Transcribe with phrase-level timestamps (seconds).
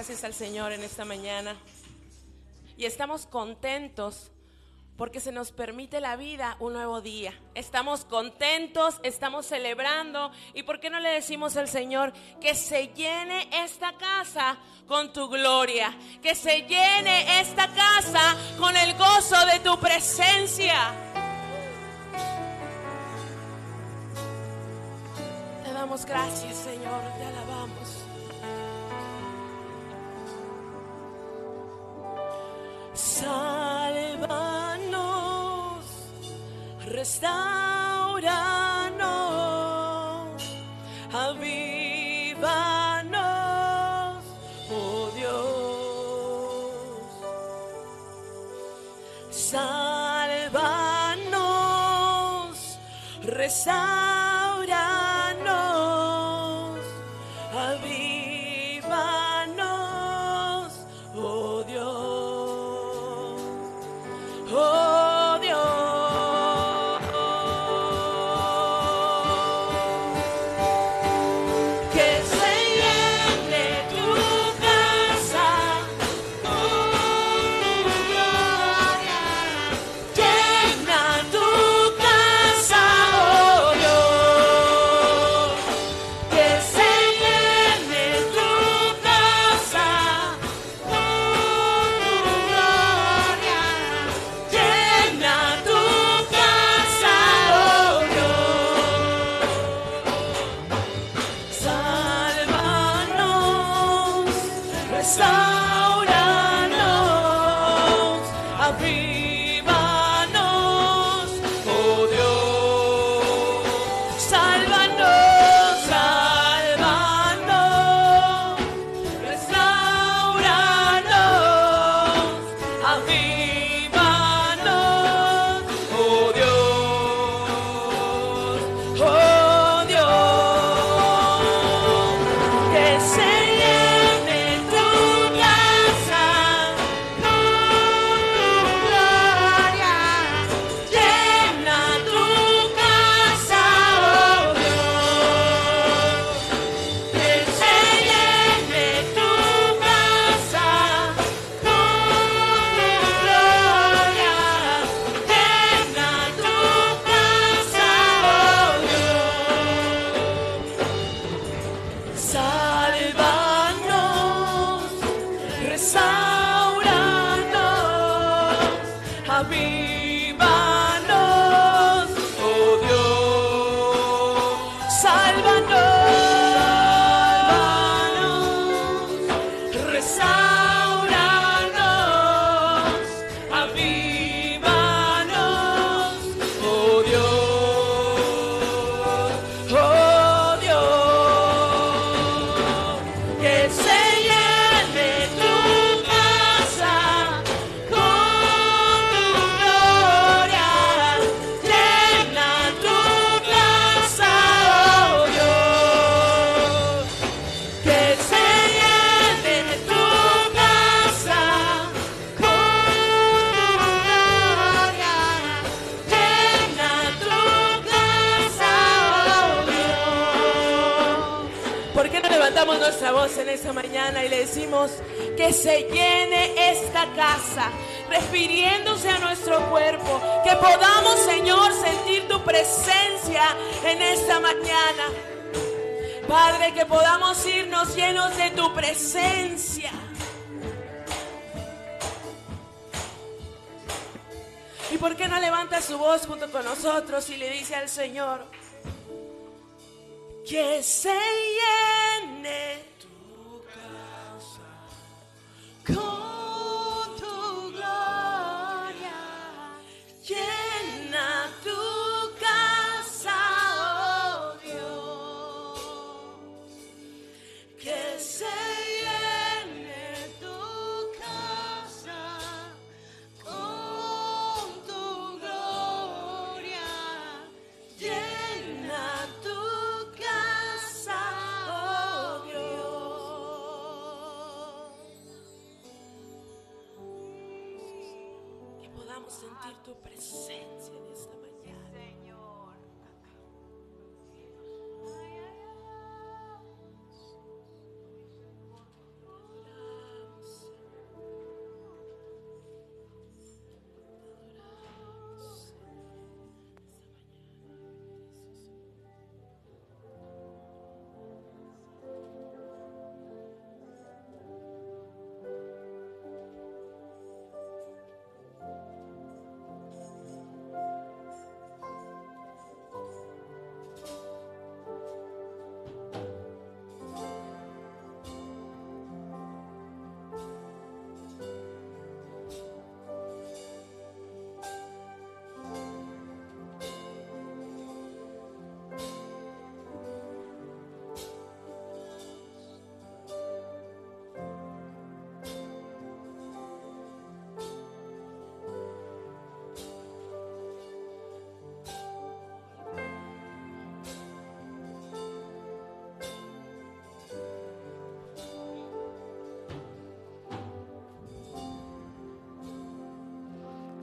[0.00, 1.54] gracias al Señor en esta mañana.
[2.78, 4.30] Y estamos contentos
[4.96, 7.38] porque se nos permite la vida un nuevo día.
[7.54, 10.30] Estamos contentos, estamos celebrando.
[10.54, 14.56] ¿Y por qué no le decimos al Señor que se llene esta casa
[14.88, 15.94] con tu gloria?
[16.22, 20.94] Que se llene esta casa con el gozo de tu presencia.
[25.62, 28.09] Te damos gracias, Señor, te alabamos.
[33.00, 34.20] Sálvanos,
[36.84, 38.20] restauranos,
[41.10, 42.44] avívanos,
[44.70, 45.40] oh Dios.
[49.30, 50.50] Sálvanos,
[53.22, 53.99] restauranos.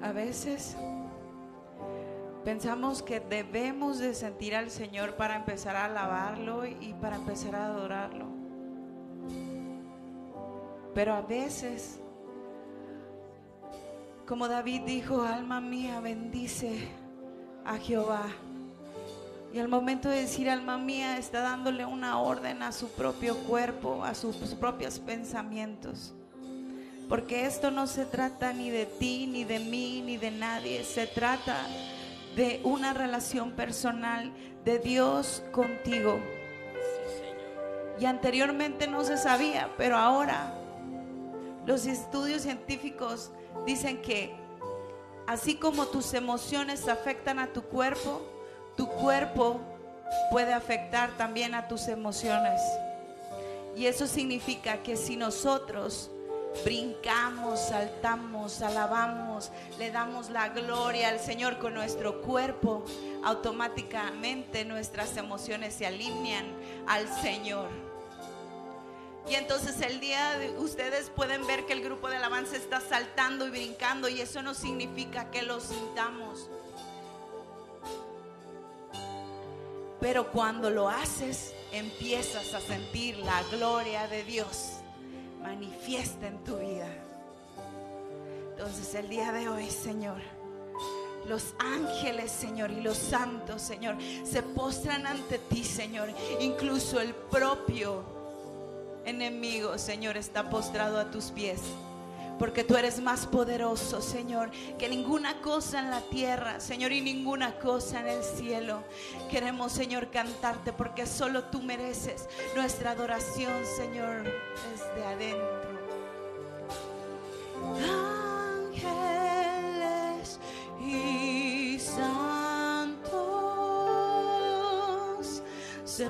[0.08, 0.78] A veces
[2.46, 7.66] pensamos que debemos de sentir al Señor para empezar a alabarlo y para empezar a
[7.66, 8.26] adorarlo.
[10.96, 12.00] Pero a veces,
[14.26, 16.88] como David dijo, alma mía, bendice
[17.66, 18.28] a Jehová.
[19.54, 24.06] Y al momento de decir alma mía, está dándole una orden a su propio cuerpo,
[24.06, 26.14] a sus propios pensamientos.
[27.10, 30.84] Porque esto no se trata ni de ti, ni de mí, ni de nadie.
[30.84, 31.56] Se trata
[32.36, 34.32] de una relación personal
[34.66, 36.20] de Dios contigo.
[38.00, 40.54] Y anteriormente no se sabía, pero ahora
[41.66, 43.32] los estudios científicos
[43.66, 44.36] dicen que
[45.26, 48.22] así como tus emociones afectan a tu cuerpo,
[48.76, 49.60] tu cuerpo
[50.30, 52.62] puede afectar también a tus emociones.
[53.76, 56.12] Y eso significa que si nosotros
[56.64, 62.86] brincamos, saltamos, alabamos, le damos la gloria al Señor con nuestro cuerpo,
[63.24, 66.46] automáticamente nuestras emociones se alinean
[66.88, 67.70] al Señor.
[69.30, 73.46] Y entonces el día de ustedes pueden ver que el grupo de alabanza está saltando
[73.48, 76.50] y brincando y eso no significa que lo sintamos.
[80.00, 84.77] Pero cuando lo haces, empiezas a sentir la gloria de Dios
[85.48, 86.88] manifiesta en tu vida.
[88.52, 90.18] Entonces el día de hoy, Señor,
[91.26, 96.10] los ángeles, Señor, y los santos, Señor, se postran ante ti, Señor.
[96.42, 98.04] Incluso el propio
[99.06, 101.62] enemigo, Señor, está postrado a tus pies.
[102.40, 107.58] Porque tú eres más poderoso, Señor, que ninguna cosa en la tierra, Señor, y ninguna
[107.58, 108.84] cosa en el cielo.
[109.30, 114.24] Queremos, Señor, cantarte porque solo tú mereces nuestra adoración, Señor,
[114.72, 115.78] desde adentro.
[118.72, 120.40] Ángeles
[120.80, 123.08] y santos
[125.84, 126.10] se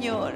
[0.00, 0.29] Señor.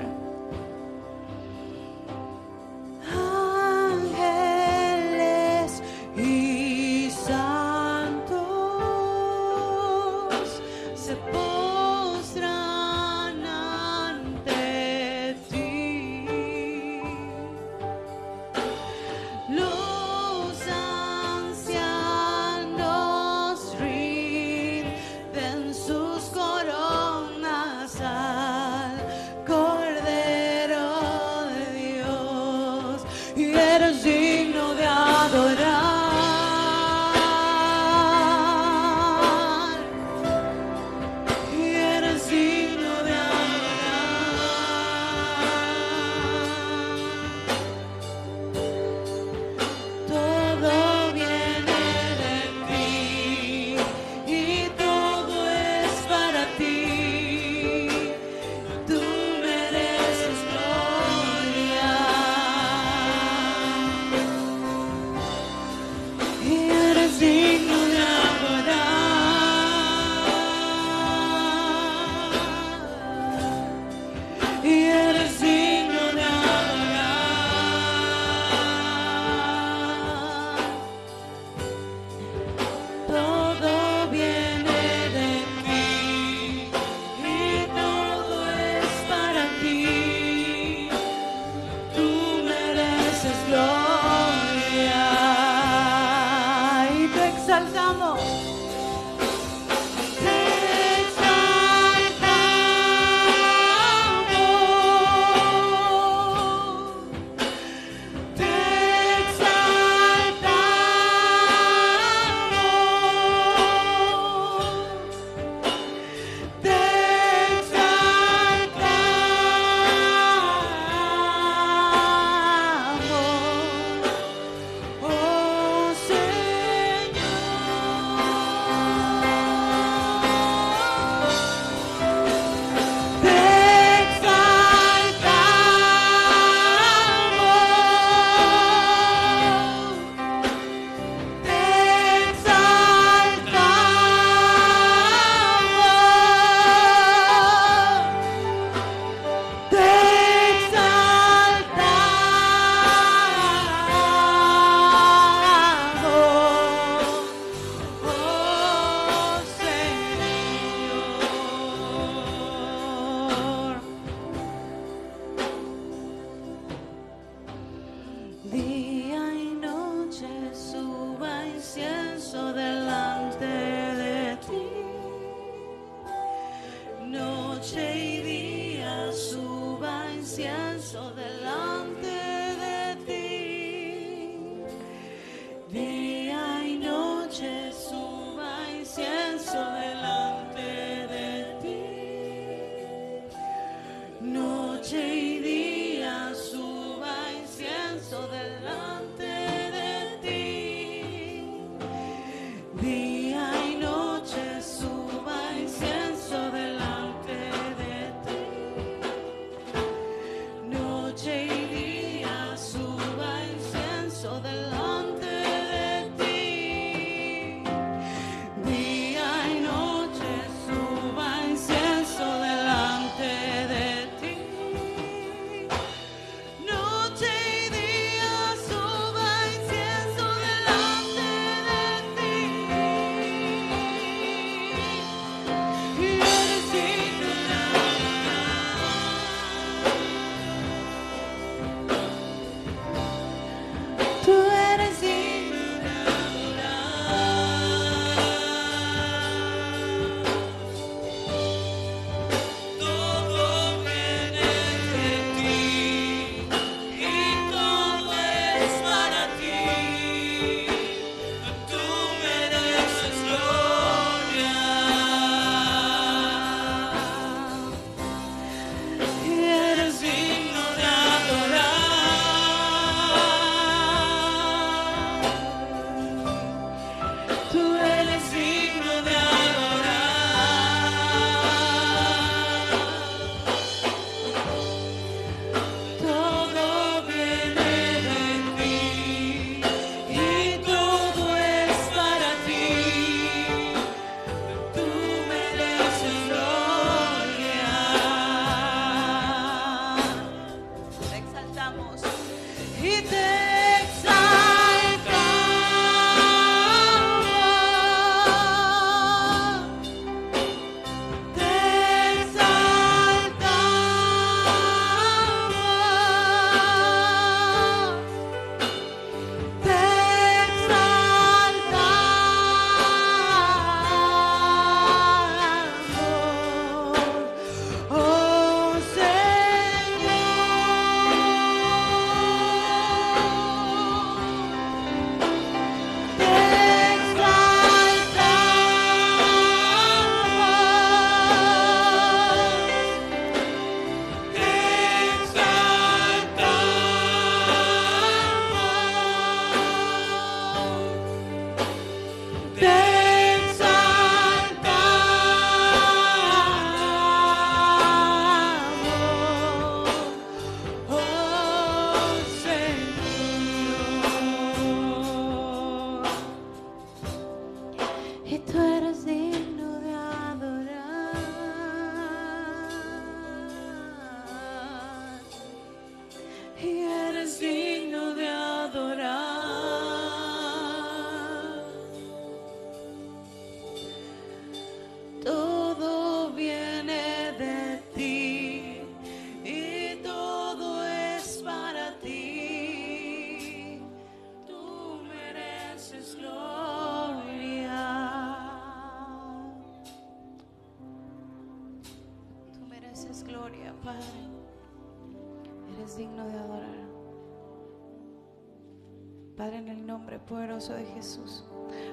[410.25, 411.45] Poderoso de Jesús.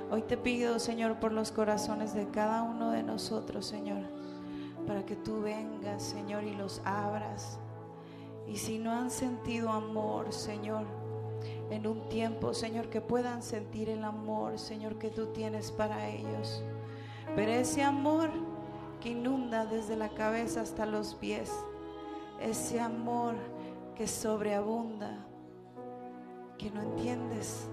[0.10, 4.04] Hoy te pido, Señor, por los corazones de cada uno de nosotros, Señor,
[4.88, 7.60] para que tú vengas, Señor, y los abras.
[8.48, 10.86] Y si no han sentido amor, Señor,
[11.70, 16.64] en un tiempo, Señor, que puedan sentir el amor, Señor, que tú tienes para ellos.
[17.36, 18.30] Pero ese amor
[19.00, 21.52] que inunda desde la cabeza hasta los pies,
[22.42, 23.36] ese amor
[23.96, 25.26] que sobreabunda,
[26.58, 27.68] que no entiendes,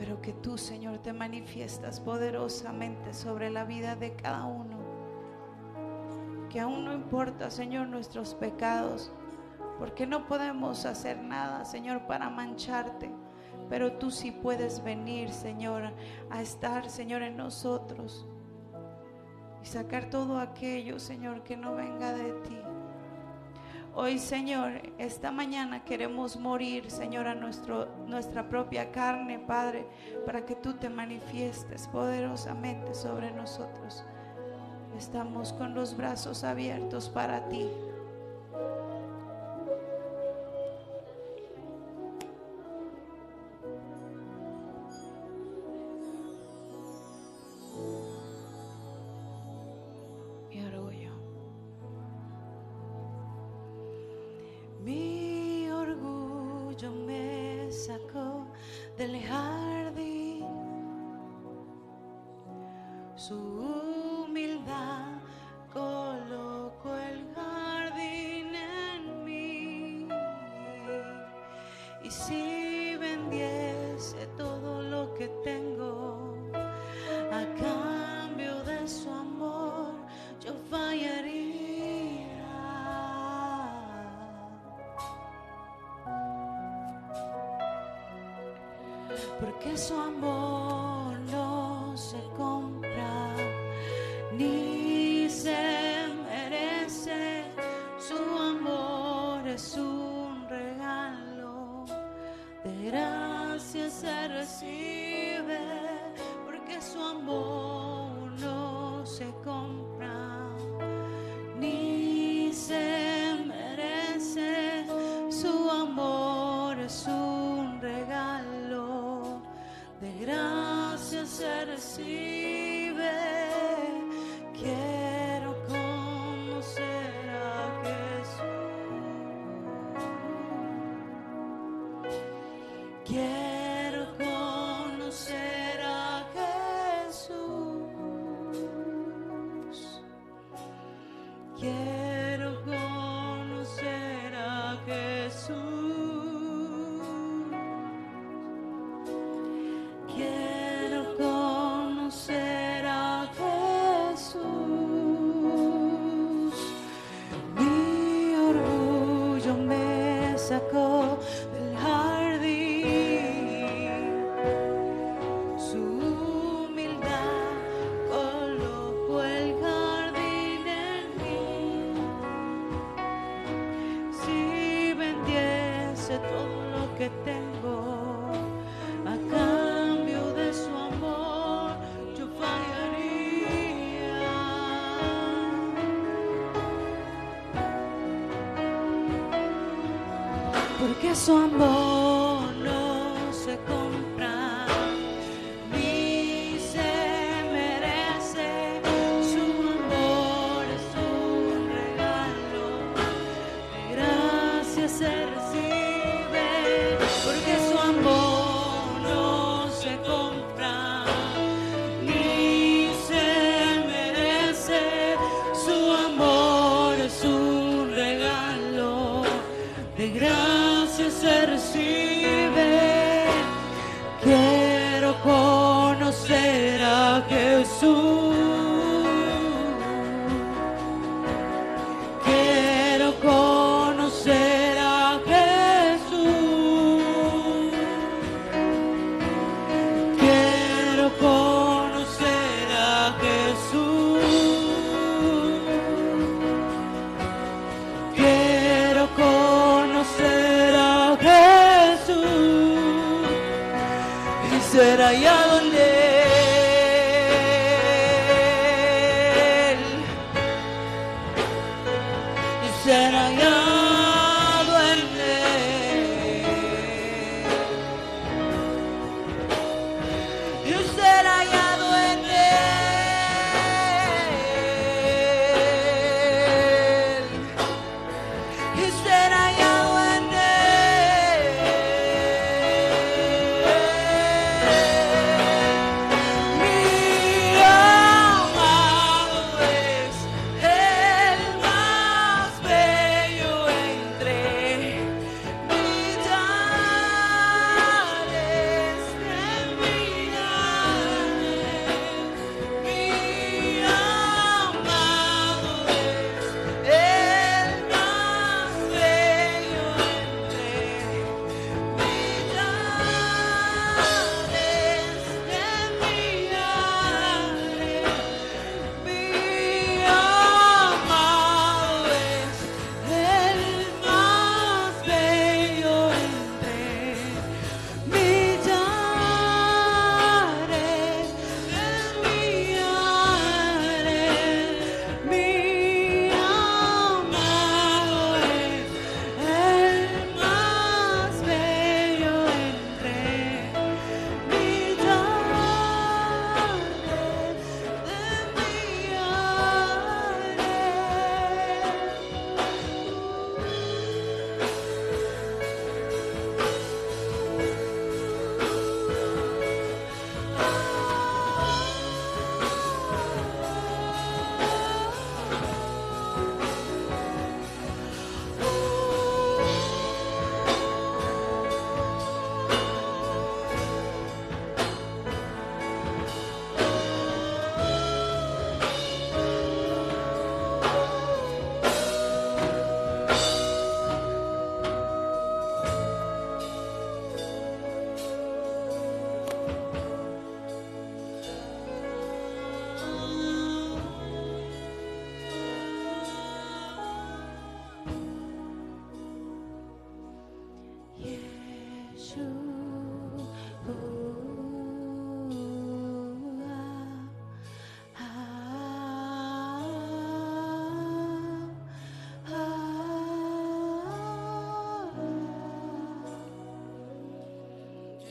[0.00, 4.78] pero que tú, Señor, te manifiestas poderosamente sobre la vida de cada uno.
[6.48, 9.12] Que aún no importa, Señor, nuestros pecados,
[9.78, 13.10] porque no podemos hacer nada, Señor, para mancharte.
[13.68, 15.92] Pero tú sí puedes venir, Señor,
[16.30, 18.26] a estar, Señor, en nosotros
[19.62, 22.58] y sacar todo aquello, Señor, que no venga de ti.
[23.92, 29.84] Hoy, Señor, esta mañana queremos morir, Señor, a nuestro, nuestra propia carne, Padre,
[30.24, 34.04] para que tú te manifiestes poderosamente sobre nosotros.
[34.96, 37.68] Estamos con los brazos abiertos para ti.
[133.10, 133.49] Quiero
[191.14, 191.89] su amor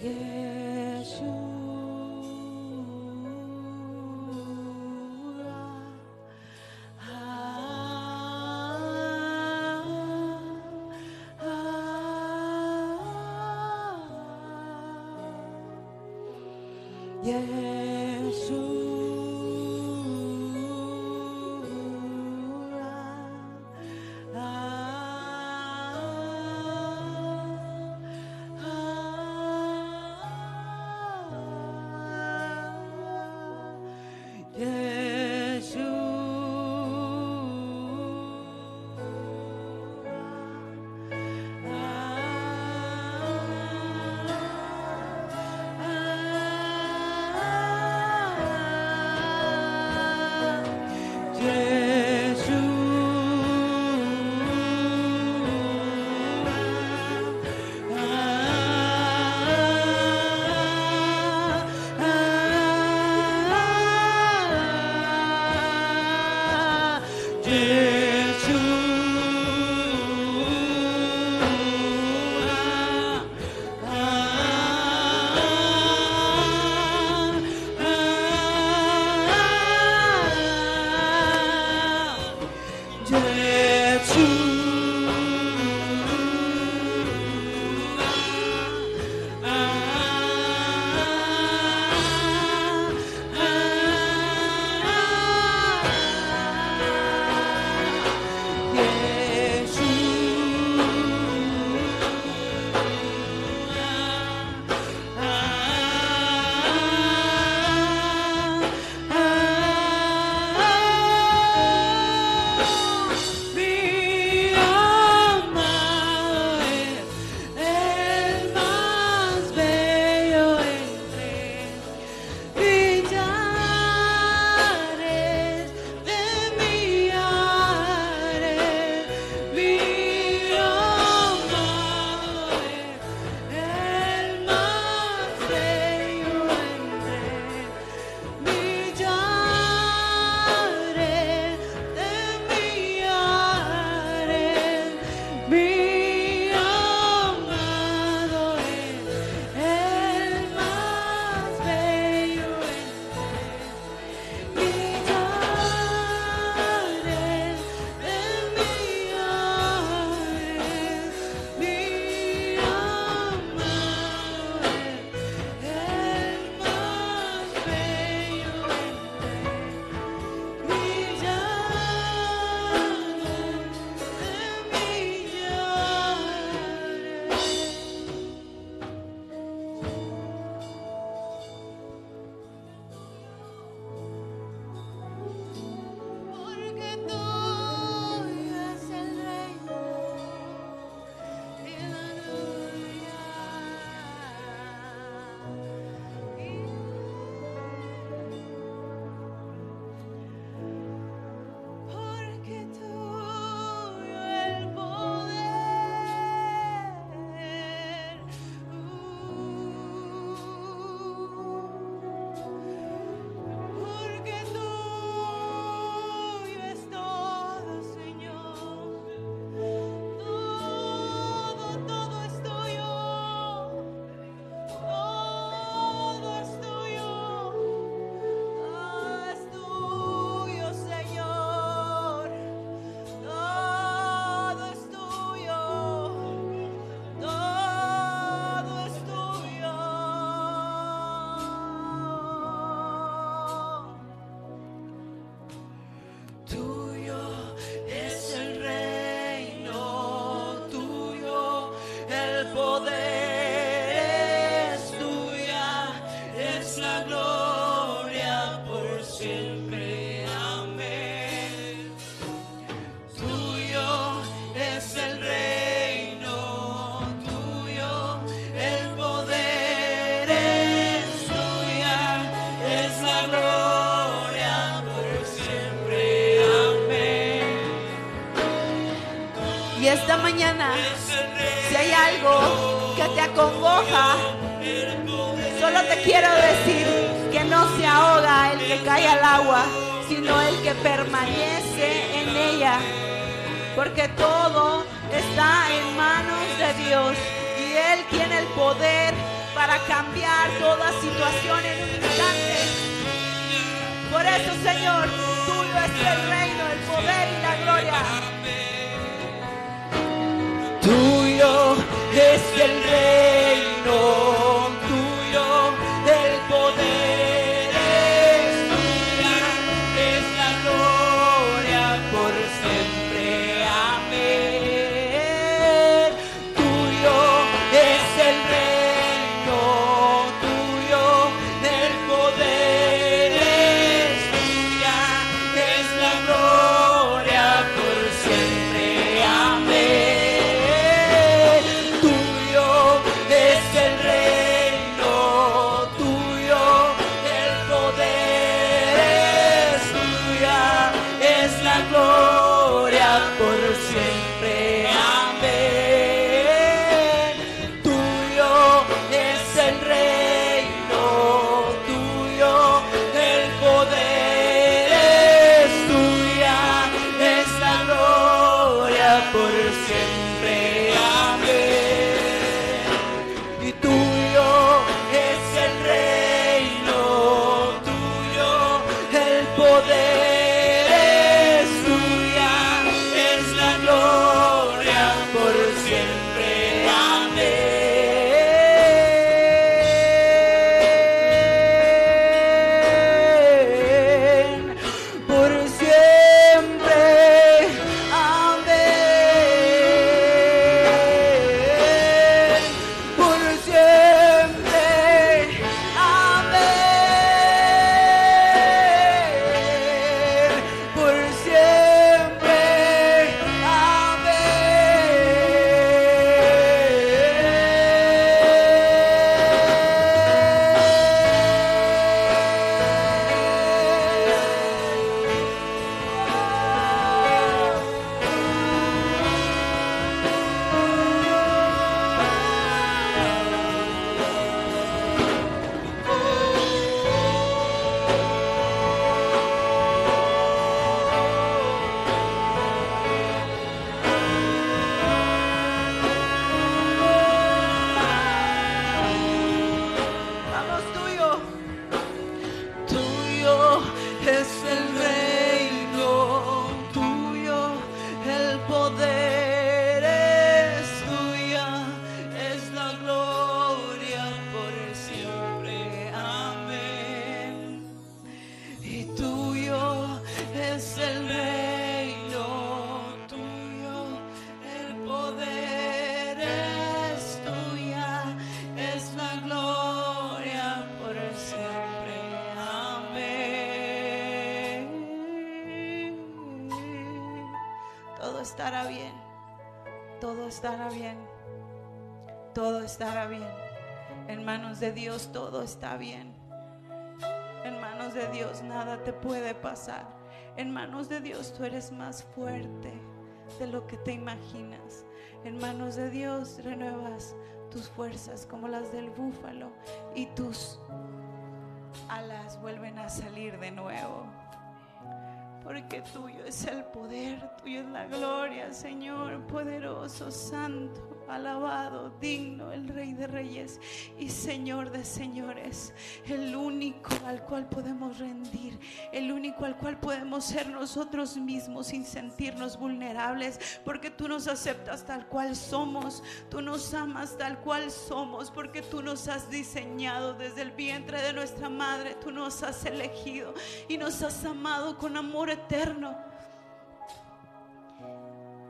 [0.02, 0.29] Yeah.
[280.40, 284.16] Si hay algo que te acongoja,
[285.60, 286.88] solo te quiero decir
[287.30, 289.66] que no se ahoga el que cae al agua,
[290.08, 292.80] sino el que permanece en ella.
[293.76, 297.18] Porque todo está en manos de Dios
[297.60, 299.14] y Él tiene el poder
[299.54, 302.56] para cambiar toda situación en un instante.
[304.10, 305.04] Por eso, Señor,
[305.46, 308.39] tuyo es el reino, el poder y la gloria.
[312.12, 312.49] Tuyo
[494.80, 496.34] de Dios todo está bien.
[497.64, 500.08] En manos de Dios nada te puede pasar.
[500.56, 502.94] En manos de Dios tú eres más fuerte
[503.60, 505.06] de lo que te imaginas.
[505.44, 507.36] En manos de Dios renuevas
[507.72, 509.72] tus fuerzas como las del búfalo
[510.16, 510.80] y tus
[512.08, 514.26] alas vuelven a salir de nuevo.
[515.64, 522.88] Porque tuyo es el poder, tuyo es la gloria, Señor, poderoso, santo, alabado, digno, el
[522.88, 523.80] Rey de Reyes
[524.18, 525.94] y Señor de Señores,
[526.26, 528.80] el único al cual podemos rendir,
[529.12, 535.06] el único al cual podemos ser nosotros mismos sin sentirnos vulnerables, porque tú nos aceptas
[535.06, 540.62] tal cual somos, tú nos amas tal cual somos, porque tú nos has diseñado desde
[540.62, 543.54] el vientre de nuestra madre, tú nos has elegido
[543.88, 546.29] y nos has amado con amor eterno.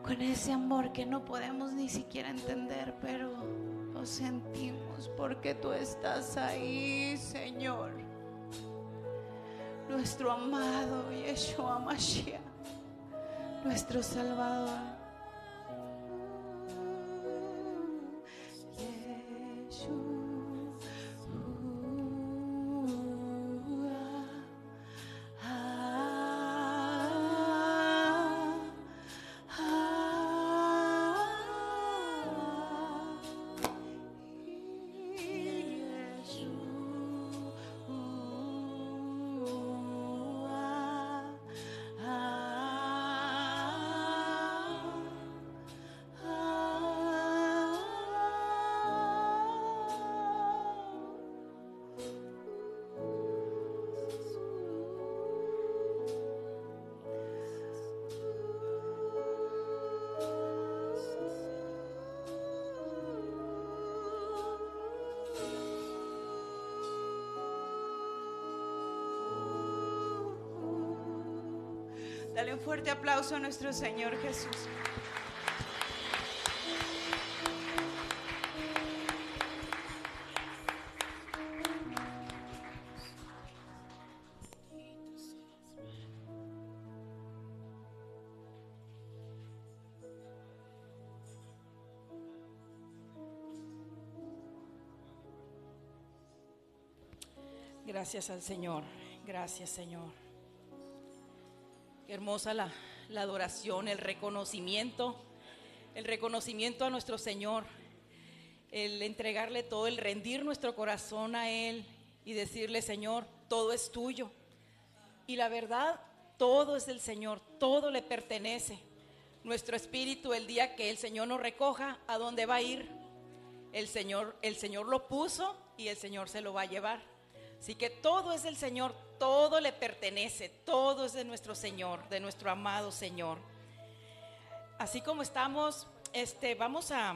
[0.04, 3.32] Con ese amor que no podemos ni siquiera entender, pero
[3.93, 7.91] lo sentimos porque tú estás ahí, Señor.
[9.89, 12.39] Nuestro amado Yeshua Mashiach,
[13.64, 14.99] nuestro Salvador.
[72.89, 74.67] Fuerte aplauso a nuestro Señor Jesús.
[97.85, 98.83] Gracias al Señor.
[99.25, 100.28] Gracias, Señor.
[102.10, 102.74] Hermosa la,
[103.10, 105.16] la adoración, el reconocimiento,
[105.93, 107.66] el reconocimiento a nuestro Señor,
[108.72, 111.86] el entregarle todo, el rendir nuestro corazón a Él
[112.26, 114.32] y decirle, Señor, todo es tuyo.
[115.28, 116.01] Y la verdad,
[116.38, 118.80] todo es del Señor, todo le pertenece.
[119.43, 122.89] Nuestro espíritu, el día que el Señor nos recoja, ¿a dónde va a ir?
[123.72, 127.03] El Señor, el Señor lo puso y el Señor se lo va a llevar.
[127.60, 132.20] Así que todo es del Señor, todo le pertenece, todo es de nuestro Señor, de
[132.20, 133.38] nuestro amado Señor.
[134.80, 137.15] Así como estamos, este, vamos a,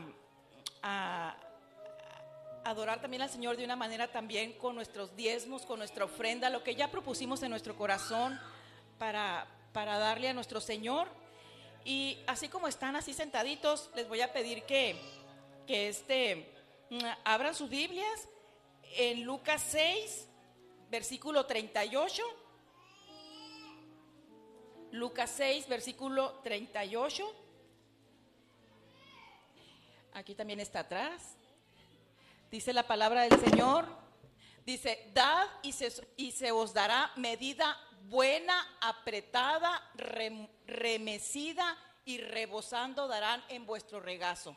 [0.82, 1.36] a
[2.66, 6.64] adorar también al Señor de una manera también con nuestros diezmos, con nuestra ofrenda, lo
[6.64, 8.40] que ya propusimos en nuestro corazón
[8.98, 11.08] para, para darle a nuestro Señor.
[11.86, 14.96] Y así como están así sentaditos, les voy a pedir que,
[15.68, 16.54] que este,
[16.90, 18.28] mm, abran sus Biblias
[18.96, 20.28] en Lucas 6,
[20.94, 22.22] versículo 38.
[24.92, 27.36] Lucas 6, versículo 38.
[30.14, 31.36] Aquí también está atrás.
[32.52, 33.88] Dice la palabra del Señor.
[34.68, 41.76] Dice, dad y se, os dará medida buena, apretada, rem- remecida
[42.06, 44.56] y rebosando darán en vuestro regazo.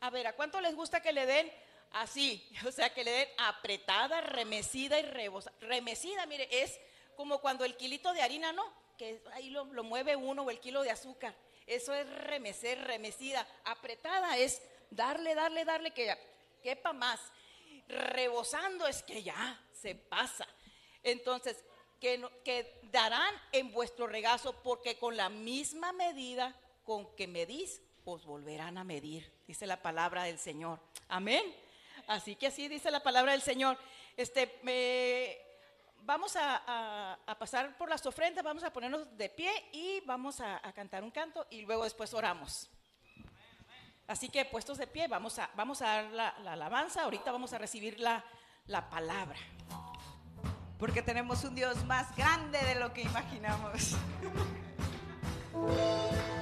[0.00, 1.52] A ver, ¿a cuánto les gusta que le den
[1.92, 2.46] así?
[2.66, 5.56] O sea, que le den apretada, remecida y rebosada.
[5.60, 6.78] Remecida, mire, es
[7.16, 8.64] como cuando el kilito de harina, ¿no?
[8.98, 11.34] Que ahí lo, mueve uno o el kilo de azúcar.
[11.66, 13.46] Eso es remecer, remecida.
[13.64, 16.18] Apretada es darle, darle, darle, que ya
[16.62, 17.20] quepa más.
[17.88, 20.46] Rebosando es que ya se pasa.
[21.02, 21.64] Entonces,
[22.00, 28.24] que, que darán en vuestro regazo, porque con la misma medida con que medís, os
[28.24, 30.78] volverán a medir, dice la palabra del Señor.
[31.08, 31.42] Amén.
[32.06, 33.76] Así que así dice la palabra del Señor.
[34.16, 34.60] Este,
[36.02, 40.40] vamos a, a- a pasar por las ofrendas, vamos a ponernos de pie y vamos
[40.40, 42.70] a, a cantar un canto y luego después oramos.
[44.06, 47.52] Así que puestos de pie, vamos a, vamos a dar la, la alabanza, ahorita vamos
[47.52, 48.24] a recibir la,
[48.66, 49.38] la palabra.
[50.78, 53.96] Porque tenemos un Dios más grande de lo que imaginamos.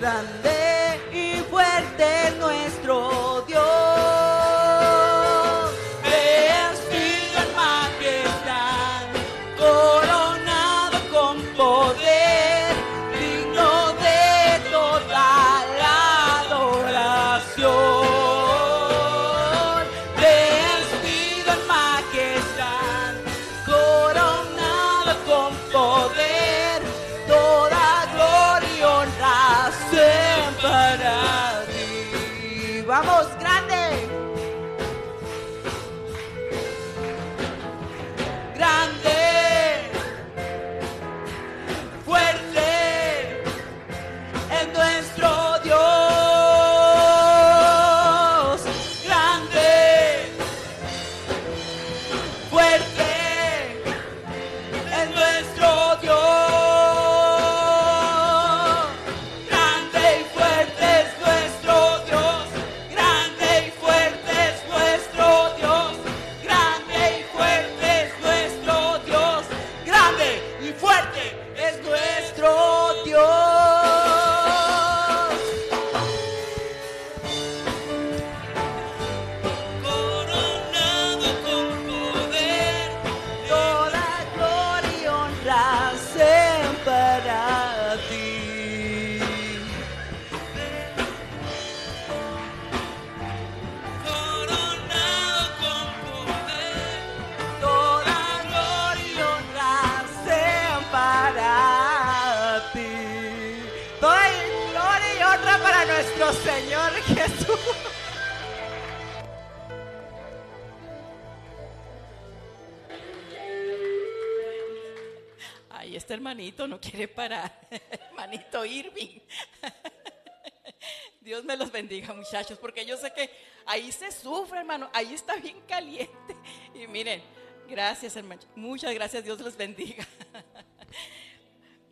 [0.00, 2.04] Grande y fuerte
[116.70, 117.52] no quiere parar.
[117.90, 119.18] Hermanito Irving.
[121.20, 123.28] Dios me los bendiga, muchachos, porque yo sé que
[123.66, 124.88] ahí se sufre, hermano.
[124.94, 126.36] Ahí está bien caliente.
[126.74, 127.22] Y miren,
[127.68, 128.40] gracias, hermano.
[128.54, 130.06] Muchas gracias, Dios los bendiga.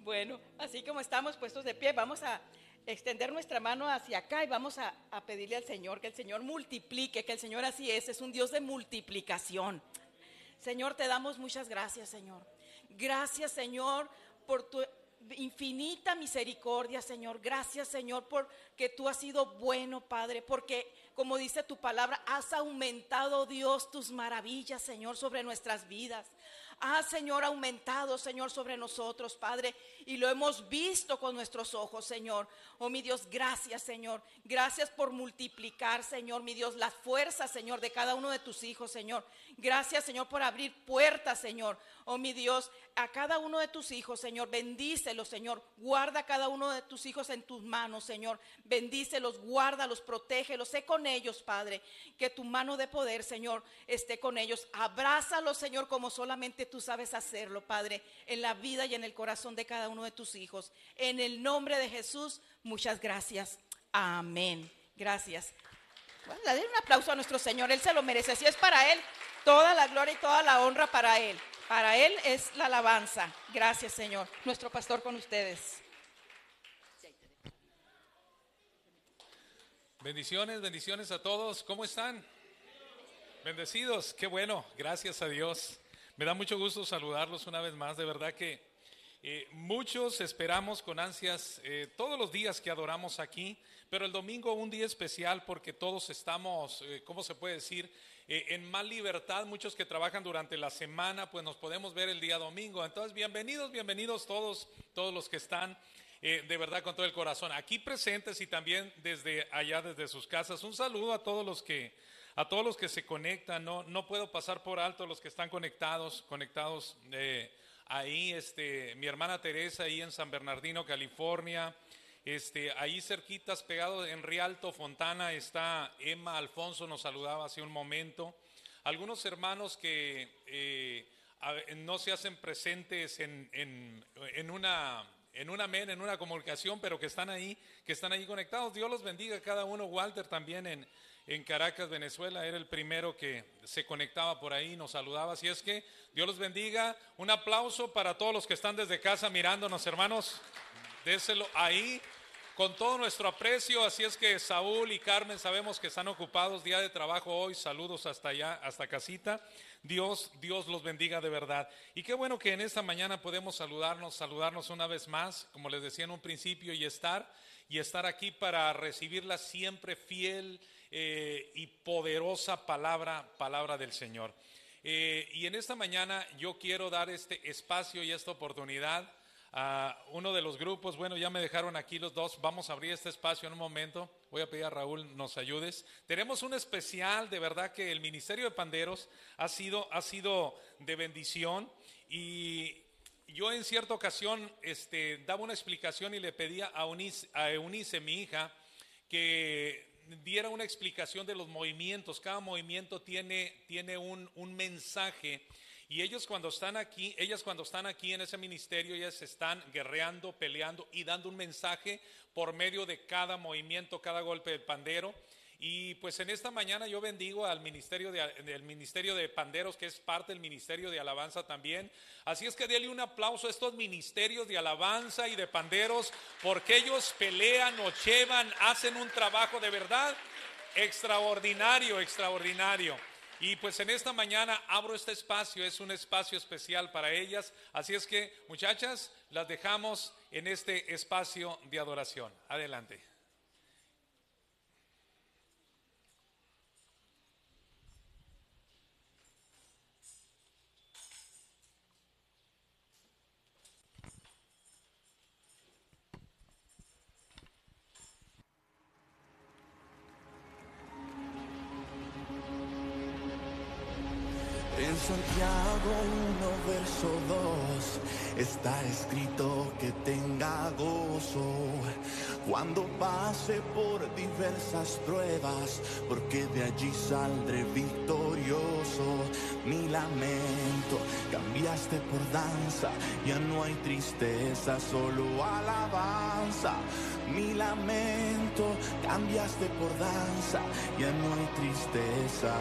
[0.00, 2.40] Bueno, así como estamos puestos de pie, vamos a
[2.86, 6.40] extender nuestra mano hacia acá y vamos a, a, pedirle al Señor que el Señor
[6.40, 9.82] multiplique, que el Señor así es, es un Dios de multiplicación.
[10.60, 12.40] Señor, te damos muchas gracias, Señor.
[12.88, 14.08] Gracias, Señor,
[14.48, 14.82] por tu
[15.36, 17.38] infinita misericordia, Señor.
[17.38, 23.44] Gracias, Señor, porque tú has sido bueno, Padre, porque, como dice tu palabra, has aumentado,
[23.44, 26.26] Dios, tus maravillas, Señor, sobre nuestras vidas.
[26.80, 29.74] Ah, Señor, aumentado, Señor, sobre nosotros, Padre.
[30.06, 32.48] Y lo hemos visto con nuestros ojos, Señor.
[32.78, 34.22] Oh, mi Dios, gracias, Señor.
[34.44, 38.92] Gracias por multiplicar, Señor, mi Dios, las fuerzas, Señor, de cada uno de tus hijos,
[38.92, 39.26] Señor.
[39.60, 41.76] Gracias, Señor, por abrir puertas, Señor.
[42.04, 44.48] Oh, mi Dios, a cada uno de tus hijos, Señor.
[44.48, 45.60] Bendícelos, Señor.
[45.76, 48.38] Guarda a cada uno de tus hijos en tus manos, Señor.
[48.62, 50.68] Bendícelos, guárdalos, protégelos.
[50.68, 51.82] Sé con ellos, Padre.
[52.16, 54.68] Que tu mano de poder, Señor, esté con ellos.
[54.74, 59.56] Abrázalos, Señor, como solamente tú sabes hacerlo, Padre, en la vida y en el corazón
[59.56, 60.70] de cada uno de tus hijos.
[60.94, 63.58] En el nombre de Jesús, muchas gracias.
[63.90, 64.70] Amén.
[64.94, 65.52] Gracias.
[66.28, 68.32] Bueno, dale un aplauso a nuestro Señor, Él se lo merece.
[68.32, 69.00] Así es para Él,
[69.48, 71.34] toda la gloria y toda la honra para Él.
[71.68, 73.32] Para Él es la alabanza.
[73.54, 74.28] Gracias, Señor.
[74.44, 75.78] Nuestro pastor con ustedes.
[80.02, 81.62] Bendiciones, bendiciones a todos.
[81.62, 82.22] ¿Cómo están?
[83.42, 84.12] Bendecidos.
[84.12, 84.66] Qué bueno.
[84.76, 85.80] Gracias a Dios.
[86.18, 87.96] Me da mucho gusto saludarlos una vez más.
[87.96, 88.62] De verdad que
[89.22, 93.56] eh, muchos esperamos con ansias eh, todos los días que adoramos aquí,
[93.88, 97.90] pero el domingo un día especial porque todos estamos, eh, ¿cómo se puede decir?
[98.30, 102.36] En más libertad, muchos que trabajan durante la semana, pues nos podemos ver el día
[102.36, 102.84] domingo.
[102.84, 105.78] Entonces, bienvenidos, bienvenidos todos, todos los que están.
[106.20, 110.62] de verdad con todo el corazón aquí presentes y también desde allá, desde sus casas.
[110.62, 111.94] Un saludo a todos los que,
[112.36, 113.64] a todos los que se conectan.
[113.64, 116.98] No, no puedo pasar por alto los que están conectados, conectados
[117.86, 121.74] ahí, este, mi hermana Teresa, ahí en San Bernardino, California.
[122.30, 128.34] Este, ahí cerquitas, pegado en Rialto, Fontana, está Emma Alfonso, nos saludaba hace un momento.
[128.84, 131.08] Algunos hermanos que eh,
[131.76, 135.48] no se hacen presentes en, en, una en
[135.88, 137.56] en una comunicación, pero que están ahí,
[137.86, 138.74] que están ahí conectados.
[138.74, 139.86] Dios los bendiga a cada uno.
[139.86, 140.86] Walter también en,
[141.26, 145.32] en Caracas, Venezuela, era el primero que se conectaba por ahí, nos saludaba.
[145.32, 146.94] Así es que Dios los bendiga.
[147.16, 150.42] Un aplauso para todos los que están desde casa mirándonos, hermanos.
[151.06, 152.02] Déselo ahí
[152.58, 153.84] con todo nuestro aprecio.
[153.84, 157.54] Así es que Saúl y Carmen sabemos que están ocupados día de trabajo hoy.
[157.54, 159.40] Saludos hasta allá, hasta casita.
[159.84, 161.68] Dios, Dios los bendiga de verdad.
[161.94, 165.82] Y qué bueno que en esta mañana podemos saludarnos, saludarnos una vez más, como les
[165.82, 167.32] decía en un principio, y estar,
[167.68, 174.34] y estar aquí para recibirla siempre fiel eh, y poderosa palabra, palabra del Señor.
[174.82, 179.08] Eh, y en esta mañana yo quiero dar este espacio y esta oportunidad
[179.52, 180.96] a uno de los grupos.
[180.96, 182.40] Bueno, ya me dejaron aquí los dos.
[182.40, 184.10] Vamos a abrir este espacio en un momento.
[184.30, 185.84] Voy a pedir a Raúl nos ayudes.
[186.06, 190.96] Tenemos un especial, de verdad que el Ministerio de Panderos ha sido, ha sido de
[190.96, 191.70] bendición
[192.08, 192.76] y
[193.28, 196.84] yo en cierta ocasión este, daba una explicación y le pedía a,
[197.34, 198.52] a Eunice, mi hija,
[199.08, 199.86] que
[200.24, 202.20] diera una explicación de los movimientos.
[202.20, 205.42] Cada movimiento tiene, tiene un, un mensaje.
[205.90, 210.32] Y ellos cuando están aquí, ellas cuando están aquí en ese ministerio, ellas están guerreando,
[210.32, 212.00] peleando y dando un mensaje
[212.34, 215.14] por medio de cada movimiento, cada golpe del pandero.
[215.60, 219.86] Y pues en esta mañana yo bendigo al ministerio de, del ministerio de panderos, que
[219.86, 221.90] es parte del ministerio de alabanza también.
[222.26, 226.12] Así es que déle un aplauso a estos ministerios de alabanza y de panderos,
[226.42, 230.14] porque ellos pelean, o llevan, hacen un trabajo de verdad
[230.76, 232.96] extraordinario, extraordinario.
[233.40, 237.52] Y pues en esta mañana abro este espacio, es un espacio especial para ellas.
[237.72, 242.32] Así es que muchachas, las dejamos en este espacio de adoración.
[242.48, 243.17] Adelante.
[268.68, 271.54] Está escrito que tenga gozo
[272.48, 279.08] cuando pase por diversas pruebas, porque de allí saldré victorioso.
[279.64, 280.98] Mi lamento
[281.30, 282.90] cambiaste por danza,
[283.26, 286.74] ya no hay tristeza, solo alabanza.
[287.34, 288.66] Mi lamento
[289.02, 290.60] cambiaste por danza,
[290.98, 292.54] ya no hay tristeza.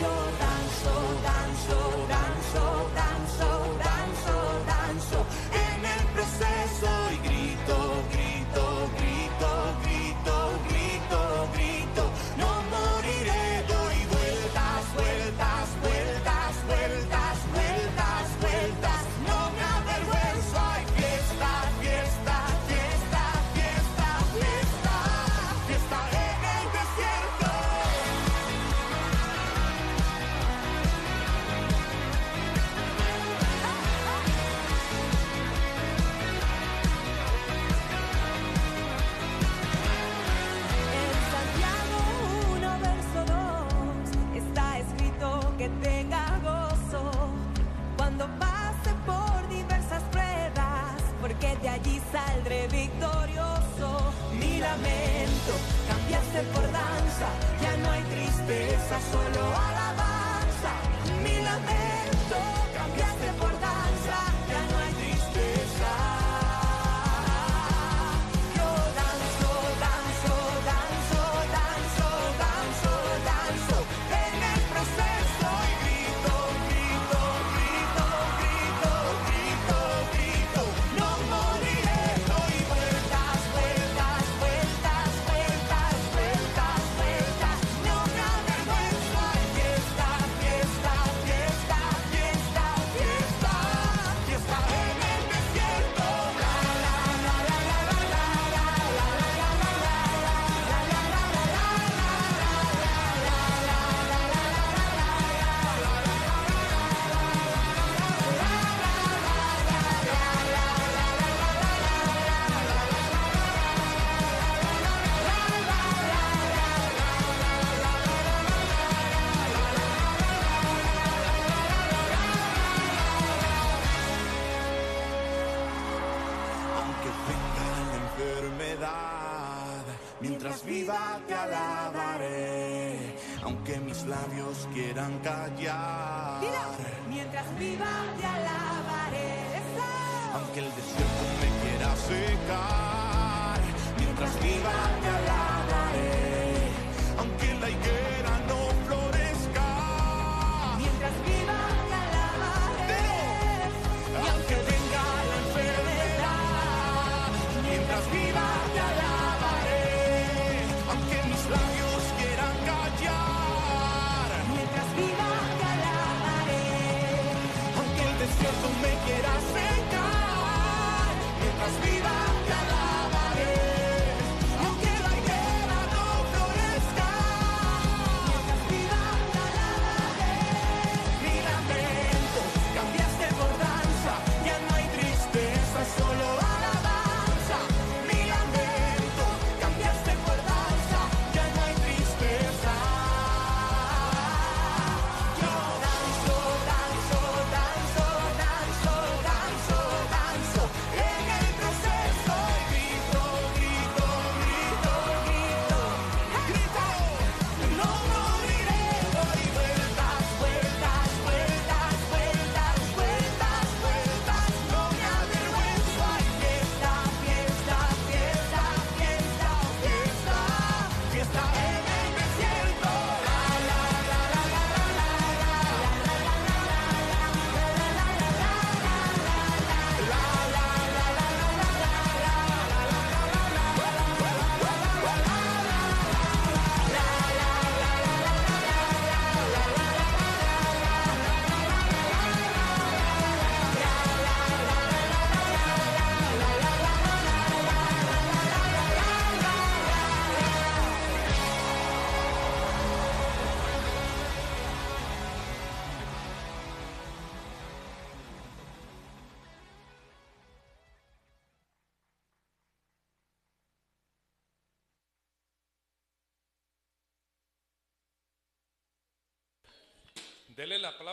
[0.00, 0.94] Yo danzo,
[1.26, 1.78] danzo,
[2.08, 3.59] danzo, danzo, danzo,
[52.68, 54.12] victorioso.
[54.32, 55.52] Mi lamento
[55.88, 57.28] cambiaste por danza,
[57.62, 60.72] ya no hay tristeza, solo alabanza.
[61.22, 62.38] Mi lamento
[62.76, 63.49] cambiaste por
[130.20, 133.16] mientras viva te alabaré.
[133.42, 136.40] Aunque mis labios quieran callar,
[137.08, 137.86] Mientras viva
[138.18, 139.40] te alabaré.
[140.34, 143.60] aunque el desierto me quiera secar,
[143.98, 146.52] mientras viva te alabaré.
[147.18, 148.09] Aunque la higuera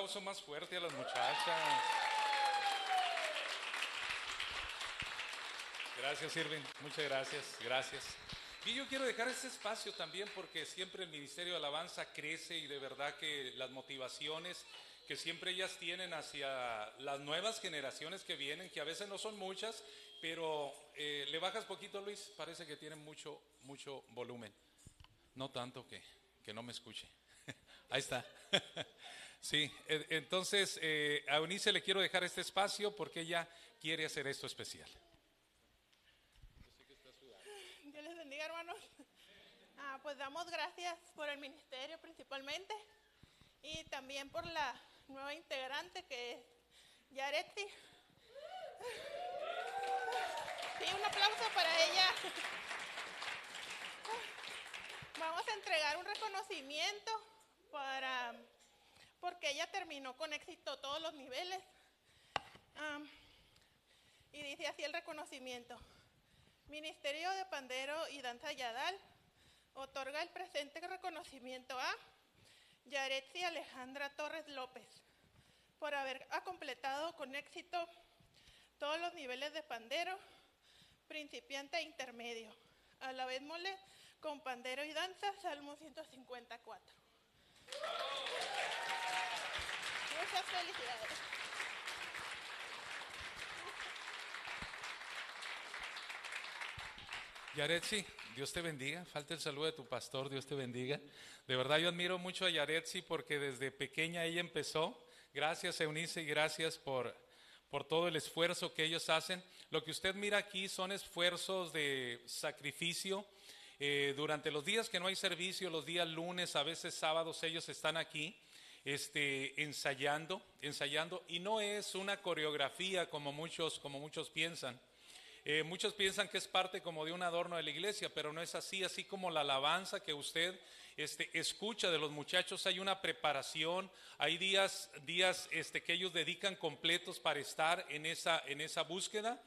[0.08, 1.38] aplauso más fuerte a las muchachas.
[6.00, 6.62] Gracias, Irving.
[6.82, 7.58] Muchas gracias.
[7.62, 8.06] Gracias.
[8.66, 12.68] Y yo quiero dejar este espacio también porque siempre el Ministerio de Alabanza crece y
[12.68, 14.64] de verdad que las motivaciones
[15.10, 19.38] que siempre ellas tienen hacia las nuevas generaciones que vienen, que a veces no son
[19.38, 19.84] muchas,
[20.22, 24.54] pero eh, le bajas poquito, Luis, parece que tienen mucho, mucho volumen.
[25.36, 26.02] No tanto que,
[26.46, 27.10] que no me escuche.
[27.90, 28.26] Ahí está.
[29.40, 33.48] Sí, entonces eh, a Eunice le quiero dejar este espacio porque ella
[33.80, 34.90] quiere hacer esto especial.
[37.84, 38.78] Dios les bendiga, hermanos.
[39.78, 42.74] Ah, pues damos gracias por el ministerio principalmente
[43.62, 44.76] y también por la
[45.08, 46.40] nueva integrante que es
[47.12, 47.68] Yaretsi.
[50.80, 52.06] Sí, un aplauso para ella.
[55.20, 57.12] Vamos a entregar un reconocimiento
[57.72, 58.36] para
[59.20, 61.60] porque ella terminó con éxito todos los niveles.
[64.32, 65.80] Y dice así el reconocimiento.
[66.68, 68.98] Ministerio de Pandero y Danza Yadal
[69.74, 71.96] otorga el presente reconocimiento a
[72.86, 74.86] Yaretsi Alejandra Torres López
[75.80, 77.88] por haber ha completado con éxito
[78.80, 80.18] todos los niveles de pandero,
[81.08, 82.54] principiante e intermedio.
[83.02, 83.76] A la vez mole
[84.20, 86.94] con pandero y danza, Salmo 154.
[90.18, 91.12] Muchas felicidades.
[97.56, 99.06] Yaretsi, Dios te bendiga.
[99.06, 101.00] Falta el saludo de tu pastor, Dios te bendiga.
[101.48, 104.98] De verdad yo admiro mucho a Yaretsi porque desde pequeña ella empezó.
[105.34, 107.16] Gracias Eunice y gracias por,
[107.70, 109.44] por todo el esfuerzo que ellos hacen.
[109.70, 113.26] Lo que usted mira aquí son esfuerzos de sacrificio.
[113.80, 117.70] Eh, durante los días que no hay servicio, los días lunes, a veces sábados, ellos
[117.70, 118.36] están aquí
[118.88, 124.80] este, ensayando, ensayando, y no es una coreografía como muchos, como muchos piensan.
[125.44, 128.42] Eh, muchos piensan que es parte como de un adorno de la iglesia, pero no
[128.42, 130.58] es así, así como la alabanza que usted
[130.96, 136.56] este, escucha de los muchachos, hay una preparación, hay días, días este, que ellos dedican
[136.56, 139.38] completos para estar en esa, en esa búsqueda,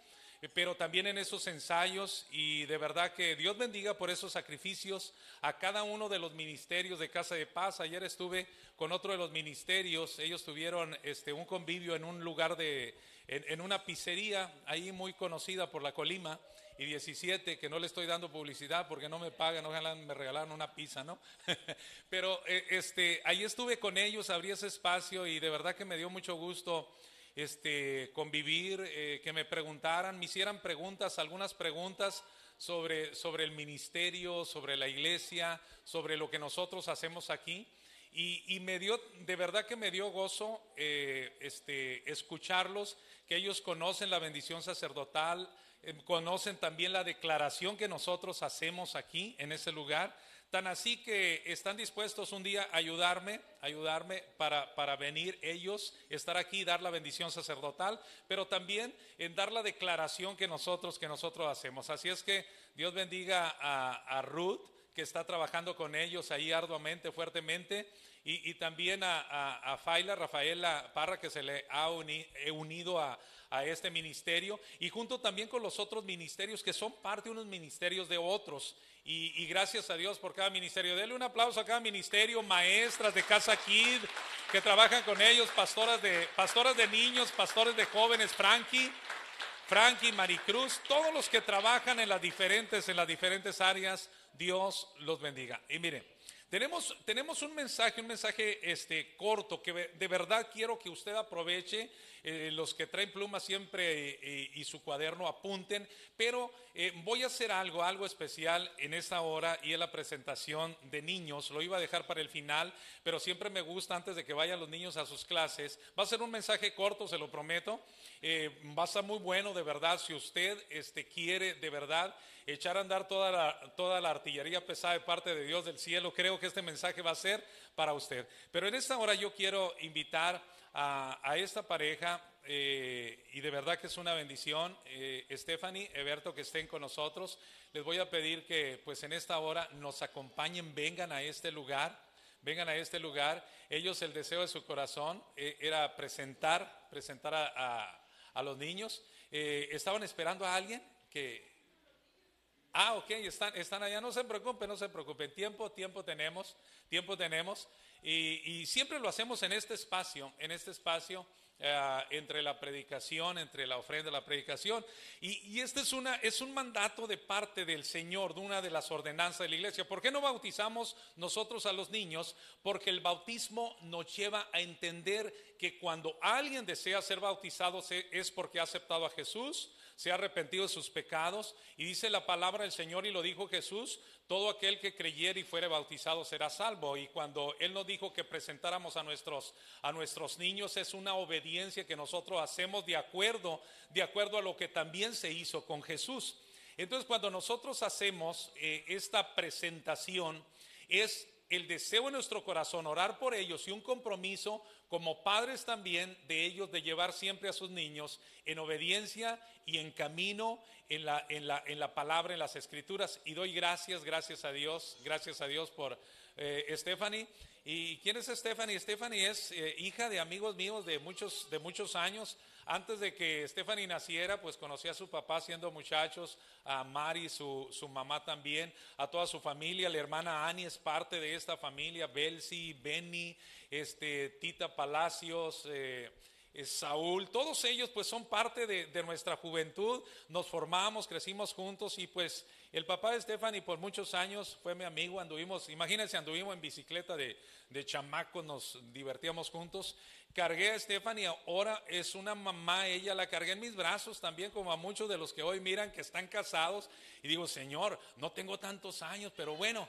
[0.48, 5.12] pero también en esos ensayos y de verdad que Dios bendiga por esos sacrificios
[5.42, 7.80] a cada uno de los ministerios de Casa de Paz.
[7.80, 8.46] Ayer estuve
[8.76, 12.94] con otro de los ministerios, ellos tuvieron este, un convivio en un lugar de,
[13.28, 16.40] en, en una pizzería ahí muy conocida por la Colima
[16.80, 20.50] y 17, que no le estoy dando publicidad porque no me pagan, ojalá me regalaran
[20.50, 21.18] una pizza, ¿no?
[22.08, 25.98] Pero eh, este, ahí estuve con ellos, abrí ese espacio y de verdad que me
[25.98, 26.90] dio mucho gusto
[27.36, 32.24] este, convivir, eh, que me preguntaran, me hicieran preguntas, algunas preguntas
[32.58, 37.66] sobre, sobre el ministerio, sobre la iglesia, sobre lo que nosotros hacemos aquí.
[38.12, 42.96] Y, y me dio, de verdad que me dio gozo eh, este, escucharlos,
[43.28, 45.48] que ellos conocen la bendición sacerdotal,
[45.82, 50.14] eh, conocen también la declaración que nosotros hacemos aquí en ese lugar.
[50.50, 56.36] Tan así que están dispuestos un día a ayudarme, ayudarme para, para venir ellos, estar
[56.36, 61.46] aquí, dar la bendición sacerdotal, pero también en dar la declaración que nosotros, que nosotros
[61.46, 61.88] hacemos.
[61.88, 62.44] Así es que
[62.74, 64.60] Dios bendiga a, Ruth,
[64.92, 67.88] que está trabajando con ellos ahí arduamente, fuertemente,
[68.24, 72.50] y, y también a, a, a Faila, Rafaela Parra, que se le ha uni- eh,
[72.50, 73.18] unido a,
[73.50, 77.46] a este ministerio, y junto también con los otros ministerios que son parte de unos
[77.46, 78.76] ministerios de otros.
[79.04, 80.94] Y, y gracias a Dios por cada ministerio.
[80.94, 84.00] Dele un aplauso a cada ministerio, maestras de Casa Kid
[84.52, 88.90] que trabajan con ellos, pastoras de, pastoras de niños, pastores de jóvenes, Frankie.
[89.66, 95.20] Frankie, Maricruz, todos los que trabajan en las diferentes, en las diferentes áreas, Dios los
[95.20, 95.60] bendiga.
[95.68, 96.04] Y mire,
[96.50, 101.90] tenemos, tenemos un mensaje, un mensaje este, corto que de verdad quiero que usted aproveche.
[102.22, 107.26] eh, los que traen pluma siempre eh, y su cuaderno apunten, pero eh, voy a
[107.26, 111.50] hacer algo, algo especial en esta hora y es la presentación de niños.
[111.50, 112.72] Lo iba a dejar para el final,
[113.02, 115.78] pero siempre me gusta antes de que vayan los niños a sus clases.
[115.98, 117.80] Va a ser un mensaje corto, se lo prometo.
[118.22, 122.14] Eh, va a estar muy bueno, de verdad, si usted este, quiere de verdad
[122.52, 126.12] echar a andar toda la, toda la artillería pesada de parte de Dios del cielo,
[126.12, 127.44] creo que este mensaje va a ser
[127.74, 128.26] para usted.
[128.50, 130.42] Pero en esta hora yo quiero invitar
[130.74, 134.76] a, esta pareja eh, y de verdad que es una bendición.
[134.86, 137.38] Eh, Stephanie, Eberto, que estén con nosotros.
[137.72, 142.08] Les voy a pedir que pues en esta hora nos acompañen, vengan a este lugar.
[142.42, 143.46] Vengan a este lugar.
[143.68, 147.96] Ellos el deseo de su corazón eh, era presentar, presentar a,
[148.42, 149.02] los niños.
[149.30, 151.49] Estaban esperando a alguien que
[152.72, 155.34] Ah, ok, están, están allá, no se preocupen, no se preocupen.
[155.34, 156.56] Tiempo, tiempo tenemos,
[156.88, 157.68] tiempo tenemos.
[158.02, 161.26] Y, y siempre lo hacemos en este espacio, en este espacio
[161.62, 164.82] eh, entre la predicación, entre la ofrenda la predicación.
[165.20, 168.70] Y, y este es, una, es un mandato de parte del Señor, de una de
[168.70, 169.86] las ordenanzas de la iglesia.
[169.86, 172.34] ¿Por qué no bautizamos nosotros a los niños?
[172.62, 178.58] Porque el bautismo nos lleva a entender que cuando alguien desea ser bautizado es porque
[178.58, 181.54] ha aceptado a Jesús, se ha arrepentido de sus pecados.
[181.76, 185.44] Y dice la palabra del Señor y lo dijo Jesús, todo aquel que creyere y
[185.44, 186.96] fuere bautizado será salvo.
[186.96, 189.52] Y cuando Él nos dijo que presentáramos a nuestros,
[189.82, 193.60] a nuestros niños, es una obediencia que nosotros hacemos de acuerdo,
[193.90, 196.38] de acuerdo a lo que también se hizo con Jesús.
[196.78, 200.42] Entonces, cuando nosotros hacemos eh, esta presentación,
[200.88, 206.18] es el deseo en nuestro corazón orar por ellos y un compromiso como padres también
[206.26, 211.24] de ellos de llevar siempre a sus niños en obediencia y en camino en la,
[211.28, 213.20] en la, en la palabra, en las escrituras.
[213.24, 215.96] Y doy gracias, gracias a Dios, gracias a Dios por
[216.36, 217.28] eh, Stephanie.
[217.64, 218.80] ¿Y quién es Stephanie?
[218.80, 222.36] Stephanie es eh, hija de amigos míos de muchos, de muchos años.
[222.66, 227.68] Antes de que Stephanie naciera, pues conocí a su papá siendo muchachos, a Mari, su,
[227.70, 229.88] su mamá también, a toda su familia.
[229.88, 233.36] La hermana Ani es parte de esta familia, Belsi, Benny,
[233.70, 236.10] este, Tita Palacios, eh,
[236.64, 242.44] Saúl, todos ellos pues son parte de, nuestra juventud, nos formamos, crecimos juntos y pues
[242.72, 247.16] el papá de Stephanie por muchos años fue mi amigo, anduvimos, imagínense, anduvimos en bicicleta
[247.16, 247.38] de,
[247.70, 249.96] de chamacos, nos divertíamos juntos.
[250.34, 254.72] Cargué a Stephanie, ahora es una mamá, ella la cargué en mis brazos también, como
[254.72, 256.90] a muchos de los que hoy miran que están casados.
[257.22, 259.88] Y digo, Señor, no tengo tantos años, pero bueno,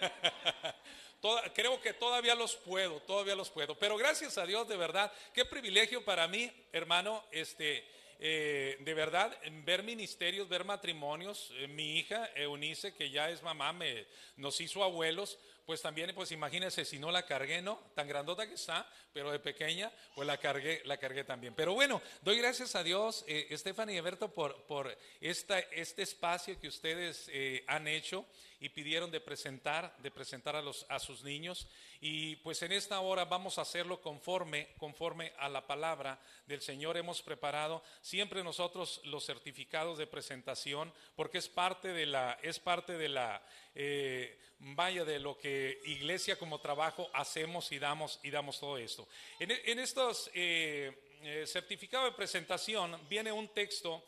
[1.20, 3.74] Toda- creo que todavía los puedo, todavía los puedo.
[3.78, 7.84] Pero gracias a Dios, de verdad, qué privilegio para mí, hermano, este,
[8.18, 11.50] eh, de verdad, ver ministerios, ver matrimonios.
[11.56, 14.06] Eh, mi hija, Eunice, que ya es mamá, me,
[14.36, 15.38] nos hizo abuelos.
[15.66, 17.78] Pues también, pues imagínense, si no la cargué, ¿no?
[17.94, 21.54] Tan grandota que está, pero de pequeña, pues la cargué, la cargué también.
[21.54, 26.58] Pero bueno, doy gracias a Dios, eh, Stephanie y Alberto, por, por esta, este espacio
[26.58, 28.26] que ustedes eh, han hecho
[28.60, 31.66] y pidieron de presentar, de presentar a, sus niños.
[32.00, 36.98] Y pues en esta hora vamos a hacerlo conforme, conforme a la palabra del Señor.
[36.98, 42.98] Hemos preparado siempre nosotros los certificados de presentación, porque es parte de la, es parte
[42.98, 43.42] de la,
[43.74, 49.08] eh, vaya, de lo que iglesia como trabajo hacemos y damos, y damos todo esto.
[49.38, 50.92] En, estos eh,
[51.22, 54.04] eh, certificados de presentación viene un texto,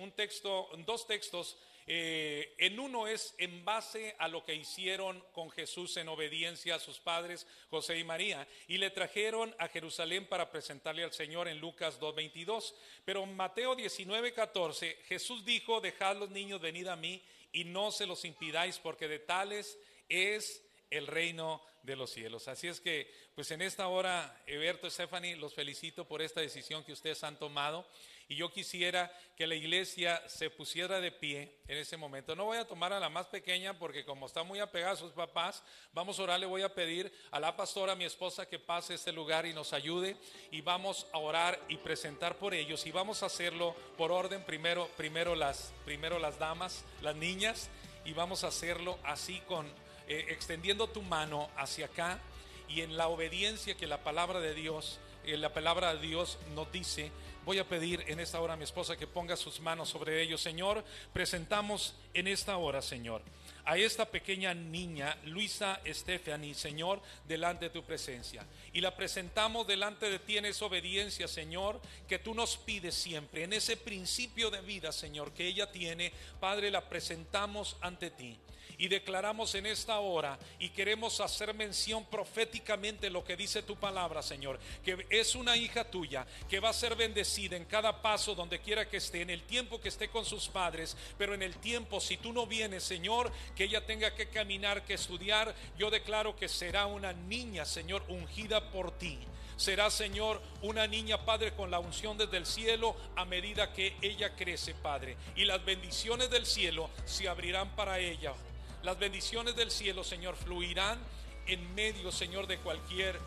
[0.00, 1.56] un texto, dos textos
[1.90, 6.78] eh, en uno es en base a lo que hicieron con Jesús en obediencia a
[6.78, 11.60] sus padres, José y María, y le trajeron a Jerusalén para presentarle al Señor en
[11.60, 12.74] Lucas 2.22.
[13.06, 18.04] Pero en Mateo 19.14 Jesús dijo, dejad los niños, venid a mí y no se
[18.04, 19.78] los impidáis, porque de tales
[20.10, 22.48] es el reino de los cielos.
[22.48, 26.92] Así es que, pues en esta hora, Eberto, Stephanie, los felicito por esta decisión que
[26.92, 27.86] ustedes han tomado.
[28.28, 32.36] Y yo quisiera que la iglesia se pusiera de pie en ese momento.
[32.36, 35.12] No voy a tomar a la más pequeña porque como está muy apegada a sus
[35.12, 35.62] papás,
[35.94, 39.12] vamos a orar, le voy a pedir a la pastora, mi esposa, que pase este
[39.12, 40.16] lugar y nos ayude.
[40.50, 42.84] Y vamos a orar y presentar por ellos.
[42.84, 47.70] Y vamos a hacerlo por orden, primero, primero, las, primero las damas, las niñas.
[48.04, 49.66] Y vamos a hacerlo así con,
[50.06, 52.20] eh, extendiendo tu mano hacia acá
[52.68, 56.70] y en la obediencia que la palabra de Dios, eh, la palabra de Dios nos
[56.70, 57.10] dice,
[57.48, 60.38] voy a pedir en esta hora a mi esposa que ponga sus manos sobre ellos.
[60.38, 60.84] Señor,
[61.14, 63.22] presentamos en esta hora, Señor,
[63.64, 68.44] a esta pequeña niña, Luisa Stephanie, Señor, delante de tu presencia.
[68.74, 73.44] Y la presentamos delante de ti en esa obediencia, Señor, que tú nos pides siempre,
[73.44, 76.12] en ese principio de vida, Señor, que ella tiene.
[76.40, 78.38] Padre, la presentamos ante ti
[78.78, 84.22] y declaramos en esta hora y queremos hacer mención proféticamente lo que dice tu palabra,
[84.22, 88.60] Señor, que es una hija tuya que va a ser bendecida en cada paso donde
[88.60, 92.00] quiera que esté, en el tiempo que esté con sus padres, pero en el tiempo,
[92.00, 96.48] si tú no vienes, Señor, que ella tenga que caminar, que estudiar, yo declaro que
[96.48, 99.18] será una niña, Señor, ungida por ti.
[99.56, 104.36] Será, Señor, una niña, Padre, con la unción desde el cielo a medida que ella
[104.36, 105.16] crece, Padre.
[105.34, 108.34] Y las bendiciones del cielo se abrirán para ella.
[108.82, 110.98] Las bendiciones del cielo, Señor, fluirán
[111.46, 113.18] en medio, Señor, de cualquier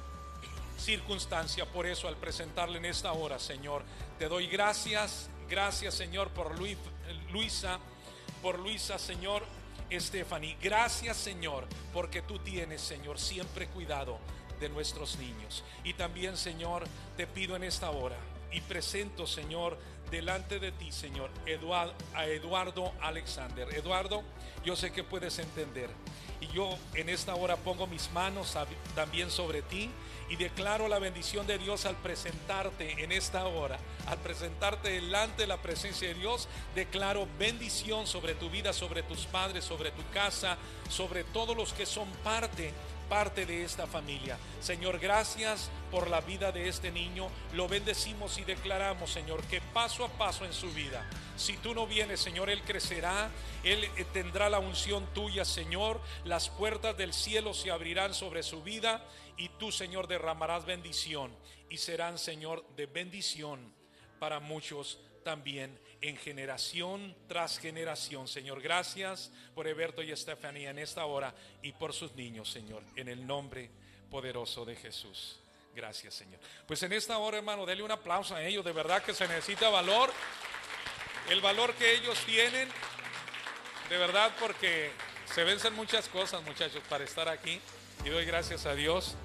[0.77, 1.65] circunstancia.
[1.65, 3.83] Por eso, al presentarle en esta hora, Señor,
[4.17, 5.29] te doy gracias.
[5.49, 6.77] Gracias, Señor, por Luis-
[7.31, 7.79] Luisa,
[8.41, 9.43] por Luisa, Señor,
[9.91, 10.57] Stephanie.
[10.61, 14.17] Gracias, Señor, porque tú tienes, Señor, siempre cuidado
[14.61, 15.63] de nuestros niños.
[15.83, 16.85] Y también, Señor,
[17.17, 18.15] te pido en esta hora
[18.53, 19.77] y presento, Señor,
[20.11, 21.31] delante de ti, Señor,
[22.13, 23.73] a Eduardo Alexander.
[23.73, 24.23] Eduardo,
[24.63, 25.89] yo sé que puedes entender.
[26.41, 28.57] Y yo en esta hora pongo mis manos
[28.95, 29.89] también sobre ti
[30.27, 33.77] y declaro la bendición de Dios al presentarte en esta hora,
[34.07, 39.27] al presentarte delante de la presencia de Dios, declaro bendición sobre tu vida, sobre tus
[39.27, 40.57] padres, sobre tu casa,
[40.89, 42.73] sobre todos los que son parte
[43.11, 44.37] parte de esta familia.
[44.61, 47.27] Señor, gracias por la vida de este niño.
[47.53, 51.05] Lo bendecimos y declaramos, Señor, que paso a paso en su vida,
[51.35, 53.29] si tú no vienes, Señor, Él crecerá,
[53.65, 55.99] Él eh, tendrá la unción tuya, Señor.
[56.23, 59.05] Las puertas del cielo se abrirán sobre su vida
[59.35, 61.35] y tú, Señor, derramarás bendición
[61.69, 63.75] y serán, Señor, de bendición
[64.19, 68.27] para muchos también en generación tras generación.
[68.27, 73.07] Señor, gracias por Eberto y Estefanía en esta hora y por sus niños, Señor, en
[73.07, 73.69] el nombre
[74.09, 75.39] poderoso de Jesús.
[75.73, 76.39] Gracias, Señor.
[76.67, 78.65] Pues en esta hora, hermano, dele un aplauso a ellos.
[78.65, 80.11] De verdad que se necesita valor.
[81.29, 82.67] El valor que ellos tienen.
[83.89, 84.91] De verdad, porque
[85.33, 87.61] se vencen muchas cosas, muchachos, para estar aquí.
[88.03, 89.15] Y doy gracias a Dios.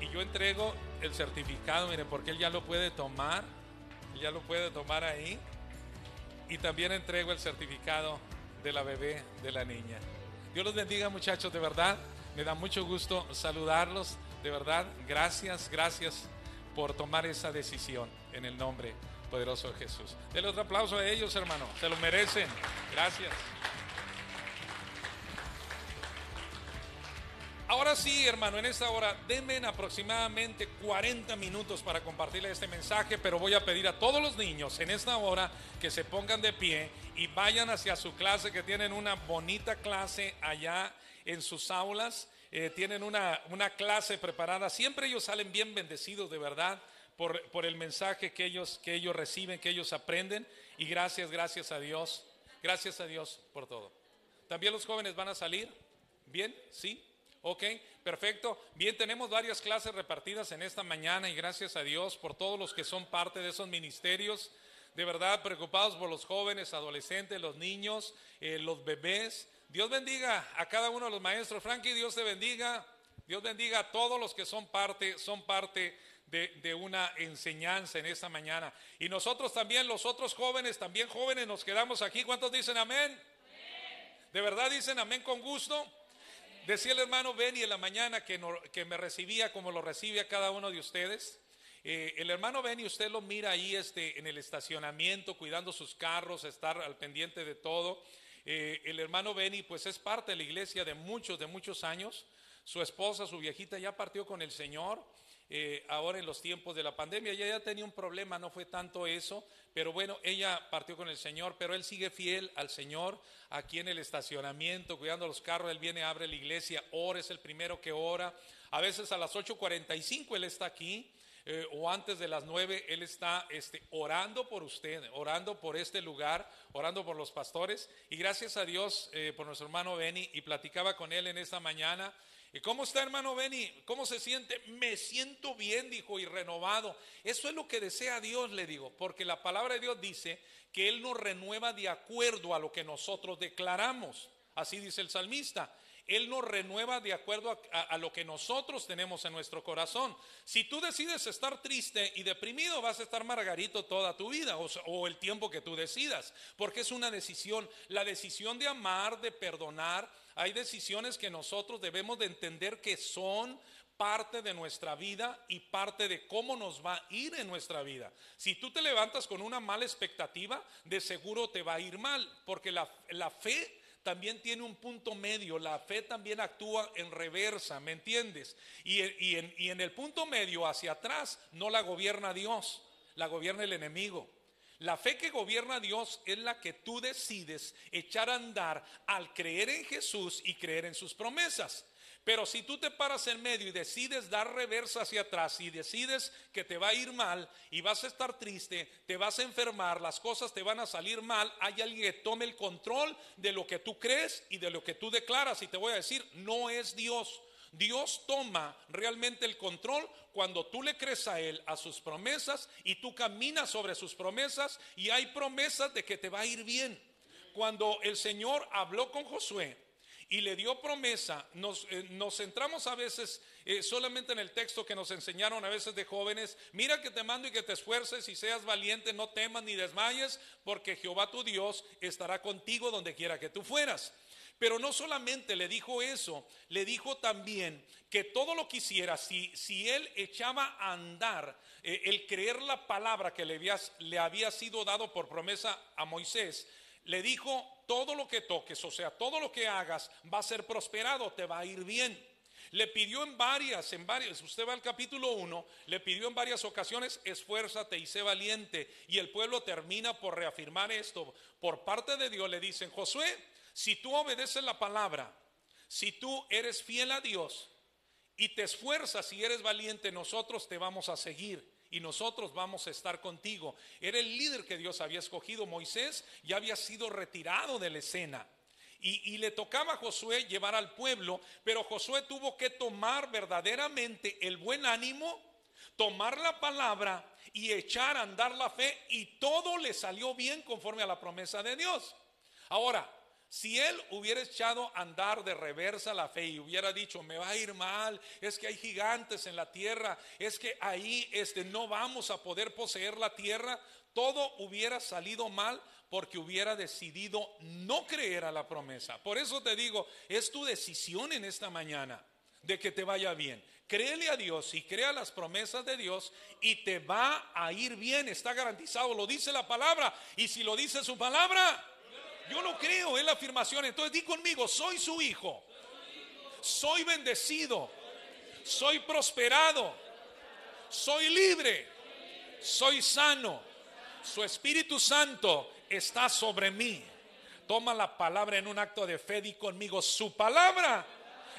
[0.00, 3.42] Y yo entrego el certificado, miren, porque él ya lo puede tomar.
[4.14, 5.40] Él ya lo puede tomar ahí.
[6.48, 8.18] Y también entrego el certificado
[8.62, 9.98] de la bebé, de la niña.
[10.52, 11.96] Dios los bendiga, muchachos, de verdad.
[12.36, 14.16] Me da mucho gusto saludarlos.
[14.42, 16.28] De verdad, gracias, gracias
[16.74, 18.94] por tomar esa decisión en el nombre
[19.30, 20.16] poderoso de Jesús.
[20.32, 21.66] Denle otro aplauso a ellos, hermano.
[21.80, 22.46] Se lo merecen.
[22.92, 23.32] Gracias.
[27.74, 33.36] Ahora sí, hermano, en esta hora, denme aproximadamente 40 minutos para compartirle este mensaje, pero
[33.36, 36.88] voy a pedir a todos los niños en esta hora que se pongan de pie
[37.16, 40.94] y vayan hacia su clase, que tienen una bonita clase allá
[41.24, 44.70] en sus aulas, eh, tienen una, una clase preparada.
[44.70, 46.80] Siempre ellos salen bien bendecidos, de verdad,
[47.16, 50.46] por, por el mensaje que ellos, que ellos reciben, que ellos aprenden.
[50.78, 52.24] Y gracias, gracias a Dios.
[52.62, 53.90] Gracias a Dios por todo.
[54.46, 55.68] También los jóvenes van a salir.
[56.26, 56.54] ¿Bien?
[56.70, 57.04] ¿Sí?
[57.46, 57.62] Ok,
[58.02, 58.58] perfecto.
[58.74, 62.72] Bien, tenemos varias clases repartidas en esta mañana y gracias a Dios por todos los
[62.72, 64.50] que son parte de esos ministerios.
[64.94, 69.46] De verdad, preocupados por los jóvenes, adolescentes, los niños, eh, los bebés.
[69.68, 71.62] Dios bendiga a cada uno de los maestros.
[71.62, 72.82] Frankie, Dios te bendiga.
[73.26, 78.06] Dios bendiga a todos los que son parte, son parte de, de una enseñanza en
[78.06, 78.72] esta mañana.
[78.98, 82.24] Y nosotros también, los otros jóvenes, también jóvenes, nos quedamos aquí.
[82.24, 83.20] ¿Cuántos dicen amén?
[84.32, 85.86] ¿De verdad dicen amén con gusto?
[86.66, 88.38] Decía el hermano Benny en la mañana que,
[88.86, 91.38] me recibía como lo recibe a cada uno de ustedes.
[91.84, 96.44] Eh, el hermano Benny, usted lo mira ahí este, en el estacionamiento, cuidando sus carros,
[96.44, 98.02] estar al pendiente de todo.
[98.46, 102.24] Eh, el hermano Benny, pues es parte de la iglesia de muchos, de muchos años.
[102.64, 105.04] Su esposa, su viejita, ya partió con el Señor.
[105.56, 108.64] Eh, ahora en los tiempos de la pandemia, ella ya tenía un problema, no fue
[108.64, 113.20] tanto eso, pero bueno, ella partió con el Señor, pero él sigue fiel al Señor
[113.50, 117.38] aquí en el estacionamiento, cuidando los carros, él viene, abre la iglesia, ora, es el
[117.38, 118.34] primero que ora.
[118.72, 121.08] A veces a las 8.45 él está aquí,
[121.46, 126.02] eh, o antes de las 9 él está este, orando por usted, orando por este
[126.02, 127.88] lugar, orando por los pastores.
[128.10, 131.60] Y gracias a Dios eh, por nuestro hermano Benny, y platicaba con él en esta
[131.60, 132.12] mañana.
[132.54, 133.82] ¿Y cómo está hermano Benny?
[133.84, 134.60] ¿Cómo se siente?
[134.68, 136.96] Me siento bien, dijo, y renovado.
[137.24, 140.40] Eso es lo que desea Dios, le digo, porque la palabra de Dios dice
[140.72, 144.30] que Él nos renueva de acuerdo a lo que nosotros declaramos.
[144.54, 145.76] Así dice el salmista.
[146.06, 150.16] Él nos renueva de acuerdo a, lo que nosotros tenemos en nuestro corazón.
[150.44, 154.68] Si tú decides estar triste y deprimido, vas a estar margarito toda tu vida o,
[154.86, 157.68] o el tiempo que tú decidas, porque es una decisión.
[157.88, 163.58] La decisión de amar, de perdonar, hay decisiones que nosotros debemos de entender que son
[163.96, 168.12] parte de nuestra vida y parte de cómo nos va a ir en nuestra vida.
[168.36, 172.28] Si tú te levantas con una mala expectativa, de seguro te va a ir mal,
[172.44, 177.80] porque la, la fe también tiene un punto medio, la fe también actúa en reversa,
[177.80, 178.56] ¿me entiendes?
[178.82, 182.82] Y, y en, y en el punto medio hacia atrás no la gobierna Dios,
[183.14, 184.28] la gobierna el enemigo.
[184.78, 189.32] La fe que gobierna a Dios es la que tú decides echar a andar al
[189.32, 191.84] creer en Jesús y creer en sus promesas.
[192.24, 196.32] Pero si tú te paras en medio y decides dar reversa hacia atrás y decides
[196.54, 200.00] que te va a ir mal y vas a estar triste, te vas a enfermar,
[200.00, 203.66] las cosas te van a salir mal, hay alguien que tome el control de lo
[203.66, 205.60] que tú crees y de lo que tú declaras.
[205.60, 207.42] Y te voy a decir, no es Dios.
[207.76, 212.96] Dios toma realmente el control cuando tú le crees a Él, a sus promesas, y
[212.96, 217.00] tú caminas sobre sus promesas y hay promesas de que te va a ir bien.
[217.52, 219.84] Cuando el Señor habló con Josué
[220.28, 221.46] y le dio promesa.
[221.54, 225.68] Nos, eh, nos centramos a veces eh, solamente en el texto que nos enseñaron a
[225.68, 226.56] veces de jóvenes.
[226.72, 230.40] Mira que te mando y que te esfuerces y seas valiente, no temas ni desmayes,
[230.64, 234.12] porque Jehová tu Dios estará contigo donde quiera que tú fueras.
[234.58, 239.54] Pero no solamente le dijo eso, le dijo también que todo lo que hiciera, si,
[239.56, 244.50] si él echaba a andar eh, el creer la palabra que le había, le había
[244.50, 246.68] sido dado por promesa a Moisés,
[247.04, 250.64] le dijo, todo lo que toques, o sea, todo lo que hagas va a ser
[250.66, 252.18] prosperado, te va a ir bien.
[252.70, 256.64] Le pidió en varias, en varias, usted va al capítulo 1, le pidió en varias
[256.64, 258.90] ocasiones, esfuérzate y sé valiente.
[259.06, 261.34] Y el pueblo termina por reafirmar esto.
[261.60, 263.38] Por parte de Dios le dicen, Josué,
[263.74, 265.36] si tú obedeces la palabra,
[265.88, 267.68] si tú eres fiel a Dios
[268.36, 272.90] y te esfuerzas y eres valiente, nosotros te vamos a seguir y nosotros vamos a
[272.90, 273.74] estar contigo.
[274.00, 275.66] Era el líder que Dios había escogido.
[275.66, 278.46] Moisés ya había sido retirado de la escena.
[279.00, 284.56] Y, le tocaba a Josué llevar al pueblo, pero Josué tuvo que tomar verdaderamente el
[284.56, 285.42] buen ánimo,
[285.94, 287.22] tomar la palabra
[287.52, 291.62] y echar a andar la fe y todo le salió bien conforme a la promesa
[291.62, 292.16] de Dios.
[292.70, 293.06] Ahora,
[293.54, 297.50] si él hubiera echado a andar de reversa la fe y hubiera dicho, me va
[297.50, 301.86] a ir mal, es que hay gigantes en la tierra, es que ahí este, no
[301.86, 303.78] vamos a poder poseer la tierra,
[304.12, 309.22] todo hubiera salido mal porque hubiera decidido no creer a la promesa.
[309.22, 312.20] Por eso te digo, es tu decisión en esta mañana
[312.60, 313.64] de que te vaya bien.
[313.86, 318.28] Créele a Dios y crea las promesas de Dios y te va a ir bien,
[318.28, 320.12] está garantizado, lo dice la palabra.
[320.34, 321.93] Y si lo dice su palabra,
[322.50, 323.84] yo lo creo, es la afirmación.
[323.84, 325.62] Entonces di conmigo, soy su hijo.
[326.60, 327.90] Soy bendecido.
[328.64, 329.94] Soy prosperado.
[330.88, 331.86] Soy libre.
[332.60, 333.60] Soy sano.
[334.22, 337.02] Su Espíritu Santo está sobre mí.
[337.66, 339.40] Toma la palabra en un acto de fe.
[339.40, 341.04] Di conmigo, su palabra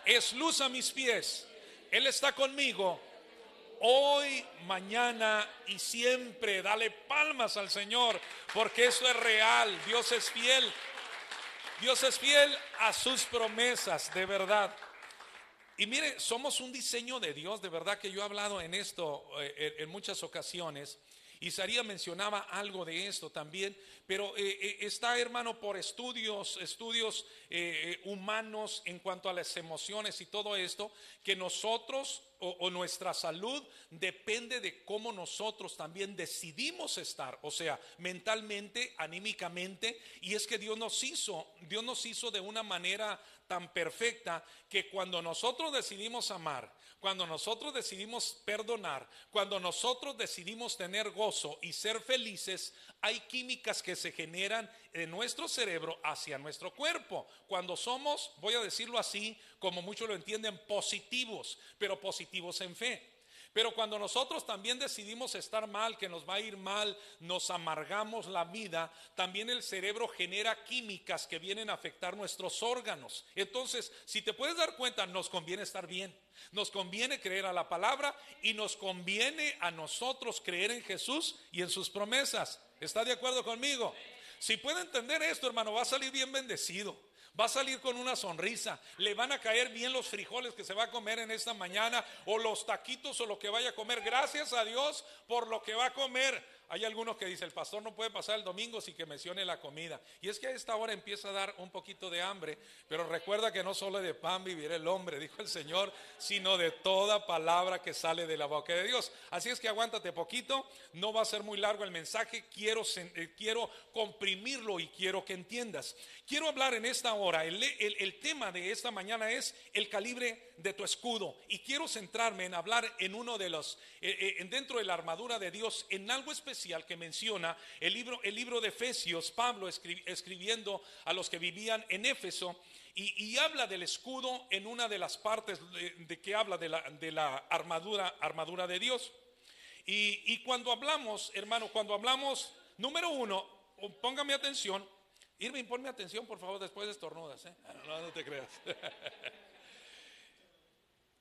[0.06, 1.48] es luz a mis pies.
[1.91, 2.99] Él está conmigo
[3.88, 6.62] hoy, mañana y siempre.
[6.62, 8.20] Dale palmas al Señor,
[8.53, 9.80] porque eso es real.
[9.86, 10.72] Dios es fiel.
[11.80, 14.76] Dios es fiel a sus promesas, de verdad.
[15.78, 19.26] Y mire, somos un diseño de Dios, de verdad que yo he hablado en esto
[19.41, 20.98] eh, en muchas ocasiones.
[21.45, 23.77] Isaías mencionaba algo de esto también,
[24.07, 30.19] pero eh, eh, está, hermano, por estudios, estudios eh, humanos en cuanto a las emociones
[30.22, 30.91] y todo esto,
[31.23, 37.80] que nosotros o, o, nuestra salud depende de cómo nosotros también decidimos estar, o sea,
[37.99, 43.72] mentalmente, anímicamente, y es que Dios nos hizo, Dios nos hizo de una manera tan
[43.73, 51.59] perfecta que cuando nosotros decidimos amar, cuando nosotros decidimos perdonar, cuando nosotros decidimos tener gozo
[51.61, 57.27] y ser felices, hay químicas que se generan en nuestro cerebro hacia nuestro cuerpo.
[57.47, 63.15] Cuando somos, voy a decirlo así, como muchos lo entienden, positivos, pero positivos en fe.
[63.56, 68.27] Pero cuando nosotros también decidimos estar mal, que nos va a ir mal, nos amargamos
[68.27, 73.23] la vida, también el cerebro genera químicas que vienen a afectar nuestros órganos.
[73.34, 76.14] Entonces, si te puedes dar cuenta, nos conviene estar bien.
[76.52, 81.61] Nos conviene creer a la palabra y nos conviene a nosotros creer en Jesús y
[81.61, 82.60] en sus promesas.
[82.82, 83.95] ¿Está de acuerdo conmigo?
[84.38, 86.99] Si puede entender esto, hermano, va a salir bien bendecido
[87.40, 90.74] va a salir con una sonrisa, le van a caer bien los frijoles que se
[90.74, 94.02] va a comer en esta mañana o los taquitos o lo que vaya a comer.
[94.02, 96.44] Gracias a Dios por lo que va a comer.
[96.70, 99.60] Hay algunos que dicen, el pastor no puede pasar el domingo sin que mencione la
[99.60, 100.02] comida.
[100.22, 103.52] Y es que a esta hora empieza a dar un poquito de hambre, pero recuerda
[103.52, 107.82] que no solo de pan vivirá el hombre, dijo el Señor, sino de toda palabra
[107.82, 109.12] que sale de la boca de Dios.
[109.30, 113.34] Así es que aguántate poquito, no va a ser muy largo el mensaje, quiero, eh,
[113.38, 115.96] quiero comprimirlo y quiero que entiendas.
[116.28, 120.55] Quiero hablar en esta hora, el, el, el tema de esta mañana es el calibre
[120.57, 121.38] de tu escudo.
[121.48, 125.40] Y quiero centrarme en hablar en uno de los, eh, eh, dentro de la armadura
[125.40, 130.02] de Dios, en algo especial que menciona el libro, el libro de Efesios, Pablo escri
[130.06, 132.60] escribiendo a los que vivían en Éfeso.
[132.98, 136.82] Y, y, habla del escudo en una de las partes de, que habla de la,
[136.82, 139.11] de la, armadura, armadura de Dios.
[139.86, 143.45] Y, y cuando hablamos, hermano, cuando hablamos, número uno,
[144.02, 144.88] póngame atención,
[145.40, 147.45] Irving, ponme atención, por favor, después de estornudas.
[147.45, 147.53] ¿eh?
[147.86, 148.48] No te creas.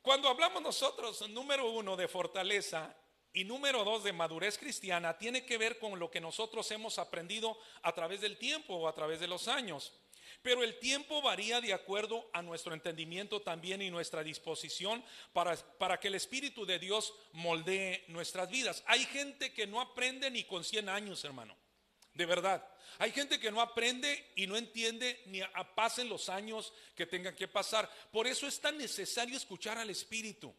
[0.05, 2.95] Cuando hablamos nosotros, número uno, de fortaleza
[3.33, 7.59] y número dos, de madurez cristiana, tiene que ver con lo que nosotros hemos aprendido
[7.81, 9.95] a través del tiempo o a través de los años.
[10.43, 15.03] Pero el tiempo varía de acuerdo a nuestro entendimiento también y nuestra disposición
[15.33, 18.85] para, para, que el Espíritu de Dios moldee nuestras vidas.
[18.87, 21.57] Hay gente que no aprende ni con 100 años, hermano.
[22.15, 22.67] De verdad.
[22.99, 27.35] Hay gente que no aprende y no entiende ni a, pasen los años que tengan
[27.35, 27.91] que pasar.
[28.13, 30.55] Por eso es tan necesario escuchar al Espíritu.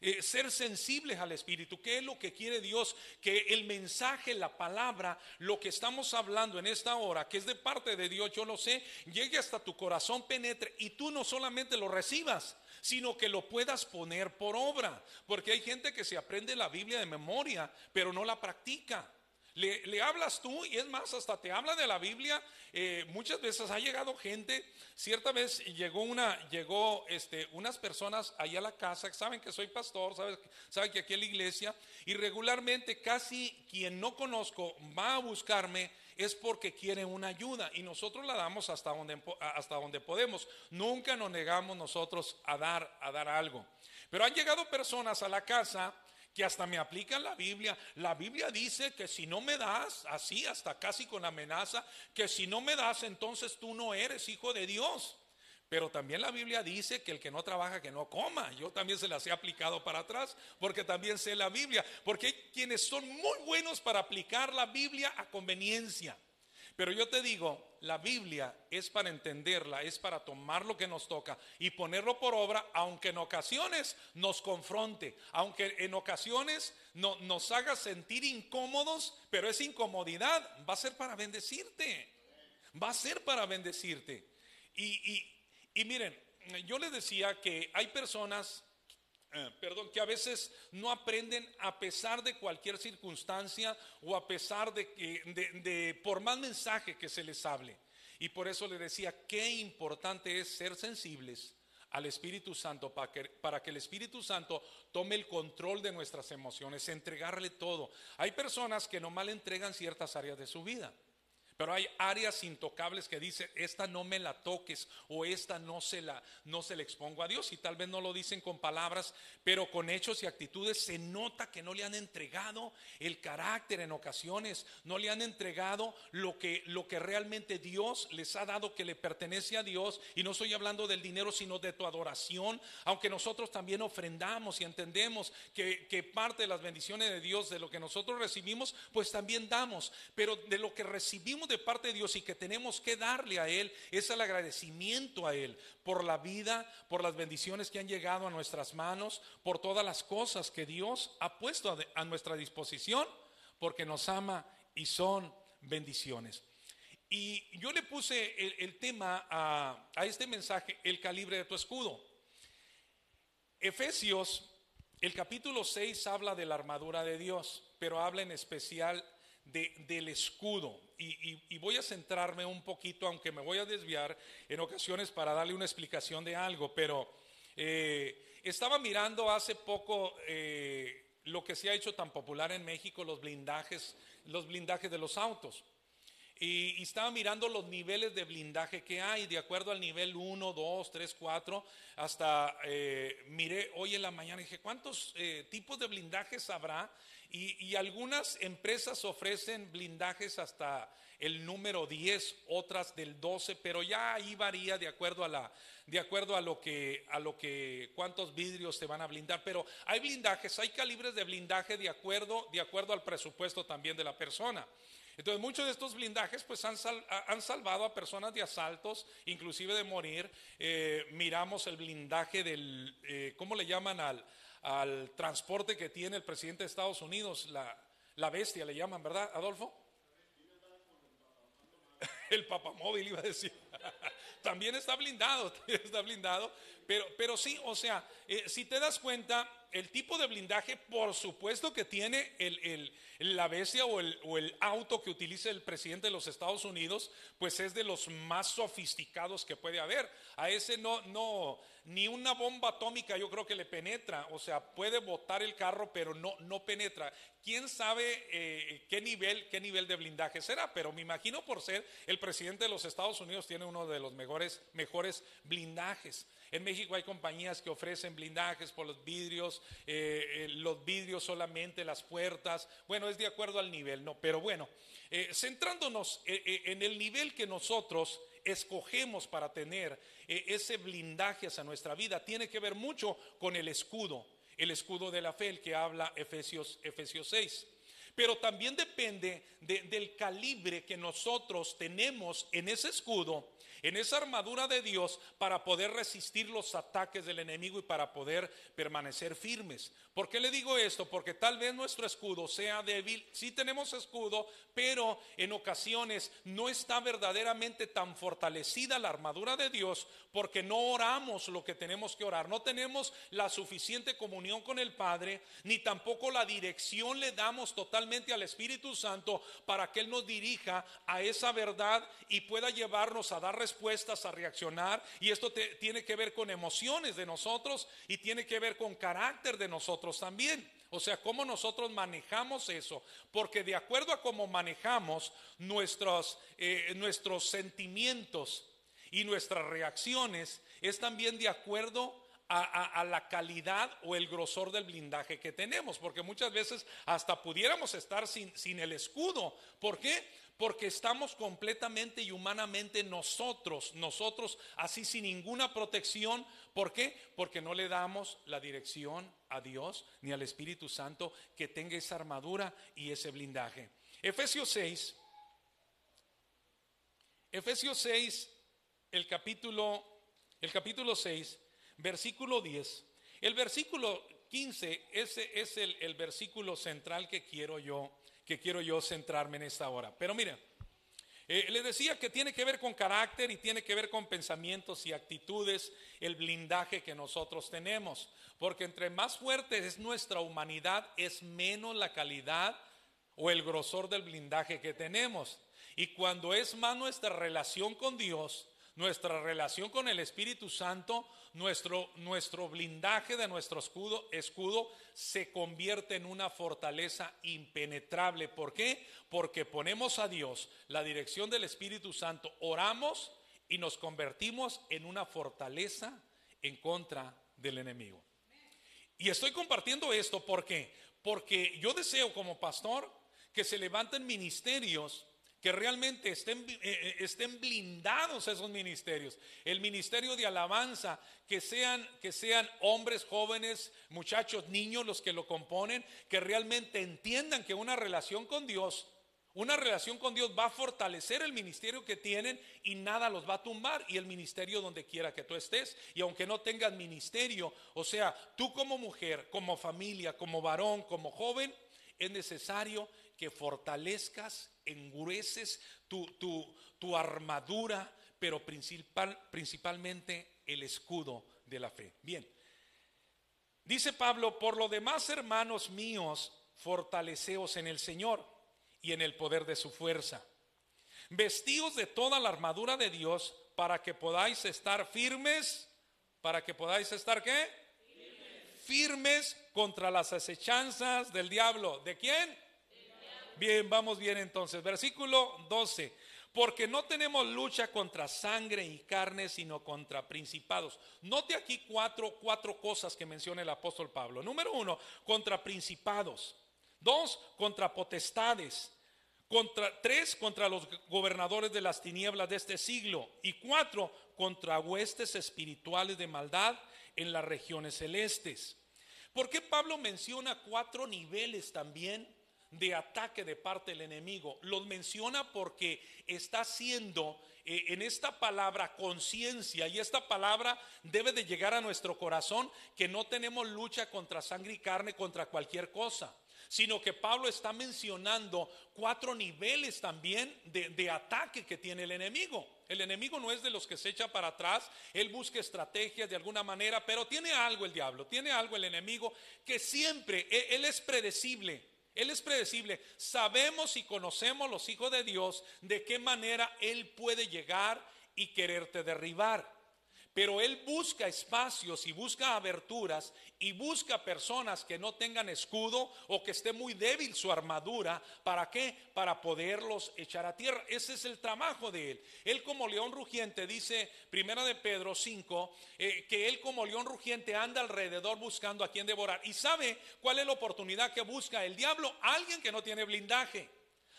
[0.00, 1.80] Eh, ser sensibles al Espíritu.
[1.80, 2.94] ¿Qué es lo que quiere Dios?
[3.20, 7.54] Que el mensaje, la palabra, lo que estamos hablando en esta hora, que es de
[7.54, 11.78] parte de Dios, yo lo sé, llegue hasta tu corazón, penetre y tú no solamente
[11.78, 15.02] lo recibas, sino que lo puedas poner por obra.
[15.26, 19.10] Porque hay gente que se aprende la Biblia de memoria, pero no la practica.
[19.56, 22.42] Le, hablas tú y es más, hasta te habla de la Biblia.
[22.74, 24.62] Eh, muchas veces ha llegado gente,
[24.94, 29.68] cierta vez llegó una, llegó este, unas personas allá a la casa, saben que soy
[29.68, 30.38] pastor, saben,
[30.68, 31.74] saben que aquí en la iglesia,
[32.04, 37.82] y regularmente casi quien no conozco va a buscarme es porque quiere una ayuda y
[37.82, 40.46] nosotros la damos hasta donde, hasta donde podemos.
[40.70, 43.64] Nunca nos negamos nosotros a dar, a dar algo.
[44.10, 45.94] Pero han llegado personas a la casa
[46.36, 47.76] que hasta me aplican la Biblia.
[47.94, 51.82] La Biblia dice que si no me das, así hasta casi con amenaza,
[52.12, 55.16] que si no me das, entonces tú no eres hijo de Dios.
[55.70, 58.52] Pero también la Biblia dice que el que no trabaja, que no coma.
[58.52, 61.84] Yo también se las he aplicado para atrás, porque también sé la Biblia.
[62.04, 66.16] Porque hay quienes son muy buenos para aplicar la Biblia a conveniencia.
[66.76, 71.08] Pero yo te digo, la Biblia es para entenderla, es para tomar lo que nos
[71.08, 77.50] toca y ponerlo por obra, aunque en ocasiones nos confronte, aunque en ocasiones no, nos
[77.50, 82.12] haga sentir incómodos, pero esa incomodidad va a ser para bendecirte,
[82.80, 84.28] va a ser para bendecirte.
[84.74, 86.14] Y, y, y miren,
[86.66, 88.64] yo les decía que hay personas
[89.36, 94.72] eh, perdón, que a veces no aprenden a pesar de cualquier circunstancia o a pesar
[94.72, 95.22] de que,
[95.62, 97.76] de, por más mensaje que se les hable.
[98.18, 101.54] Y por eso le decía, qué importante es ser sensibles
[101.90, 106.30] al Espíritu Santo para que, para que el Espíritu Santo tome el control de nuestras
[106.32, 107.90] emociones, entregarle todo.
[108.16, 110.94] Hay personas que nomás le entregan ciertas áreas de su vida.
[111.56, 116.02] Pero hay áreas intocables que dice, esta no me la toques o esta no se
[116.02, 119.14] la no se le expongo a Dios y tal vez no lo dicen con palabras,
[119.42, 123.92] pero con hechos y actitudes se nota que no le han entregado el carácter en
[123.92, 128.84] ocasiones, no le han entregado lo que lo que realmente Dios les ha dado que
[128.84, 130.00] le pertenece a Dios.
[130.14, 134.64] Y no estoy hablando del dinero sino de tu adoración, aunque nosotros también ofrendamos y
[134.64, 139.10] entendemos que, que parte de las bendiciones de Dios de lo que nosotros recibimos, pues
[139.10, 142.96] también damos, pero de lo que recibimos de parte de Dios y que tenemos que
[142.96, 147.78] darle a Él es el agradecimiento a Él por la vida, por las bendiciones que
[147.78, 152.36] han llegado a nuestras manos, por todas las cosas que Dios ha puesto a, nuestra
[152.36, 153.06] disposición,
[153.58, 155.32] porque nos ama y son
[155.62, 156.42] bendiciones.
[157.08, 161.54] Y yo le puse el, el tema a, a este mensaje, el calibre de tu
[161.54, 162.04] escudo.
[163.60, 164.50] Efesios,
[165.00, 169.04] el capítulo 6 habla de la armadura de Dios, pero habla en especial
[169.46, 170.80] de, del escudo.
[170.98, 174.16] Y, voy a centrarme un poquito, aunque me voy a desviar
[174.48, 177.12] en ocasiones para darle una explicación de algo, pero
[177.56, 183.04] eh, estaba mirando hace poco eh, lo que se ha hecho tan popular en México,
[183.04, 183.96] los blindajes,
[184.26, 185.64] los blindajes de los autos.
[186.38, 190.92] Y, estaba mirando los niveles de blindaje que hay, de acuerdo al nivel 1, 2,
[190.92, 191.64] 3, 4,
[191.96, 195.14] hasta eh, miré hoy en la mañana y dije, ¿cuántos
[195.50, 196.90] tipos de blindajes habrá?
[197.30, 204.34] Y, algunas empresas ofrecen blindajes hasta el número 10, otras del 12, pero ya ahí
[204.34, 205.52] varía de acuerdo a la
[205.86, 209.64] de acuerdo a lo que a lo que cuántos vidrios se van a blindar, pero
[209.86, 214.16] hay blindajes, hay calibres de blindaje de acuerdo de acuerdo al presupuesto también de la
[214.16, 214.66] persona.
[215.16, 219.74] Entonces muchos de estos blindajes pues han, sal, han, salvado a personas de asaltos, inclusive
[219.74, 220.30] de morir.
[220.58, 224.22] Eh, miramos el blindaje del, eh, ¿cómo le llaman al,
[224.66, 227.48] al, transporte que tiene el presidente de Estados Unidos?
[227.50, 229.72] La, bestia le llaman, ¿verdad, Adolfo?
[232.30, 233.52] El papamóvil iba a decir.
[234.42, 236.52] también está blindado, está blindado.
[236.86, 241.14] Pero, pero sí, o sea, eh, si te das cuenta, el tipo de blindaje, por
[241.14, 245.62] supuesto que tiene el, el, la bestia o el, o el, auto que utiliza el
[245.62, 250.08] presidente de los Estados Unidos, pues es de los más sofisticados que puede haber.
[250.36, 254.60] A ese no, no, ni una bomba atómica yo creo que le penetra, o sea,
[254.74, 257.12] puede botar el carro, pero no, no penetra.
[257.44, 260.74] ¿Quién sabe eh, qué nivel, qué nivel de blindaje será?
[260.74, 264.12] Pero me imagino por ser el presidente de los Estados Unidos tiene uno de los
[264.14, 266.26] mejores, mejores blindajes.
[266.50, 271.84] En México hay compañías que ofrecen blindajes por los vidrios, eh, eh, los vidrios solamente,
[271.84, 272.68] las puertas.
[272.88, 274.18] Bueno, es de acuerdo al nivel, ¿no?
[274.20, 274.68] Pero bueno,
[275.32, 282.24] centrándonos en el nivel que nosotros escogemos para tener eh, ese blindaje hacia nuestra vida,
[282.24, 284.24] tiene que ver mucho con el escudo,
[284.56, 287.66] el escudo de la fe, el que habla Efesios, Efesios 6.
[288.14, 293.46] pero también depende de- del calibre que nosotros tenemos en ese escudo,
[293.82, 298.50] en esa armadura de Dios para poder resistir los ataques del enemigo y para poder
[298.74, 299.92] permanecer firmes.
[300.14, 301.08] ¿Por qué le digo esto?
[301.08, 307.00] Porque tal vez nuestro escudo sea débil, sí tenemos escudo, pero en ocasiones no está
[307.00, 310.06] verdaderamente tan fortalecida la armadura de Dios
[310.36, 314.92] porque no oramos lo que tenemos que orar, no tenemos la suficiente comunión con el
[314.92, 320.26] Padre, ni tampoco la dirección le damos totalmente al Espíritu Santo para que Él nos
[320.26, 325.02] dirija a esa verdad y pueda llevarnos a dar respuestas, a reaccionar.
[325.20, 325.50] Y esto
[325.80, 330.20] tiene que ver con emociones de nosotros y tiene que ver con carácter de nosotros
[330.20, 330.70] también.
[330.90, 333.02] O sea, cómo nosotros manejamos eso.
[333.32, 338.66] Porque de acuerdo a cómo manejamos nuestros, eh, nuestros sentimientos
[339.16, 342.14] y nuestras reacciones, es también de acuerdo
[342.48, 347.94] a, la calidad o el grosor del blindaje que tenemos, porque muchas veces hasta pudiéramos
[347.94, 349.56] estar sin, sin el escudo.
[349.80, 350.22] ¿Por qué?
[350.58, 356.46] Porque estamos completamente y humanamente nosotros, nosotros así sin ninguna protección.
[356.74, 357.18] ¿Por qué?
[357.36, 362.16] Porque no le damos la dirección a Dios ni al Espíritu Santo que tenga esa
[362.16, 363.88] armadura y ese blindaje.
[364.20, 365.16] Efesios 6,
[367.50, 368.50] Efesios 6,
[369.12, 370.04] el capítulo,
[370.60, 371.58] el capítulo 6,
[371.98, 373.04] versículo 10.
[373.40, 378.10] El versículo 15, ese es el, el versículo central que quiero yo,
[378.44, 380.16] que quiero yo centrarme en esta hora.
[380.16, 380.58] Pero mira,
[381.48, 385.06] eh, le decía que tiene que ver con carácter y tiene que ver con pensamientos
[385.06, 388.28] y actitudes, el blindaje que nosotros tenemos.
[388.58, 392.76] Porque entre más fuerte es nuestra humanidad, es menos la calidad
[393.36, 395.58] o el grosor del blindaje que tenemos.
[395.94, 402.10] Y cuando es más nuestra relación con Dios, nuestra relación con el Espíritu Santo, nuestro,
[402.16, 408.48] nuestro blindaje de nuestro escudo, escudo se convierte en una fortaleza impenetrable.
[408.48, 409.06] ¿Por qué?
[409.30, 413.32] Porque ponemos a Dios la dirección del Espíritu Santo, oramos
[413.68, 416.20] y nos convertimos en una fortaleza
[416.60, 418.22] en contra del enemigo.
[419.18, 423.12] Y estoy compartiendo esto porque porque yo deseo como pastor
[423.52, 425.26] que se levanten ministerios
[425.66, 429.36] que realmente estén, eh, eh, estén blindados esos ministerios.
[429.64, 431.18] El ministerio de alabanza,
[431.48, 437.64] que sean, que sean hombres, jóvenes, muchachos, niños los que lo componen, que realmente entiendan
[437.64, 439.08] que una relación con Dios,
[439.54, 443.54] una relación con Dios va a fortalecer el ministerio que tienen y nada los va
[443.54, 445.96] a tumbar y el ministerio donde quiera que tú estés.
[446.14, 451.32] Y aunque no tengas ministerio, o sea, tú como mujer, como familia, como varón, como
[451.32, 451.74] joven,
[452.20, 461.80] es necesario que fortalezcas, engrueces tu, tu- tu armadura, pero principal, principalmente el escudo de
[461.80, 462.14] la fe.
[462.22, 462.46] Bien,
[463.84, 468.46] dice Pablo, por lo demás, hermanos míos, fortaleceos en el Señor
[469.02, 470.44] y en el poder de su fuerza.
[471.30, 475.88] Vestíos de toda la armadura de Dios para que podáis estar firmes,
[476.40, 477.68] para que podáis estar qué?
[478.84, 481.98] Firmes contra las acechanzas del diablo.
[482.00, 482.56] ¿De quién?
[483.56, 484.82] Bien, vamos bien entonces.
[484.82, 486.12] Versículo 12.
[486.52, 490.98] Porque no tenemos lucha contra sangre y carne, sino contra principados.
[491.22, 494.42] Note aquí cuatro, cuatro cosas que menciona el apóstol Pablo.
[494.42, 496.54] Número uno, contra principados.
[497.00, 498.92] Dos, contra potestades.
[499.48, 503.28] Contra, tres, contra los gobernadores de las tinieblas de este siglo.
[503.42, 506.78] Y cuatro, contra huestes espirituales de maldad
[507.16, 508.76] en las regiones celestes.
[509.32, 512.35] ¿Por qué Pablo menciona cuatro niveles también
[512.78, 514.58] de ataque de parte del enemigo?
[514.62, 521.44] Los menciona porque está haciendo eh, en esta palabra conciencia y esta palabra debe de
[521.44, 526.34] llegar a nuestro corazón que no tenemos lucha contra sangre y carne, contra cualquier cosa
[526.68, 532.66] sino que Pablo está mencionando cuatro niveles también de, de, ataque que tiene el enemigo.
[532.88, 536.36] El enemigo no es de los que se echa para atrás, él busca estrategias de
[536.36, 539.32] alguna manera, pero tiene algo el diablo, tiene algo el enemigo
[539.64, 541.95] que siempre, él, él es predecible.
[542.16, 543.00] Él es predecible.
[543.16, 549.04] Sabemos y conocemos los hijos de Dios de qué manera Él puede llegar y quererte
[549.04, 549.75] derribar.
[550.36, 556.44] Pero Él busca espacios y busca aberturas y busca personas que no tengan escudo o
[556.44, 558.22] que esté muy débil su armadura.
[558.44, 558.94] ¿Para qué?
[559.14, 560.84] Para poderlos echar a tierra.
[560.88, 562.20] Ese es el trabajo de Él.
[562.44, 567.54] Él como león rugiente, dice Primera de Pedro 5, eh, que Él como león rugiente
[567.54, 569.40] anda alrededor buscando a quien devorar.
[569.44, 572.14] Y sabe cuál es la oportunidad que busca el diablo.
[572.20, 573.70] Alguien que no tiene blindaje.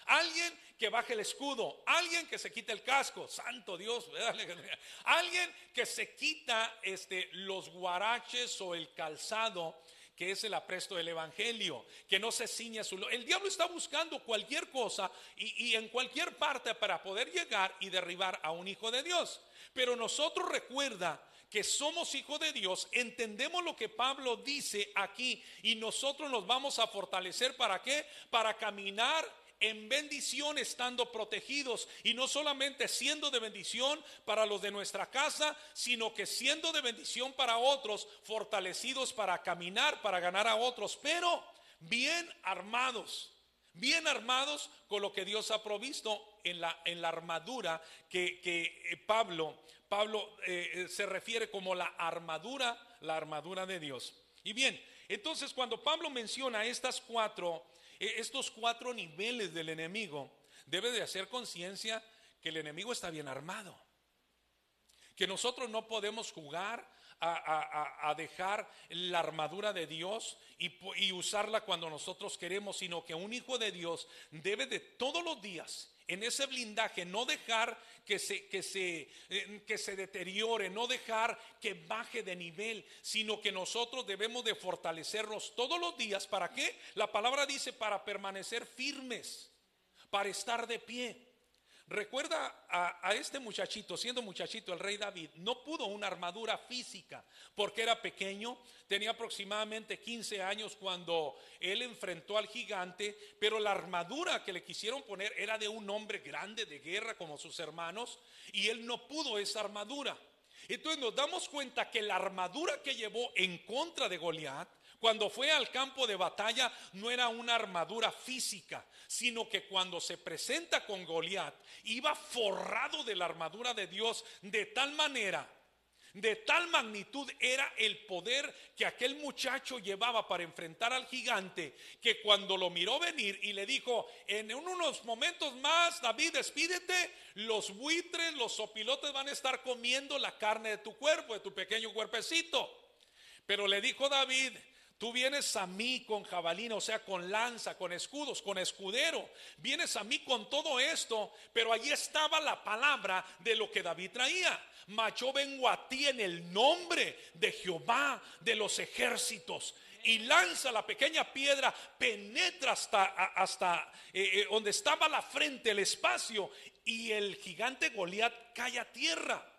[0.08, 4.10] Alguien que baje el escudo, alguien que se quite el casco, santo Dios,
[5.06, 9.76] alguien que se quita este, los guaraches o el calzado
[10.16, 12.96] que es el apresto del Evangelio, que no se ciña su...
[13.12, 17.92] El diablo está buscando cualquier cosa y, y en cualquier parte para poder llegar y
[17.92, 19.40] derribar a un hijo de Dios.
[19.74, 25.76] Pero nosotros recuerda que somos hijos de Dios, entendemos lo que Pablo dice aquí y
[25.76, 28.04] nosotros nos vamos a fortalecer para qué?
[28.32, 29.24] Para caminar
[29.60, 35.58] en bendición estando protegidos y no solamente siendo de bendición para los de nuestra casa,
[35.74, 41.44] sino que siendo de bendición para otros, fortalecidos para caminar, para ganar a otros, pero
[41.80, 43.32] bien armados,
[43.74, 48.82] bien armados con lo que Dios ha provisto en la, en la armadura que, que,
[48.90, 49.58] eh, Pablo,
[49.88, 54.14] Pablo eh, eh, se refiere como la armadura, la armadura de Dios.
[54.44, 57.66] Y bien, entonces cuando Pablo menciona estas cuatro,
[58.00, 60.32] estos cuatro niveles del enemigo,
[60.66, 62.04] debe de hacer conciencia
[62.42, 63.78] que el enemigo está bien armado.
[65.16, 66.88] Que nosotros no podemos jugar
[67.20, 73.58] a, dejar la armadura de Dios y usarla cuando nosotros queremos, sino que un hijo
[73.58, 78.64] de Dios debe de todos los días en ese blindaje no dejar que se, que
[78.64, 84.46] se, eh, que se deteriore, no dejar que baje de nivel, sino que nosotros debemos
[84.46, 86.26] de fortalecernos todos los días.
[86.26, 86.80] ¿Para qué?
[86.96, 89.52] La palabra dice para permanecer firmes,
[90.10, 91.27] para estar de pie.
[91.90, 97.24] Recuerda a, este muchachito, siendo muchachito el rey David, no pudo una armadura física
[97.56, 98.58] porque era pequeño,
[98.90, 105.02] tenía aproximadamente 15 años cuando él enfrentó al gigante, pero la armadura que le quisieron
[105.04, 108.20] poner era de un hombre grande de guerra como sus hermanos
[108.52, 110.18] y él no pudo esa armadura.
[110.68, 114.68] Entonces nos damos cuenta que la armadura que llevó en contra de Goliat,
[115.00, 120.18] cuando fue al campo de batalla, no era una armadura física, sino que cuando se
[120.18, 121.54] presenta con Goliat,
[121.84, 125.48] iba forrado de la armadura de Dios de tal manera,
[126.14, 132.22] de tal magnitud era el poder que aquel muchacho llevaba para enfrentar al gigante, que
[132.22, 138.34] cuando lo miró venir y le dijo, en unos momentos más, David, despídete, los buitres,
[138.34, 142.68] los sopilotes van a estar comiendo la carne de tu cuerpo, de tu pequeño cuerpecito.
[143.46, 144.54] Pero le dijo David,
[144.98, 149.30] tú vienes a mí con jabalina, o sea, con lanza, con escudos, con escudero.
[149.58, 154.12] Vienes a mí con todo esto, pero allí estaba la palabra de lo que David
[154.12, 154.60] traía.
[154.88, 159.76] Mas yo vengo a ti en el nombre de Jehová de los ejércitos.
[160.04, 165.80] Y lanza la pequeña piedra, penetra hasta, hasta eh, eh, donde estaba la frente, el
[165.80, 166.50] espacio,
[166.86, 169.57] y el gigante Goliat cae a tierra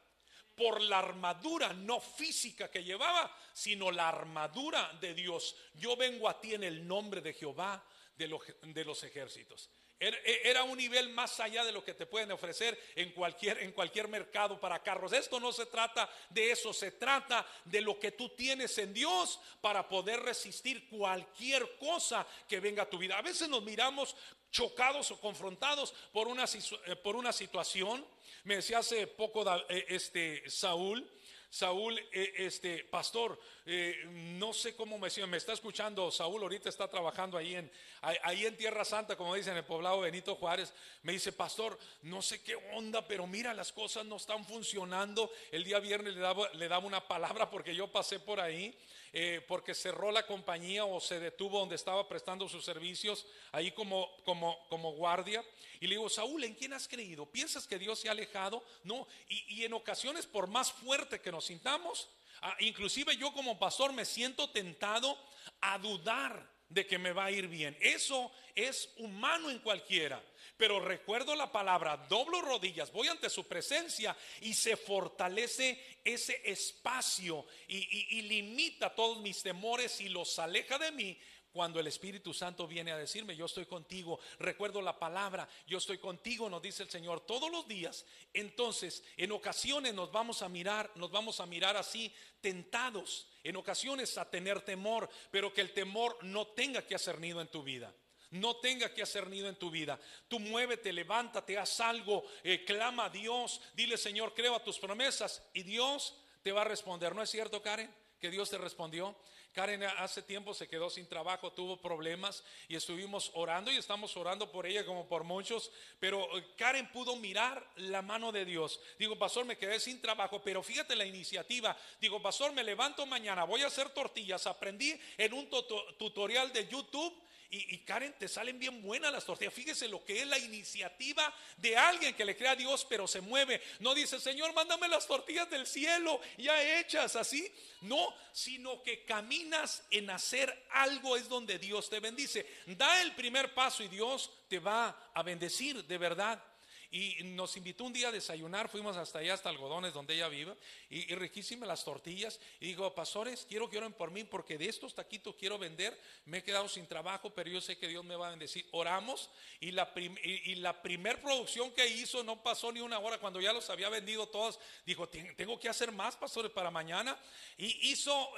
[0.58, 5.56] por la armadura no física que llevaba, sino la armadura de Dios.
[5.74, 7.82] Yo vengo a ti en el nombre de Jehová
[8.16, 9.70] de los, de los ejércitos.
[10.00, 14.06] Era, un nivel más allá de lo que te pueden ofrecer en cualquier, en cualquier
[14.06, 15.12] mercado para carros.
[15.12, 19.40] Esto no se trata de eso, se trata de lo que tú tienes en Dios
[19.60, 23.18] para poder resistir cualquier cosa que venga a tu vida.
[23.18, 24.14] A veces nos miramos
[24.52, 28.06] chocados o confrontados por una, eh, por una situación.
[28.44, 31.08] Me decía hace poco eh, este Saúl,
[31.50, 34.04] Saúl, eh, este pastor, eh,
[34.38, 36.10] no sé cómo me, me está escuchando.
[36.10, 37.70] Saúl ahorita está trabajando ahí en,
[38.02, 40.72] en Tierra Santa, como dicen en el poblado Benito Juárez.
[41.02, 45.32] Me dice, pastor, no sé qué onda, pero mira, las cosas no están funcionando.
[45.50, 48.78] El día viernes le daba, le daba una palabra porque yo pasé por ahí,
[49.12, 54.10] eh, porque cerró la compañía o se detuvo donde estaba prestando sus servicios, ahí como,
[54.24, 55.44] como, como guardia.
[55.80, 57.26] Y le digo, Saúl, ¿en quién has creído?
[57.26, 58.62] ¿Piensas que Dios se ha alejado?
[58.84, 62.08] No, y, y en ocasiones por más fuerte que nos sintamos,
[62.42, 65.16] ah, inclusive yo como pastor me siento tentado
[65.60, 67.76] a dudar de que me va a ir bien.
[67.80, 70.22] Eso es humano en cualquiera.
[70.58, 77.46] Pero recuerdo la palabra, doblo rodillas, voy ante su presencia y se fortalece ese espacio
[77.68, 81.16] y, limita todos mis temores y los aleja de mí
[81.52, 85.98] cuando el Espíritu Santo viene a decirme, yo estoy contigo, recuerdo la palabra, yo estoy
[85.98, 88.04] contigo, nos dice el Señor todos los días.
[88.34, 94.18] Entonces, en ocasiones nos vamos a mirar, nos vamos a mirar así tentados, en ocasiones
[94.18, 97.94] a tener temor, pero que el temor no tenga que hacer nido en tu vida.
[98.30, 99.98] No tenga que hacer nido en tu vida.
[100.28, 105.42] Tú muévete, levántate, haz algo, eh, clama a Dios, dile Señor, creo a tus promesas
[105.54, 107.14] y Dios te va a responder.
[107.14, 107.90] ¿No es cierto, Karen?
[108.20, 109.16] Que Dios te respondió.
[109.54, 114.52] Karen hace tiempo se quedó sin trabajo, tuvo problemas y estuvimos orando y estamos orando
[114.52, 118.78] por ella como por muchos, pero eh, Karen pudo mirar la mano de Dios.
[118.98, 121.76] Digo, pastor, me quedé sin trabajo, pero fíjate la iniciativa.
[122.00, 124.46] Digo, pastor, me levanto mañana, voy a hacer tortillas.
[124.46, 129.54] Aprendí en un tuto- tutorial de YouTube Y, Karen, te salen bien buenas las tortillas.
[129.54, 133.22] Fíjese lo que es la iniciativa de alguien que le crea a Dios, pero se
[133.22, 133.62] mueve.
[133.80, 137.50] No dice, Señor, mándame las tortillas del cielo ya hechas así.
[137.80, 142.46] No, sino que caminas en hacer algo es donde Dios te bendice.
[142.66, 146.42] Da el primer paso y Dios te va a bendecir de verdad.
[146.90, 150.54] Y nos invitó un día a desayunar, fuimos hasta allá, hasta Algodones, donde ella vive,
[150.88, 152.40] y, y riquísimas las tortillas.
[152.60, 156.00] Y digo, pastores, quiero que oren por mí, porque de estos taquitos quiero vender.
[156.24, 158.66] Me he quedado sin trabajo, pero yo sé que Dios me va a bendecir.
[158.72, 159.28] Oramos,
[159.60, 163.38] y la, prim- y, la primer producción que hizo no pasó ni una hora, cuando
[163.40, 167.18] ya los había vendido todos, dijo, "Ten- tengo que hacer más, pastores, para mañana.
[167.58, 168.30] Y hizo,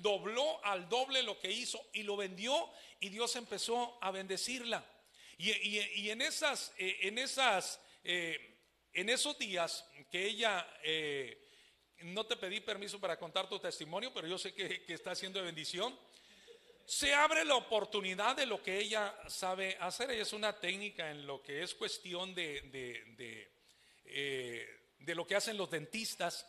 [0.00, 2.70] dobló al doble lo que hizo, y lo vendió,
[3.00, 4.84] y Dios empezó a bendecirla.
[5.38, 8.58] Y, en esas, eh, en esas, eh,
[8.92, 11.40] en esos días que ella, eh,
[12.02, 15.46] no te pedí permiso para contar tu testimonio, pero yo sé que, está haciendo de
[15.46, 15.98] bendición.
[16.86, 20.10] Se abre la oportunidad de lo que ella sabe hacer.
[20.10, 22.60] Ella es una técnica en lo que es cuestión de,
[25.00, 26.46] de, lo que hacen los dentistas.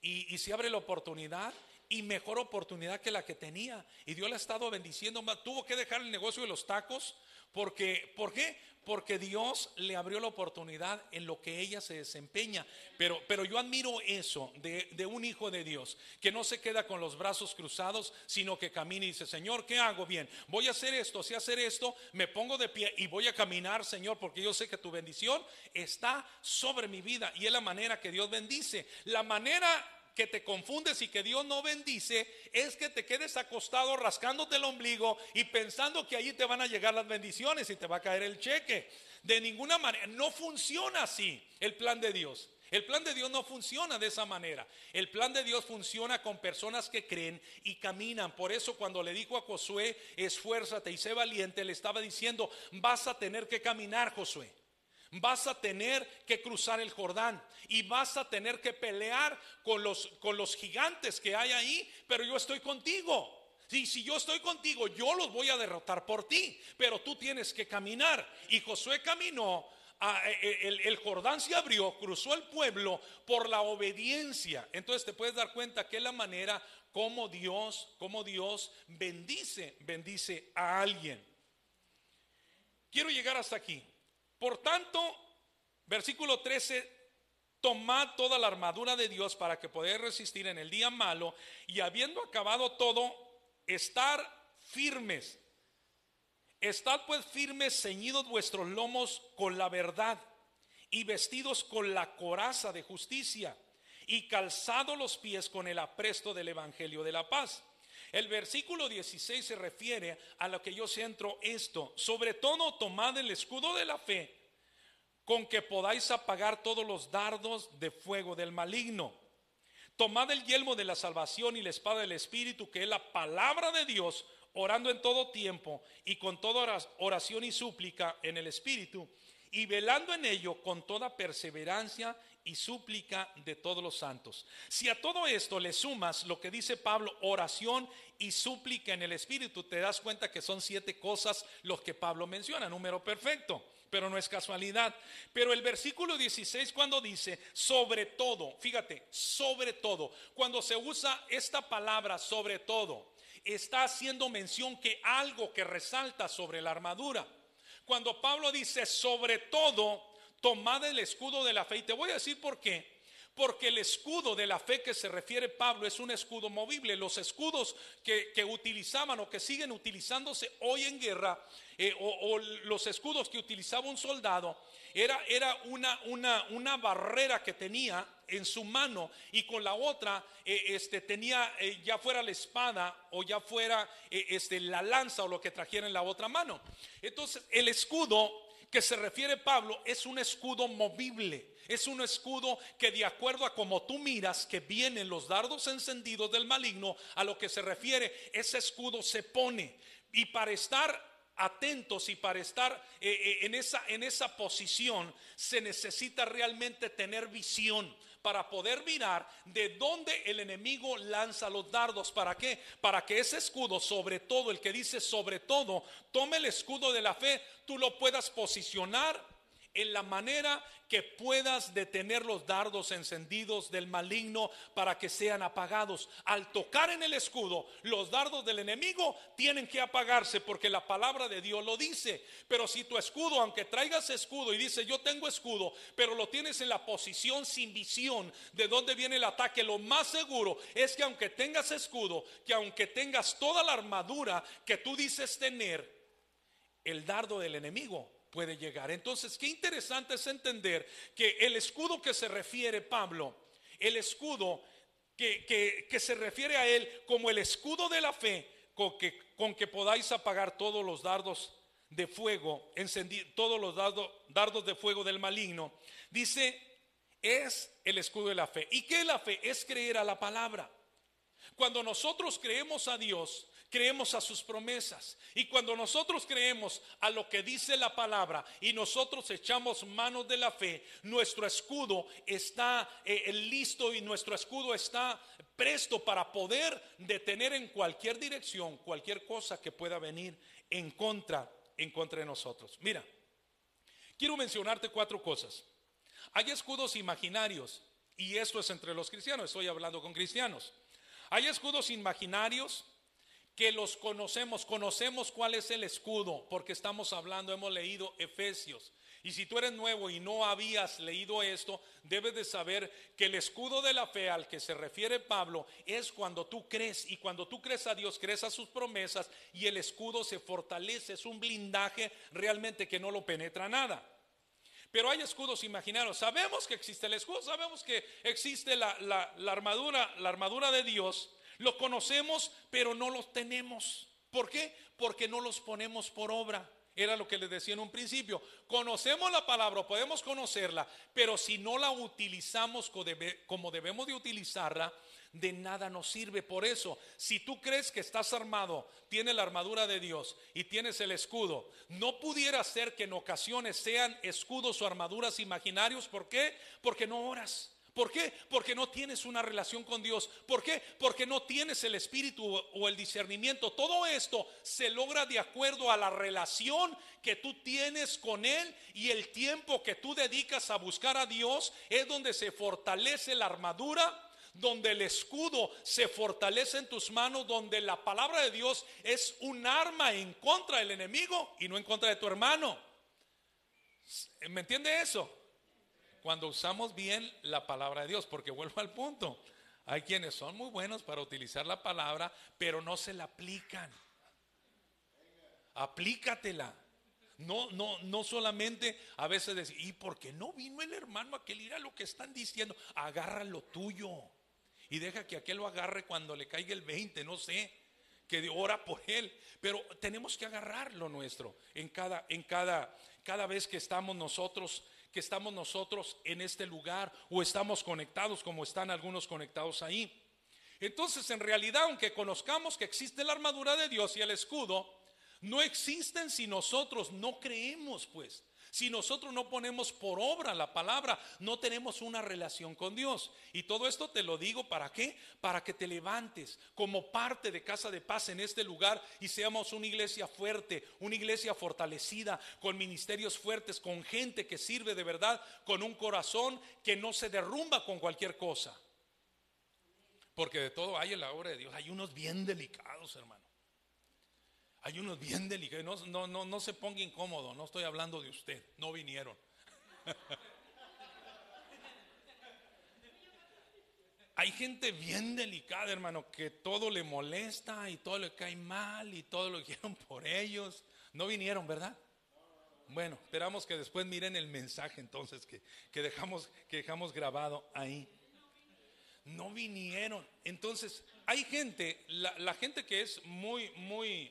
[0.00, 1.52] Y, se abre la oportunidad
[1.88, 3.86] y mejor oportunidad que la que tenía.
[4.06, 5.22] Y Dios le ha estado bendiciendo.
[5.44, 7.14] Tuvo que dejar el negocio de los tacos
[7.54, 8.56] porque, ¿por qué?
[8.84, 12.66] Porque Dios le abrió la oportunidad en lo que ella se desempeña.
[12.98, 16.86] Pero, pero yo admiro eso de, de un hijo de Dios, que no se queda
[16.86, 20.28] con los brazos cruzados, sino que camina y dice, Señor, ¿qué hago bien?
[20.48, 23.86] Voy a hacer esto, si hacer esto, me pongo de pie y voy a caminar,
[23.86, 27.32] Señor, porque yo sé que tu bendición está sobre mi vida.
[27.36, 28.86] Y es la manera que Dios bendice.
[29.04, 33.96] La manera que te confundes y que Dios no bendice es que te quedes acostado
[33.96, 37.86] rascándote el ombligo y pensando que allí te van a llegar las bendiciones y te
[37.86, 38.88] va a caer el cheque.
[39.22, 42.48] De ninguna manera, no funciona así el plan de Dios.
[42.70, 44.66] El plan de Dios no funciona de esa manera.
[44.92, 48.34] El plan de Dios funciona con personas que creen y caminan.
[48.34, 53.06] Por eso cuando le dijo a Josué, esfuérzate y sé valiente, le estaba diciendo, vas
[53.06, 54.50] a tener que caminar, Josué.
[55.20, 60.08] Vas a tener que cruzar el Jordán y vas a tener que pelear con los,
[60.18, 63.42] con los gigantes que hay ahí, pero yo estoy contigo.
[63.70, 67.54] Y si yo estoy contigo, yo los voy a derrotar por ti, pero tú tienes
[67.54, 68.28] que caminar.
[68.48, 69.64] Y Josué caminó,
[70.42, 74.68] e- el, el Jordán se abrió, cruzó el pueblo por la obediencia.
[74.72, 76.60] Entonces te puedes dar cuenta que es la manera
[76.92, 81.24] como Dios, como Dios bendice, bendice a alguien.
[82.90, 83.82] Quiero llegar hasta aquí.
[84.38, 85.00] Por tanto,
[85.86, 86.94] versículo 13,
[87.60, 91.34] tomad toda la armadura de Dios para que podáis resistir en el día malo
[91.66, 93.14] y habiendo acabado todo,
[93.66, 94.20] estar
[94.60, 95.38] firmes.
[96.60, 100.20] Estad pues firmes, ceñidos vuestros lomos con la verdad
[100.90, 103.56] y vestidos con la coraza de justicia
[104.06, 107.64] y calzados los pies con el apresto del evangelio de la paz.
[108.14, 111.92] El versículo 16 se refiere a lo que yo centro esto.
[111.96, 114.32] Sobre todo tomad el escudo de la fe
[115.24, 119.12] con que podáis apagar todos los dardos de fuego del maligno.
[119.96, 123.72] Tomad el yelmo de la salvación y la espada del Espíritu, que es la palabra
[123.72, 129.08] de Dios, orando en todo tiempo y con toda oración y súplica en el Espíritu,
[129.50, 134.46] y velando en ello con toda perseverancia y súplica de todos los santos.
[134.68, 137.88] Si a todo esto le sumas lo que dice Pablo, oración
[138.18, 142.26] y súplica en el Espíritu, te das cuenta que son siete cosas los que Pablo
[142.26, 143.62] menciona, número perfecto
[143.94, 144.92] pero no es casualidad.
[145.32, 151.68] Pero el versículo 16 cuando dice sobre todo, fíjate, sobre todo, cuando se usa esta
[151.68, 153.14] palabra sobre todo,
[153.44, 157.24] está haciendo mención que algo que resalta sobre la armadura.
[157.84, 160.13] Cuando Pablo dice sobre todo,
[160.44, 162.92] tomad el escudo de la fe, y te voy a decir por qué.
[163.34, 166.94] Porque el escudo de la fe que se refiere Pablo es un escudo movible.
[166.96, 171.42] Los escudos que, utilizaban o que siguen utilizándose hoy en guerra,
[171.78, 174.54] eh, o, los escudos que utilizaba un soldado,
[174.92, 180.22] era, era una, una, una barrera que tenía en su mano y con la otra
[180.44, 185.28] eh, este, tenía eh, ya fuera la espada o ya fuera este, la lanza o
[185.28, 186.60] lo que trajera en la otra mano.
[187.00, 188.43] Entonces el escudo
[188.74, 191.54] que se refiere Pablo es un escudo movible.
[191.68, 196.32] Es un escudo que de acuerdo a como tú miras que vienen los dardos encendidos
[196.32, 199.78] del maligno, a lo que se refiere, ese escudo se pone.
[200.12, 200.90] Y para estar
[201.36, 207.28] atentos y para estar eh, eh, en, esa, en esa posición se necesita realmente tener
[207.28, 212.10] visión para poder mirar de dónde el enemigo lanza los dardos.
[212.10, 212.58] ¿Para qué?
[212.80, 217.02] Para que ese escudo, sobre todo, el que dice sobre todo, tome el escudo de
[217.02, 219.33] la fe, tú lo puedas posicionar
[219.74, 226.08] en la manera que puedas detener los dardos encendidos del maligno para que sean apagados.
[226.24, 231.28] Al tocar en el escudo, los dardos del enemigo tienen que apagarse porque la palabra
[231.28, 232.24] de Dios lo dice.
[232.46, 236.60] Pero si tu escudo, aunque traigas escudo y dice yo tengo escudo, pero lo tienes
[236.60, 241.02] en la posición sin visión de dónde viene el ataque, lo más seguro es que
[241.02, 245.92] aunque tengas escudo, que aunque tengas toda la armadura que tú dices tener,
[246.84, 248.90] el dardo del enemigo puede llegar.
[248.90, 250.84] Entonces, qué interesante es entender
[251.14, 253.34] que el escudo que se refiere Pablo,
[253.78, 254.60] el escudo
[255.16, 255.46] que,
[255.88, 259.68] que- se refiere a él como el escudo de la fe, con que, con que
[259.68, 261.52] podáis apagar todos los dardos
[261.90, 265.72] de fuego, encendi- todos los dardos, dardos de fuego del maligno,
[266.10, 266.60] dice,
[267.22, 268.66] es el escudo de la fe.
[268.72, 269.38] ¿Y qué es la fe?
[269.48, 270.68] Es creer a la palabra.
[271.54, 275.18] Cuando nosotros creemos a Dios, creemos a sus promesas.
[275.34, 280.36] Y cuando nosotros creemos a lo que dice la palabra y nosotros echamos manos de
[280.36, 285.20] la fe, nuestro escudo está eh, listo y nuestro escudo está
[285.56, 290.38] presto para poder detener en cualquier dirección cualquier cosa que pueda venir
[290.70, 292.78] en contra, en contra de nosotros.
[292.80, 293.04] Mira,
[294.16, 295.64] quiero mencionarte cuatro cosas.
[296.32, 297.82] Hay escudos imaginarios
[298.16, 300.72] y esto es entre los cristianos, estoy hablando con cristianos.
[301.28, 302.84] Hay escudos imaginarios
[303.56, 308.92] que los conocemos, conocemos cuál es el escudo, porque estamos hablando, hemos leído Efesios.
[309.22, 313.34] Y si tú eres nuevo y no habías leído esto, debes de saber que el
[313.36, 317.48] escudo de la fe al que se refiere Pablo es cuando tú crees y cuando
[317.48, 321.40] tú crees a Dios, crees a sus promesas y el escudo se fortalece, es un
[321.40, 324.06] blindaje realmente que no lo penetra nada.
[324.90, 326.18] Pero hay escudos imaginarios.
[326.18, 330.82] Sabemos que existe el escudo, sabemos que existe la, la- la armadura, la armadura de
[330.82, 331.30] Dios.
[331.58, 334.08] Lo conocemos, pero no los tenemos.
[334.30, 334.74] ¿Por qué?
[334.96, 336.68] Porque no los ponemos por obra.
[336.96, 338.40] Era lo que les decía en un principio.
[338.68, 342.90] Conocemos la palabra, podemos conocerla, pero si no la utilizamos
[343.46, 344.92] como debemos de utilizarla,
[345.32, 346.42] de nada nos sirve.
[346.42, 351.00] Por eso, si tú crees que estás armado, tienes la armadura de Dios y tienes
[351.00, 356.06] el escudo, no pudiera ser que en ocasiones sean escudos o armaduras imaginarios.
[356.06, 356.56] ¿Por qué?
[356.80, 357.73] Porque no oras.
[357.94, 358.32] ¿Por qué?
[358.50, 360.28] Porque no tienes una relación con Dios.
[360.46, 360.82] ¿Por qué?
[360.98, 363.72] Porque no tienes el espíritu o- el discernimiento.
[363.72, 369.10] Todo esto se logra de acuerdo a la relación que tú tienes con Él y
[369.10, 374.20] el tiempo que tú dedicas a buscar a Dios es donde se fortalece la armadura
[374.54, 379.66] donde el escudo se fortalece en tus manos, donde la palabra de Dios es un
[379.66, 382.78] arma en contra del enemigo y no en contra de tu hermano.
[384.48, 385.28] ¿Me entiende eso?
[386.24, 389.38] Cuando usamos bien la palabra de Dios, porque vuelvo al punto.
[389.84, 393.92] Hay quienes son muy buenos para utilizar la palabra, pero no se la aplican.
[395.74, 396.74] Aplícatela.
[397.36, 401.60] No, no, no solamente a veces decir, ¿y por qué no vino el hermano aquel?
[401.60, 404.08] Ir a lo que están diciendo, agarra lo tuyo
[404.88, 407.70] y deja que aquel lo agarre cuando le caiga el 20, no sé,
[408.26, 409.30] que ora por él.
[409.60, 414.84] Pero tenemos que agarrar lo nuestro en cada, en cada, cada vez que estamos nosotros,
[415.14, 420.12] que estamos nosotros en este lugar o estamos conectados como están algunos conectados ahí.
[420.80, 424.92] Entonces, en realidad, aunque conozcamos que existe la armadura de Dios y el escudo,
[425.40, 428.42] no existen si nosotros no creemos, pues.
[428.74, 433.30] Si nosotros no ponemos por obra la palabra, no tenemos una relación con Dios.
[433.52, 435.16] Y todo esto te lo digo para qué?
[435.40, 439.72] Para que te levantes como parte de Casa de Paz en este lugar y seamos
[439.72, 445.40] una iglesia fuerte, una iglesia fortalecida, con ministerios fuertes, con gente que sirve de verdad,
[445.64, 448.76] con un corazón que no se derrumba con cualquier cosa.
[450.34, 451.72] Porque de todo hay en la obra de Dios.
[451.74, 453.43] Hay unos bien delicados, hermano.
[454.84, 456.06] Hay unos bien delicados.
[456.06, 457.54] No, no, no, se ponga incómodo.
[457.54, 458.62] No estoy hablando de usted.
[458.78, 459.36] No vinieron.
[464.36, 469.22] Hay gente bien delicada, hermano, que todo le molesta y todo le cae mal y
[469.22, 470.84] todo lo quieren por ellos.
[471.12, 471.96] No vinieron, ¿verdad?
[472.88, 475.62] Bueno, esperamos que después miren el mensaje entonces que,
[475.92, 478.08] que dejamos, que dejamos grabado ahí
[479.24, 480.26] no vinieron.
[480.44, 484.30] Entonces, hay gente, la, la gente que es muy, muy,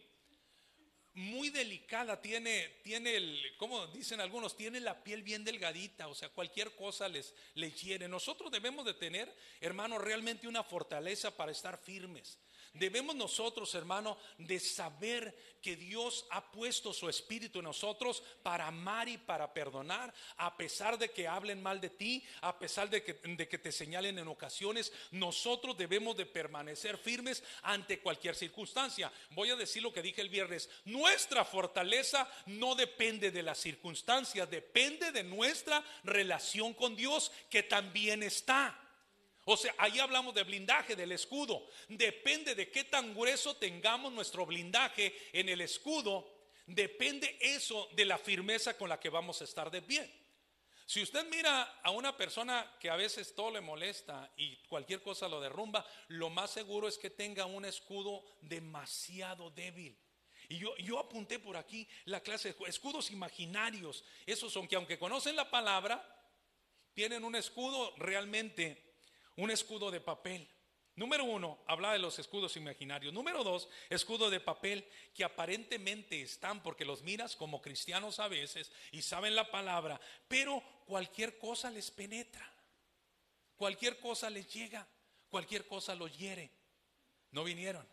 [1.15, 6.30] muy delicada, tiene, tiene el, como dicen algunos, tiene la piel bien delgadita, o sea,
[6.30, 8.07] cualquier cosa les, les hiere.
[8.07, 12.40] Nosotros debemos de tener, hermano, realmente una fortaleza para estar firmes.
[12.74, 19.08] Debemos nosotros, hermano, de saber que Dios ha puesto su espíritu en nosotros para amar
[19.08, 23.14] y para perdonar, a pesar de que hablen mal de ti, a pesar de que,
[23.14, 29.12] de que te señalen en ocasiones, nosotros debemos de permanecer firmes ante cualquier circunstancia.
[29.30, 34.50] Voy a decir lo que dije el viernes, nuestra fortaleza no depende de las circunstancias,
[34.50, 38.82] depende de nuestra relación con Dios que también está.
[39.45, 41.68] O sea, ahí hablamos de blindaje, del escudo.
[41.90, 46.30] Depende de qué tan grueso tengamos nuestro blindaje en el escudo.
[46.65, 50.10] Depende eso de la firmeza con la que vamos a estar de pie.
[50.86, 55.28] Si usted mira a una persona que a veces todo le molesta y cualquier cosa
[55.28, 59.98] lo derrumba, lo más seguro es que tenga un escudo demasiado débil.
[60.49, 64.03] Y yo, yo apunté por aquí la clase de escudos imaginarios.
[64.26, 66.06] Esos son que aunque conocen la palabra,
[66.94, 68.93] tienen un escudo realmente
[69.35, 70.47] un escudo de papel.
[70.95, 73.14] Número uno, habla de los escudos imaginarios.
[73.14, 78.72] Número dos, escudo de papel que aparentemente están porque los miras como cristianos a veces
[78.91, 82.47] y saben la palabra, pero cualquier cosa les penetra,
[83.55, 84.88] cualquier cosa les llega,
[85.30, 86.51] cualquier cosa los hiere.
[87.31, 87.88] No vinieron.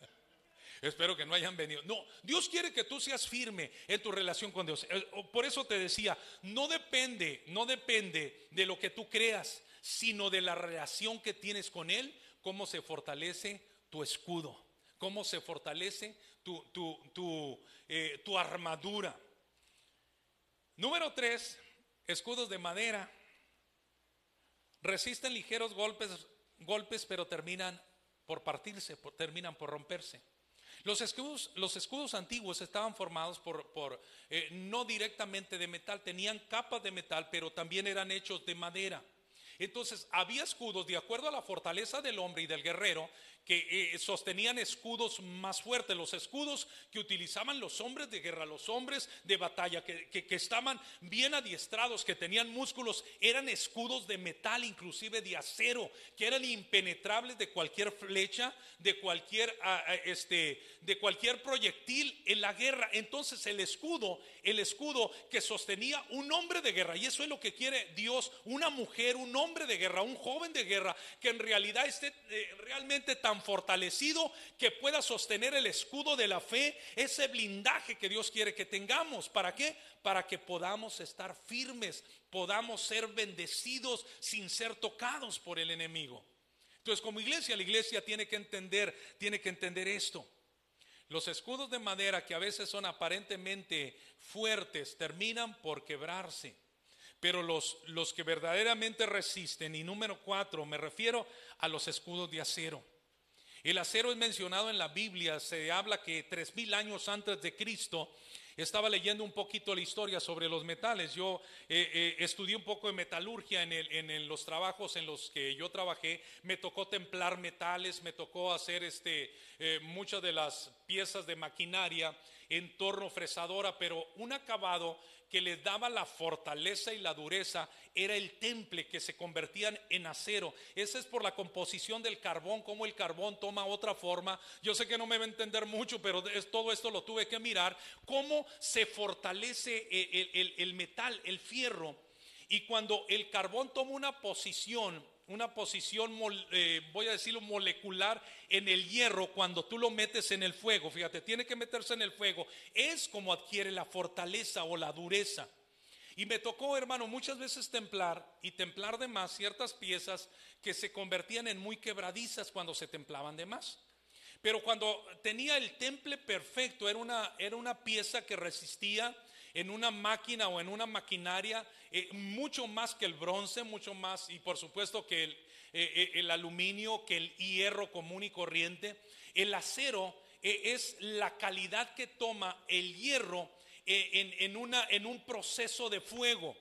[0.82, 1.80] Espero que no hayan venido.
[1.84, 4.84] No, Dios quiere que tú seas firme en tu relación con Dios.
[4.90, 10.30] Eh, por eso te decía, no depende, no depende de lo que tú creas sino
[10.30, 14.64] de la relación que tienes con Él, cómo se fortalece tu escudo,
[14.98, 16.62] cómo se fortalece tu,
[17.14, 19.18] tu, eh, armadura.
[20.76, 21.58] Número tres,
[22.06, 23.10] escudos de madera.
[24.80, 26.26] Resisten ligeros golpes,
[26.60, 27.80] golpes pero terminan
[28.26, 30.22] por partirse, terminan por romperse.
[30.84, 34.00] Los escudos, los escudos antiguos estaban formados por, por
[34.30, 39.02] eh, no directamente de metal, tenían capas de metal, pero también eran hechos de madera.
[39.58, 43.08] Entonces había escudos de acuerdo a la fortaleza del hombre y del guerrero
[43.48, 48.68] que eh, sostenían escudos más fuertes, los escudos que utilizaban los hombres de guerra, los
[48.68, 54.64] hombres de batalla, que, que, estaban bien adiestrados, que tenían músculos, eran escudos de metal,
[54.64, 60.98] inclusive de acero, que eran impenetrables de cualquier flecha, de cualquier, ah, ah, este, de
[60.98, 62.90] cualquier proyectil en la guerra.
[62.92, 67.40] Entonces el escudo, el escudo que sostenía un hombre de guerra, y eso es lo
[67.40, 71.38] que quiere Dios, una mujer, un hombre de guerra, un joven de guerra, que en
[71.38, 77.28] realidad esté eh, realmente tan fortalecido que pueda sostener el escudo de la fe, ese
[77.28, 79.28] blindaje que Dios quiere que tengamos.
[79.28, 79.76] ¿Para qué?
[80.02, 86.24] Para que podamos estar firmes, podamos ser bendecidos sin ser tocados por el enemigo.
[86.78, 90.26] Entonces, como iglesia, la iglesia tiene que entender, tiene que entender esto.
[91.08, 96.54] Los escudos de madera que a veces son aparentemente fuertes terminan por quebrarse.
[97.20, 101.26] Pero los, los que verdaderamente resisten, y número cuatro, me refiero
[101.58, 102.84] a los escudos de acero.
[103.64, 107.56] El acero es mencionado en la Biblia, se habla que tres mil años antes de
[107.56, 108.08] Cristo
[108.56, 111.14] estaba leyendo un poquito la historia sobre los metales.
[111.14, 115.70] Yo eh, eh, estudié un poco de metalurgia en, los trabajos en los que yo
[115.70, 116.20] trabajé.
[116.42, 122.16] Me tocó templar metales, me tocó hacer este, eh, muchas de las piezas de maquinaria
[122.48, 124.98] en torno fresadora, pero un acabado
[125.30, 130.06] que les daba la fortaleza y la dureza era el temple que se convertían en
[130.06, 130.54] acero.
[130.74, 134.40] Esa es por la composición del carbón, como el carbón toma otra forma.
[134.62, 137.38] Yo sé que no me va a entender mucho, pero todo esto lo tuve que
[137.38, 137.76] mirar.
[138.04, 141.96] Cómo se fortalece el, el metal, el fierro.
[142.48, 146.18] Y cuando el carbón toma una posición una posición,
[146.50, 150.90] eh, voy a decirlo, molecular en el hierro cuando tú lo metes en el fuego.
[150.90, 152.46] Fíjate, tiene que meterse en el fuego.
[152.74, 155.48] Es como adquiere la fortaleza o la dureza.
[156.16, 160.28] Y me tocó, hermano, muchas veces templar y templar de más ciertas piezas
[160.62, 163.78] que se convertían en muy quebradizas cuando se templaban de más.
[164.40, 169.14] Pero cuando tenía el temple perfecto, era una, era una pieza que resistía
[169.54, 174.28] en una máquina o en una maquinaria eh, mucho más que el bronce, mucho más,
[174.30, 175.30] y por supuesto que el,
[175.72, 179.00] eh, eh, aluminio, que el hierro común y corriente.
[179.34, 183.50] El acero es la calidad que toma el hierro
[183.86, 186.56] en, una, en un proceso de fuego.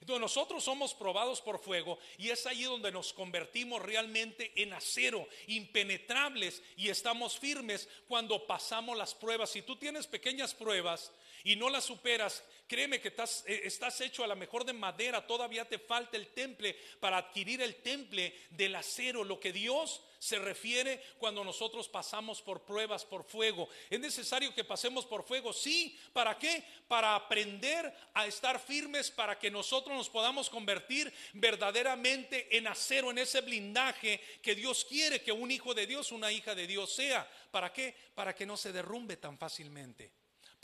[0.00, 5.26] Entonces nosotros somos probados por fuego y es ahí donde nos convertimos realmente en acero,
[5.48, 9.50] impenetrables y estamos firmes cuando pasamos las pruebas.
[9.50, 11.12] Si tú tienes pequeñas pruebas
[11.44, 15.24] y no las superas, Créeme que estás, eh, estás hecho a lo mejor de madera,
[15.24, 20.40] todavía te falta el temple para adquirir el temple del acero, lo que Dios se
[20.40, 23.68] refiere cuando nosotros pasamos por pruebas, por fuego.
[23.88, 26.64] Es necesario que pasemos por fuego, sí, ¿para qué?
[26.88, 33.18] Para aprender a estar firmes, para que nosotros nos podamos convertir verdaderamente en acero, en
[33.18, 37.30] ese blindaje que Dios quiere que un hijo de Dios, una hija de Dios sea.
[37.52, 37.94] ¿Para qué?
[38.14, 40.15] Para que no se derrumbe tan fácilmente.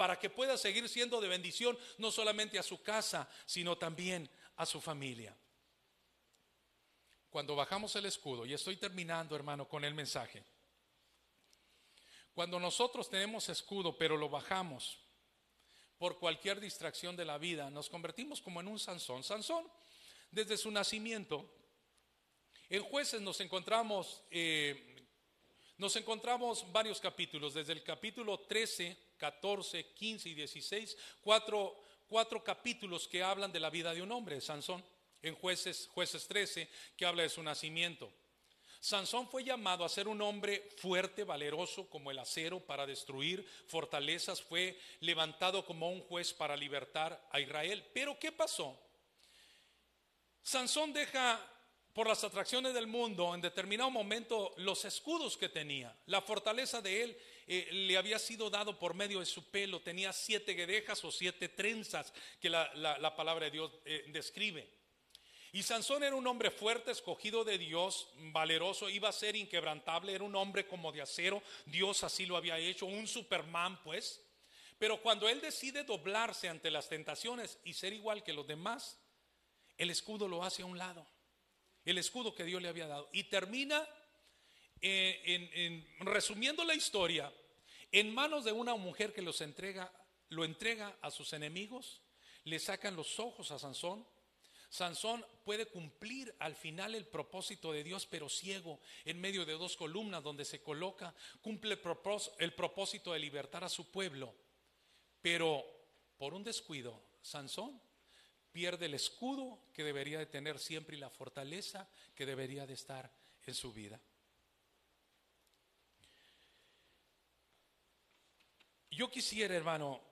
[0.03, 4.67] Para que pueda seguir siendo de bendición no solamente a su casa, sino también a
[4.67, 5.33] su familia.
[7.31, 10.43] Cuando bajamos el escudo, y estoy terminando hermano con el mensaje,
[12.35, 14.99] cuando nosotros tenemos escudo pero lo bajamos
[15.99, 19.23] por cualquier distracción de la vida, nos convertimos como en un Sansón.
[19.23, 19.71] Sansón,
[20.33, 21.49] desde su nacimiento,
[22.69, 25.07] en jueces nos encontramos, eh,
[25.77, 33.07] nos encontramos varios capítulos, desde el capítulo 13, 14, 15 y 16, cuatro, cuatro capítulos
[33.07, 34.85] que hablan de la vida de un hombre, Sansón
[35.23, 38.13] en jueces, jueces 13, que habla de su nacimiento.
[38.81, 44.43] Sansón fue llamado a ser un hombre fuerte, valeroso como el acero para destruir fortalezas,
[44.43, 47.89] fue levantado como un juez para libertar a Israel.
[47.95, 48.77] Pero ¿qué pasó?
[50.43, 51.41] Sansón deja
[51.93, 55.97] por las atracciones del mundo en determinado momento los escudos que tenía.
[56.07, 60.13] La fortaleza de él eh, le había sido dado por medio de su pelo, tenía
[60.13, 64.69] siete guedejas o siete trenzas que la, palabra de Dios eh, describe.
[65.55, 70.25] Y Sansón era un hombre fuerte, escogido de Dios, valeroso, iba a ser inquebrantable, era
[70.25, 74.23] un hombre como de acero, Dios así lo había hecho, un Superman pues.
[74.79, 78.99] Pero cuando él decide doblarse ante las tentaciones y ser igual que los demás,
[79.77, 81.07] el escudo lo hace a un lado,
[81.85, 83.11] el escudo que Dios le había dado.
[83.13, 83.87] Y termina,
[84.83, 87.33] eh, en, resumiendo la historia,
[87.93, 89.93] en manos de una mujer que los entrega,
[90.29, 92.03] lo entrega a sus enemigos,
[92.45, 94.05] le sacan los ojos a Sansón,
[94.69, 99.77] Sansón puede cumplir al final el propósito de Dios, pero ciego, en medio de dos
[99.77, 101.79] columnas donde se coloca, cumple
[102.39, 104.35] el propósito de libertar a su pueblo.
[105.21, 105.63] Pero
[106.17, 107.81] por un descuido, Sansón
[108.51, 113.13] pierde el escudo que debería de tener siempre y la fortaleza que debería de estar
[113.45, 114.01] en su vida.
[118.93, 120.03] Yo quisiera, hermano,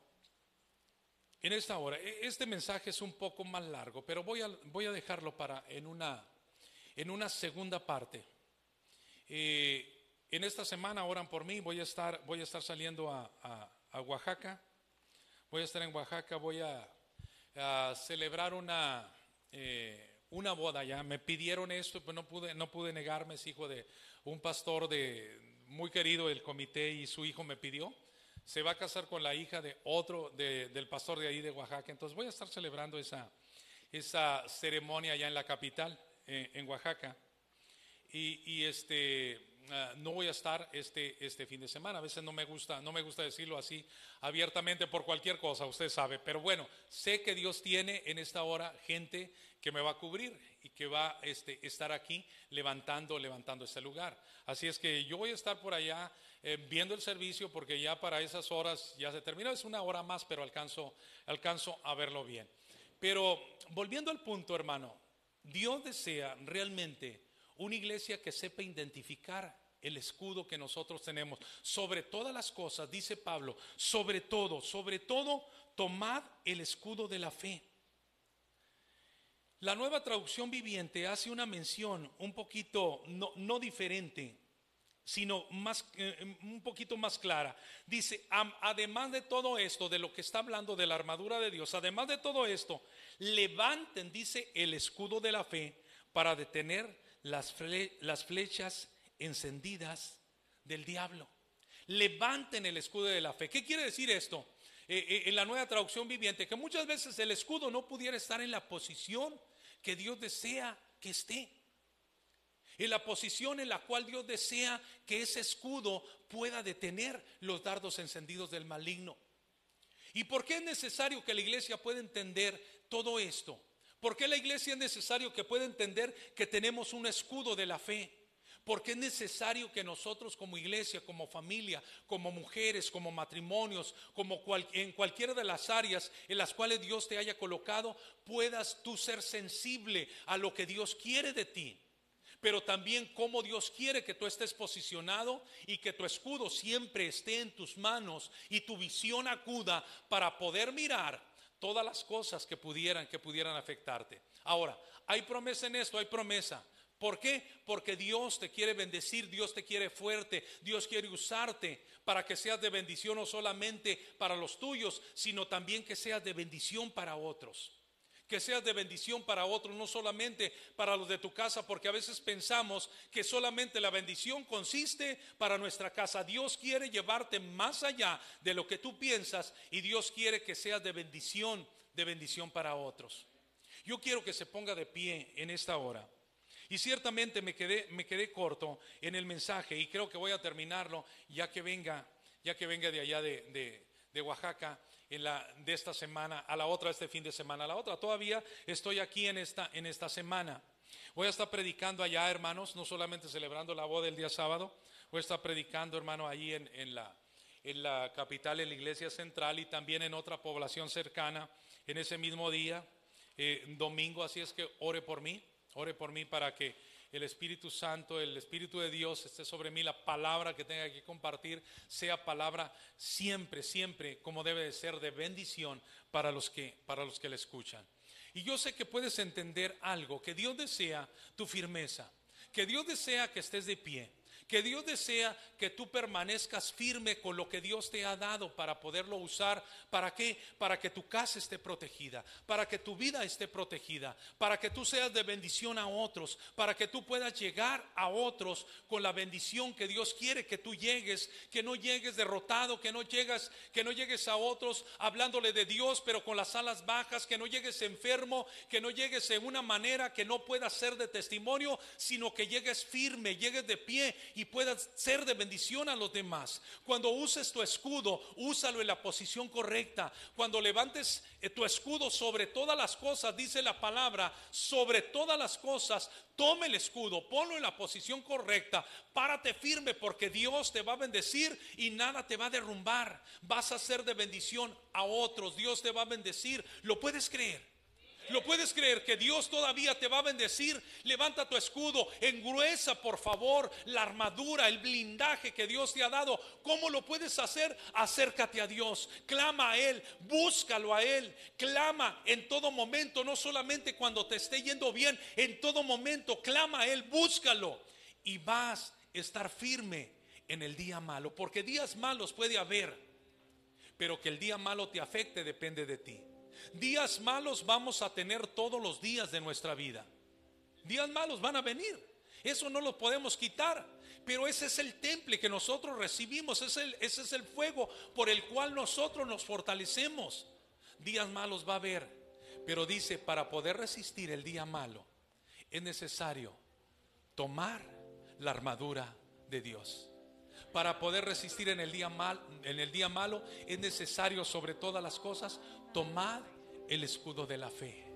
[1.43, 1.99] en esta hora.
[1.99, 5.65] E, este mensaje es un poco más largo, pero voy a, voy a dejarlo para
[5.69, 6.27] en una,
[6.97, 8.25] en una segunda parte.
[9.29, 9.87] Eh,
[10.31, 13.71] en esta semana oran por mí, voy a estar, voy a estar saliendo a,
[14.07, 14.59] Oaxaca.
[15.51, 19.15] Voy a estar en Oaxaca, voy a, celebrar una,
[19.53, 21.03] eh, una boda ya.
[21.03, 23.87] Me pidieron esto, pues no pude, no pude negarme, es hijo de
[24.25, 27.95] un pastor de muy querido del comité y su hijo me pidió
[28.45, 31.93] se va a casar con la hija de otro, del pastor de ahí de Oaxaca.
[31.93, 33.31] Entonces voy a estar celebrando esa,
[33.93, 37.17] esa ceremonia allá en la capital, eh, en Oaxaca.
[38.13, 39.41] Y, este,
[39.71, 41.99] ah, no voy a estar este, este fin de semana.
[41.99, 43.87] A veces no me gusta, no me gusta decirlo así
[44.23, 46.19] abiertamente por cualquier cosa, usted sabe.
[46.19, 50.37] Pero bueno, sé que Dios tiene en esta hora gente que me va a cubrir
[50.63, 54.21] y que va a este, estar aquí levantando, levantando este lugar.
[54.47, 56.11] Así es que yo voy a estar por allá
[56.43, 60.03] eh, viendo el servicio porque ya para esas horas ya se terminó, es una hora
[60.03, 60.95] más, pero alcanzo,
[61.27, 62.49] alcanzo a verlo bien.
[62.99, 63.39] Pero
[63.71, 64.95] volviendo al punto, hermano,
[65.43, 71.39] Dios desea realmente una iglesia que sepa identificar el escudo que nosotros tenemos.
[71.63, 77.31] Sobre todas las cosas, dice Pablo, sobre todo, sobre todo, tomad el escudo de la
[77.31, 77.63] fe.
[79.61, 84.39] La nueva traducción viviente hace una mención un poquito no, no diferente
[85.05, 87.57] sino más, eh, un poquito más clara.
[87.87, 88.27] Dice,
[88.61, 92.09] además de todo esto, de lo que está hablando de la armadura de Dios, además
[92.09, 92.83] de todo esto,
[93.19, 95.83] levanten, dice, el escudo de la fe
[96.13, 100.19] para detener las, flechas encendidas
[100.65, 101.29] del diablo.
[101.87, 103.49] Levanten el escudo de la fe.
[103.49, 104.47] ¿Qué quiere decir esto?
[104.87, 108.41] Eh, eh, en la nueva traducción viviente, que muchas veces el escudo no pudiera estar
[108.41, 109.41] en la posición
[109.83, 111.49] que Dios desea que esté
[112.81, 117.99] en la posición en la cual Dios desea que ese escudo pueda detener los dardos
[117.99, 119.19] encendidos del maligno.
[120.15, 122.59] ¿Y por qué es necesario que la iglesia pueda entender
[122.89, 123.61] todo esto?
[124.01, 127.79] ¿Por qué la iglesia es necesario que pueda entender que tenemos un escudo de la
[127.79, 128.11] fe?
[128.65, 134.43] Porque es necesario que nosotros como iglesia, como familia, como mujeres, como matrimonios, como
[134.73, 137.95] en cualquiera de las áreas en las cuales Dios te haya colocado,
[138.25, 141.79] puedas tú ser sensible a lo que Dios quiere de ti
[142.41, 147.41] pero también cómo Dios quiere que tú estés posicionado y que tu escudo siempre esté
[147.41, 151.21] en tus manos y tu visión acuda para poder mirar
[151.59, 154.23] todas las cosas que pudieran, que pudieran afectarte.
[154.45, 156.65] Ahora, hay promesa en esto, hay promesa.
[156.99, 157.43] ¿Por qué?
[157.65, 162.61] Porque Dios te quiere bendecir, Dios te quiere fuerte, Dios quiere usarte para que seas
[162.61, 167.73] de bendición no solamente para los tuyos, sino también que seas de bendición para otros.
[168.31, 171.91] Que seas de bendición para otros, no solamente para los de tu casa, porque a
[171.91, 176.23] veces pensamos que solamente la bendición consiste para nuestra casa.
[176.23, 180.81] Dios quiere llevarte más allá de lo que tú piensas y Dios quiere que seas
[180.81, 183.27] de bendición, de bendición para otros.
[183.85, 186.09] Yo quiero que se ponga de pie en esta hora.
[186.69, 190.41] Y ciertamente me quedé, me quedé corto en el mensaje y creo que voy a
[190.41, 192.07] terminarlo ya que venga,
[192.45, 194.79] ya que venga de allá de, de- de Oaxaca
[195.11, 197.65] en la, de esta semana a la otra este fin de semana.
[197.65, 200.63] A la otra todavía estoy aquí en esta, en esta semana.
[201.15, 204.75] Voy a estar predicando allá, hermanos, no solamente celebrando la boda el día sábado,
[205.11, 207.15] voy a estar predicando, hermano, allí en, en la,
[207.65, 211.49] en la capital, en la iglesia central y también en otra población cercana
[211.87, 212.85] en ese mismo día,
[213.37, 214.23] eh, domingo.
[214.23, 215.43] Así es que ore por mí,
[215.75, 216.77] ore por mí para que
[217.13, 221.03] el Espíritu Santo, el Espíritu de Dios esté sobre mí, la palabra que tenga que
[221.03, 227.05] compartir sea palabra siempre, siempre como debe de ser de bendición para los que, para
[227.05, 227.85] los que le escuchan.
[228.33, 232.13] Y yo sé que puedes entender algo, que Dios desea tu firmeza,
[232.53, 234.11] que Dios desea que estés de pie,
[234.51, 238.81] que Dios desea que tú permanezcas firme con lo que Dios te ha dado para
[238.81, 239.63] poderlo usar.
[239.91, 240.37] ¿Para qué?
[240.59, 244.85] Para que tu casa esté protegida, para que tu vida esté protegida, para que tú
[244.85, 249.73] seas de bendición a otros, para que tú puedas llegar a otros con la bendición
[249.73, 253.93] que Dios quiere que tú llegues, que no llegues derrotado, que no llegues, que no
[253.93, 258.47] llegues a otros hablándole de Dios, pero con las alas bajas, que no llegues enfermo,
[258.69, 262.85] que no llegues en una manera que no puedas ser de testimonio, sino que llegues
[262.85, 266.63] firme, llegues de pie puedas ser de bendición a los demás.
[266.85, 270.13] Cuando uses tu escudo, úsalo en la posición correcta.
[270.35, 275.59] Cuando levantes eh, tu escudo sobre todas las cosas, dice la palabra, sobre todas las
[275.59, 280.95] cosas, tome el escudo, ponlo en la posición correcta, párate firme porque Dios te va
[280.95, 283.23] a bendecir y nada te va a derrumbar.
[283.43, 286.65] Vas a ser de bendición a otros, Dios te va a bendecir.
[286.83, 287.70] ¿Lo puedes creer?
[288.31, 290.81] ¿Lo puedes creer que Dios todavía te va a bendecir?
[291.03, 296.41] Levanta tu escudo, engruesa por favor la armadura, el blindaje que Dios te ha dado.
[296.63, 297.77] ¿Cómo lo puedes hacer?
[297.95, 303.95] Acércate a Dios, clama a Él, búscalo a Él, clama en todo momento, no solamente
[303.95, 307.81] cuando te esté yendo bien, en todo momento, clama a Él, búscalo
[308.25, 310.13] y vas a estar firme
[310.47, 312.97] en el día malo, porque días malos puede haber,
[313.97, 316.21] pero que el día malo te afecte depende de ti.
[316.73, 320.05] Días malos vamos a tener todos los días de nuestra vida.
[320.85, 321.99] Días malos van a venir.
[322.43, 323.87] Eso no lo podemos quitar.
[324.25, 326.63] Pero ese es el temple que nosotros recibimos.
[326.63, 330.47] Ese es el, ese es el fuego por el cual nosotros nos fortalecemos.
[330.99, 332.21] Días malos va a haber.
[332.67, 335.05] Pero dice, para poder resistir el día malo,
[335.71, 336.53] es necesario
[337.35, 337.83] tomar
[338.39, 339.15] la armadura
[339.49, 340.09] de Dios.
[340.73, 345.03] Para poder resistir en el día mal, en el día malo, es necesario sobre todas
[345.03, 345.59] las cosas
[345.93, 346.43] tomar
[346.89, 348.11] el escudo de la fe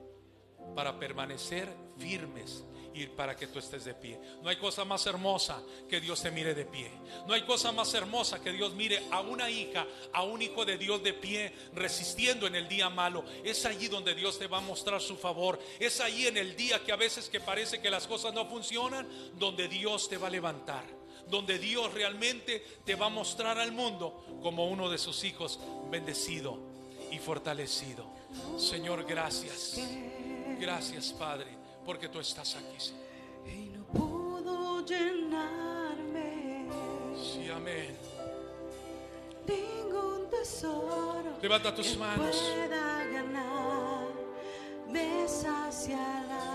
[0.75, 1.69] para permanecer
[1.99, 2.65] firmes
[2.95, 4.21] y para que tú estés de pie.
[4.43, 6.91] No hay cosa más hermosa que Dios te mire de pie.
[7.27, 10.79] No hay cosa más hermosa que Dios mire a una hija, a un hijo de
[10.79, 13.25] Dios de pie, resistiendo en el día malo.
[13.43, 15.59] Es allí donde Dios te va a mostrar su favor.
[15.81, 19.09] Es allí en el día que a veces que parece que las cosas no funcionan,
[19.37, 20.85] donde Dios te va a levantar.
[21.29, 25.59] Donde Dios realmente te va a mostrar al mundo como uno de sus hijos
[25.91, 26.74] bendecido
[27.15, 28.05] y fortalecido.
[28.59, 29.79] Señor, gracias.
[30.61, 31.47] Gracias, Padre,
[31.85, 32.79] porque tú estás aquí.
[32.81, 33.05] Señor.
[33.47, 36.67] y no pudo llenarme
[37.17, 37.97] Sí, amén.
[39.47, 42.37] ningún tesoro Levanta tus manos.
[42.37, 44.09] pueda ganar
[44.89, 46.55] me saciará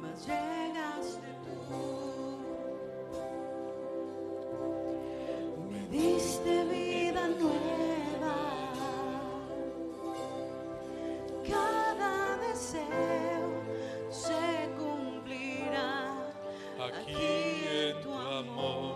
[0.00, 1.33] mas llegaste
[11.48, 13.62] cada deseo
[14.10, 16.14] se cumplirá
[16.80, 17.14] Aquí
[17.70, 18.93] en tu amor.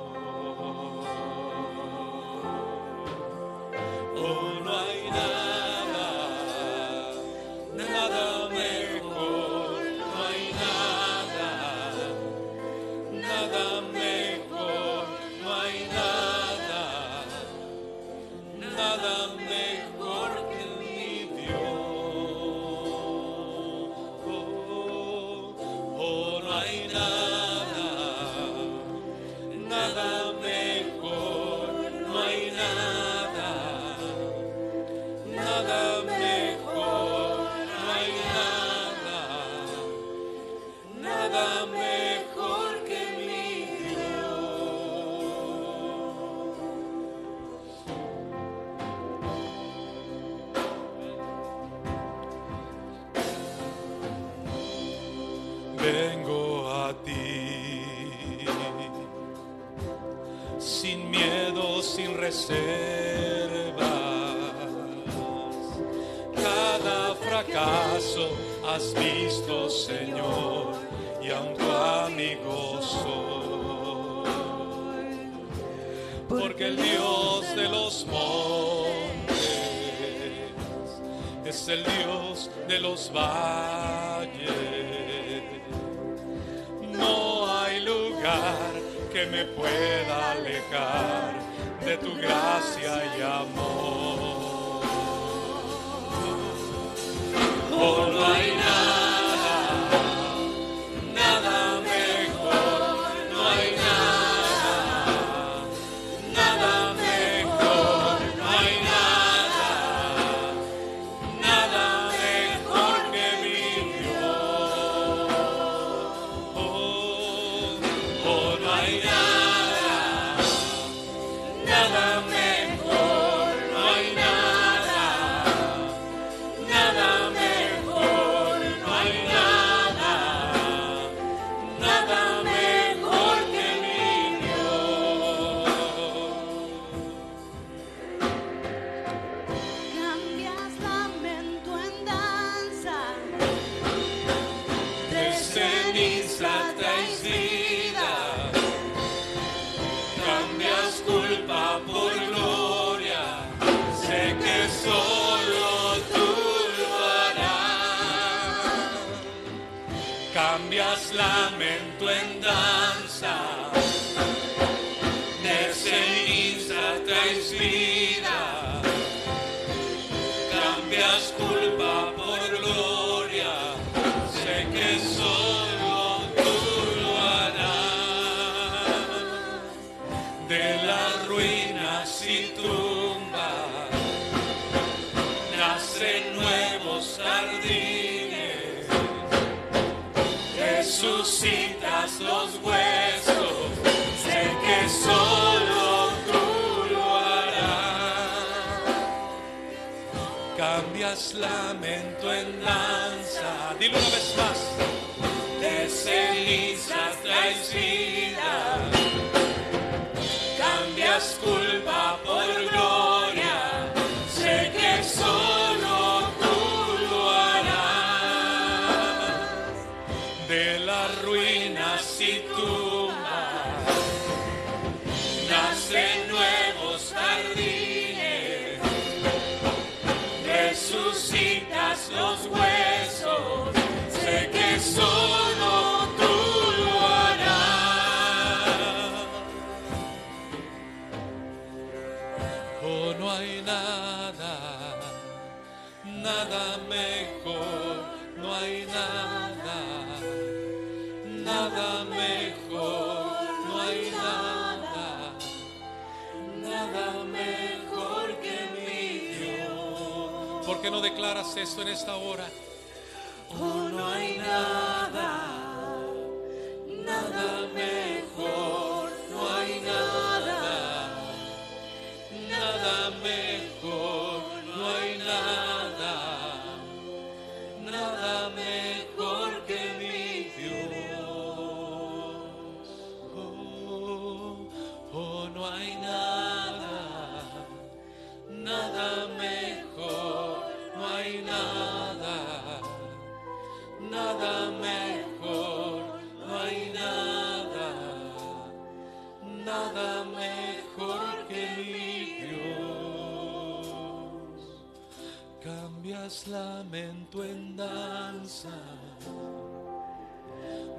[306.46, 308.68] lamento en danza.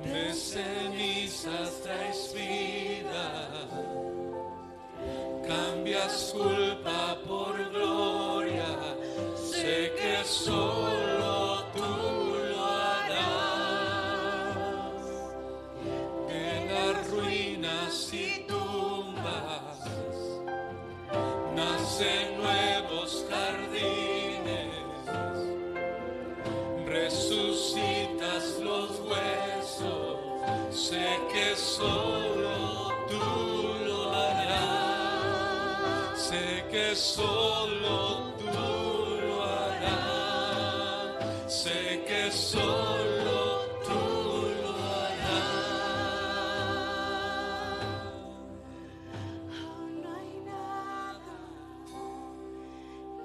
[0.03, 3.49] De cenizas traes vida,
[5.47, 8.95] cambias culpa por gloria.
[9.35, 10.69] Sé que soy.
[36.99, 38.45] solo tú
[39.21, 41.15] lo harás,
[41.47, 44.01] sé que solo tú
[44.61, 45.55] lo harás.
[50.01, 51.35] No hay nada,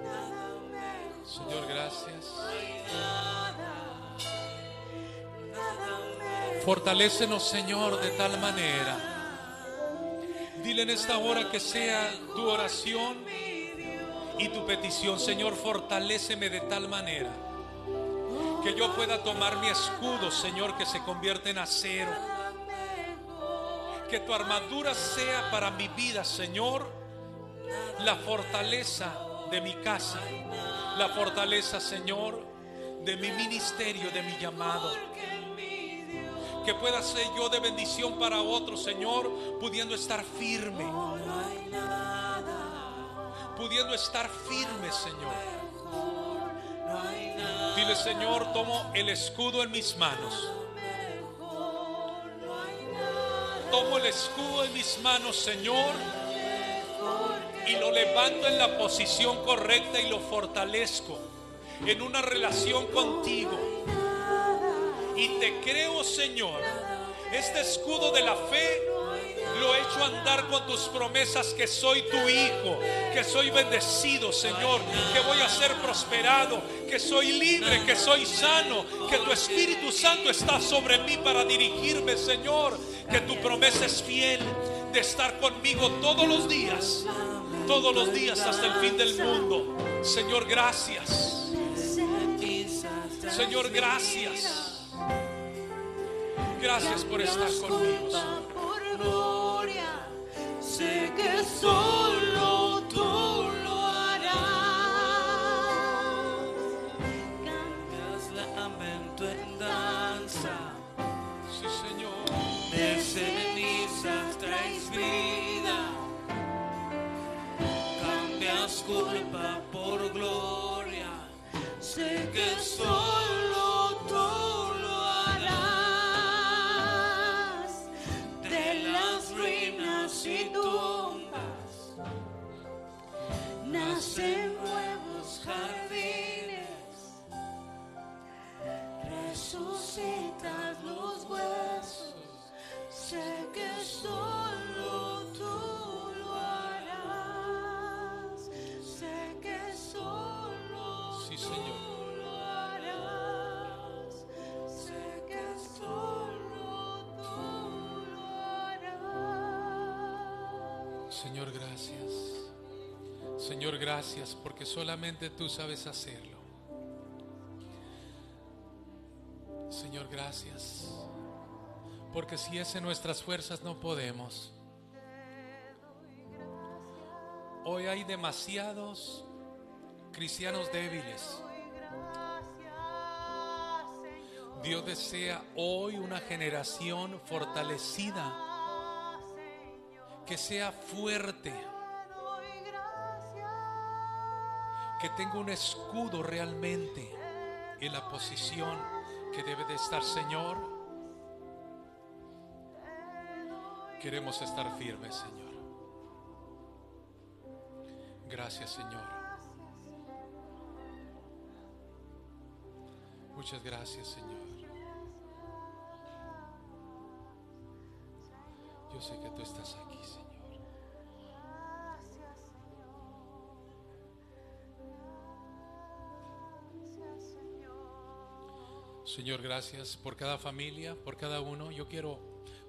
[0.01, 1.27] nada mejor.
[1.27, 2.23] Señor, gracias.
[2.33, 3.73] No hay nada,
[5.51, 6.63] nada mejor.
[6.63, 9.11] Fortalécenos, Señor, de tal manera.
[10.63, 13.17] Dile en esta hora que sea tu oración
[14.37, 15.19] y tu petición.
[15.19, 17.31] Señor, fortaléceme de tal manera
[18.65, 22.11] que yo pueda tomar mi escudo, Señor, que se convierte en acero.
[24.09, 26.83] Que tu armadura sea para mi vida, Señor,
[27.99, 29.13] la fortaleza
[29.51, 30.19] de mi casa,
[30.97, 32.43] la fortaleza, Señor,
[33.03, 34.91] de mi ministerio, de mi llamado.
[36.65, 40.85] Que pueda ser yo de bendición para otros, Señor, pudiendo estar firme.
[43.57, 45.33] Pudiendo estar firme, Señor.
[47.75, 50.51] Dile, Señor, tomo el escudo en mis manos.
[53.71, 55.93] Tomo el escudo en mis manos, Señor,
[57.67, 61.17] y lo levanto en la posición correcta y lo fortalezco
[61.85, 63.57] en una relación contigo.
[65.15, 66.61] Y te creo, Señor,
[67.31, 68.94] este escudo de la fe
[69.59, 72.79] lo he hecho andar con tus promesas que soy tu hijo,
[73.13, 74.81] que soy bendecido, Señor,
[75.13, 80.29] que voy a ser prosperado, que soy libre, que soy sano, que tu Espíritu Santo
[80.29, 82.77] está sobre mí para dirigirme, Señor,
[83.09, 84.39] que tu promesa es fiel
[84.91, 87.05] de estar conmigo todos los días,
[87.67, 89.77] todos los días hasta el fin del mundo.
[90.03, 91.35] Señor, gracias.
[93.35, 94.83] Señor, gracias.
[96.61, 98.09] Gracias por estar conmigo.
[98.09, 98.54] Señor.
[98.97, 100.07] Gloria,
[100.61, 104.35] sé que solo tú lo harás.
[107.49, 108.23] Cambias
[108.55, 110.57] lamento en danza,
[111.51, 112.25] Sí, Señor.
[112.71, 115.77] de cenizas traes vida.
[118.01, 121.11] Cambias culpa por gloria,
[121.79, 123.14] sé que solo
[133.95, 136.97] nacen nuevos jardines,
[139.09, 142.13] resucitas los huesos.
[142.89, 146.89] Sé que solo tú lo harás.
[148.83, 151.55] Sé que solo Sí, Señor.
[151.63, 154.13] tú lo harás.
[154.67, 155.45] Sé que
[155.79, 157.47] solo tú
[158.13, 158.25] lo
[158.67, 159.85] harás.
[161.15, 162.34] Señor, gracias.
[163.37, 166.37] Señor, gracias porque solamente tú sabes hacerlo.
[169.69, 170.89] Señor, gracias.
[172.13, 174.53] Porque si es en nuestras fuerzas no podemos.
[177.65, 179.25] Hoy hay demasiados
[180.13, 181.41] cristianos débiles.
[184.63, 188.33] Dios desea hoy una generación fortalecida,
[190.25, 191.53] que sea fuerte,
[194.99, 197.13] que tenga un escudo realmente
[197.79, 198.77] en la posición
[199.33, 200.57] que debe de estar, Señor.
[204.01, 205.45] Queremos estar firmes, Señor.
[208.29, 209.03] Gracias, Señor.
[213.35, 214.45] Muchas gracias, Señor.
[218.93, 220.24] Yo sé que tú estás aquí, Señor.
[229.15, 231.71] Señor, gracias por cada familia, por cada uno.
[231.71, 232.19] Yo quiero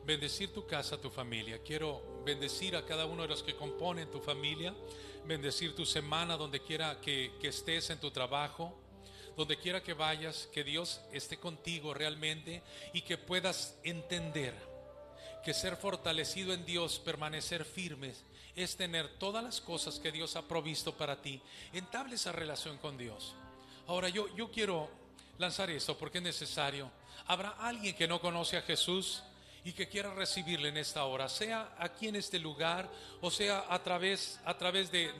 [0.04, 1.58] bendecir tu casa, tu familia.
[1.64, 4.72] Quiero bendecir a cada uno de los que componen tu familia.
[5.24, 8.78] Bendecir tu semana donde quiera que, que estés en tu trabajo.
[9.36, 14.54] Donde quiera que vayas, que Dios esté contigo realmente y que puedas entender
[15.44, 20.46] que ser fortalecido en Dios, permanecer firmes, es tener todas las cosas que Dios ha
[20.46, 21.42] provisto para ti.
[21.72, 23.34] Entable esa relación con Dios.
[23.88, 25.05] Ahora yo, yo quiero
[25.38, 26.90] lanzar esto porque es necesario.
[27.26, 29.22] Habrá alguien que no conoce a Jesús
[29.64, 32.88] y que quiera recibirle en esta hora, sea aquí en este lugar
[33.20, 35.12] o sea a través, a través de,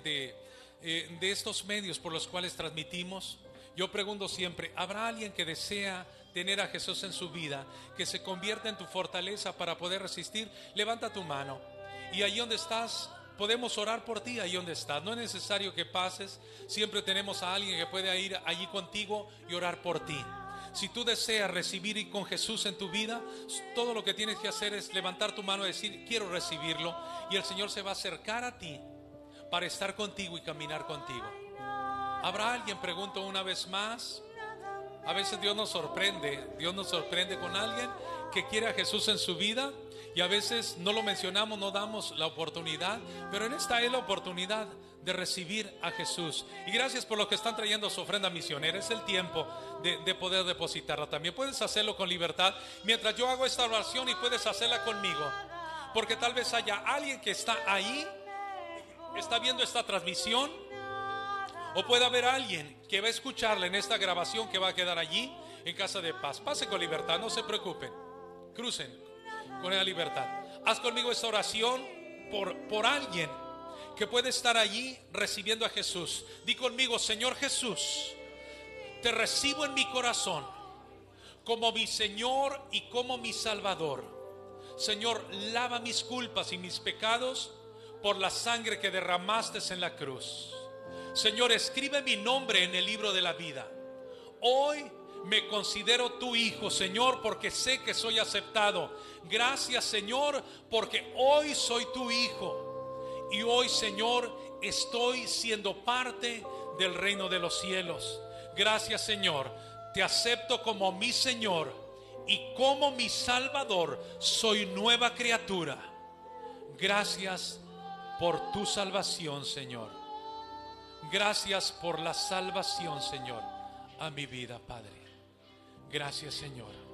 [0.82, 3.38] eh, de estos medios por los cuales transmitimos.
[3.74, 8.22] Yo pregunto siempre, ¿habrá alguien que desea tener a Jesús en su vida, que se
[8.22, 10.48] convierta en tu fortaleza para poder resistir?
[10.74, 11.60] Levanta tu mano
[12.12, 15.02] y ahí donde estás, podemos orar por ti ahí donde estás.
[15.02, 19.54] No es necesario que pases, siempre tenemos a alguien que puede ir allí contigo y
[19.54, 20.18] orar por ti.
[20.72, 23.22] Si tú deseas recibir con Jesús en tu vida,
[23.74, 26.94] todo lo que tienes que hacer es levantar tu mano y decir, quiero recibirlo.
[27.30, 28.78] Y el Señor se va a acercar a ti
[29.50, 31.24] para estar contigo y caminar contigo.
[31.58, 34.22] ¿Habrá alguien, pregunto una vez más?
[35.06, 37.88] A veces Dios nos sorprende, Dios nos sorprende con alguien
[38.32, 39.72] que quiere a Jesús en su vida
[40.16, 42.98] y a veces no lo mencionamos, no damos la oportunidad,
[43.30, 44.66] pero en esta es la oportunidad
[45.02, 46.46] de recibir a Jesús.
[46.66, 48.78] Y gracias por los que están trayendo su ofrenda misionera.
[48.78, 49.46] Es el tiempo
[49.82, 51.34] de, de poder depositarla también.
[51.34, 52.54] Puedes hacerlo con libertad
[52.84, 55.20] mientras yo hago esta oración y puedes hacerla conmigo.
[55.92, 58.08] Porque tal vez haya alguien que está ahí,
[59.18, 60.50] está viendo esta transmisión,
[61.74, 64.98] o puede haber alguien que va a escucharla en esta grabación que va a quedar
[64.98, 65.30] allí
[65.66, 66.40] en Casa de Paz.
[66.40, 67.92] Pase con libertad, no se preocupen.
[68.54, 69.05] Crucen
[69.62, 70.26] con la libertad.
[70.64, 71.84] Haz conmigo esta oración
[72.30, 73.30] por, por alguien
[73.96, 76.24] que puede estar allí recibiendo a Jesús.
[76.44, 78.12] Di conmigo, Señor Jesús,
[79.02, 80.44] te recibo en mi corazón
[81.44, 84.04] como mi Señor y como mi Salvador.
[84.76, 87.52] Señor, lava mis culpas y mis pecados
[88.02, 90.52] por la sangre que derramaste en la cruz.
[91.14, 93.66] Señor, escribe mi nombre en el libro de la vida.
[94.40, 94.90] Hoy
[95.26, 98.90] me considero tu hijo, Señor, porque sé que soy aceptado.
[99.24, 103.28] Gracias, Señor, porque hoy soy tu hijo.
[103.32, 104.30] Y hoy, Señor,
[104.62, 106.44] estoy siendo parte
[106.78, 108.20] del reino de los cielos.
[108.56, 109.50] Gracias, Señor.
[109.92, 111.72] Te acepto como mi Señor
[112.28, 114.00] y como mi Salvador.
[114.20, 115.76] Soy nueva criatura.
[116.78, 117.58] Gracias
[118.20, 119.90] por tu salvación, Señor.
[121.10, 123.42] Gracias por la salvación, Señor,
[123.98, 124.95] a mi vida, Padre.
[125.90, 126.86] Gracias, Señor.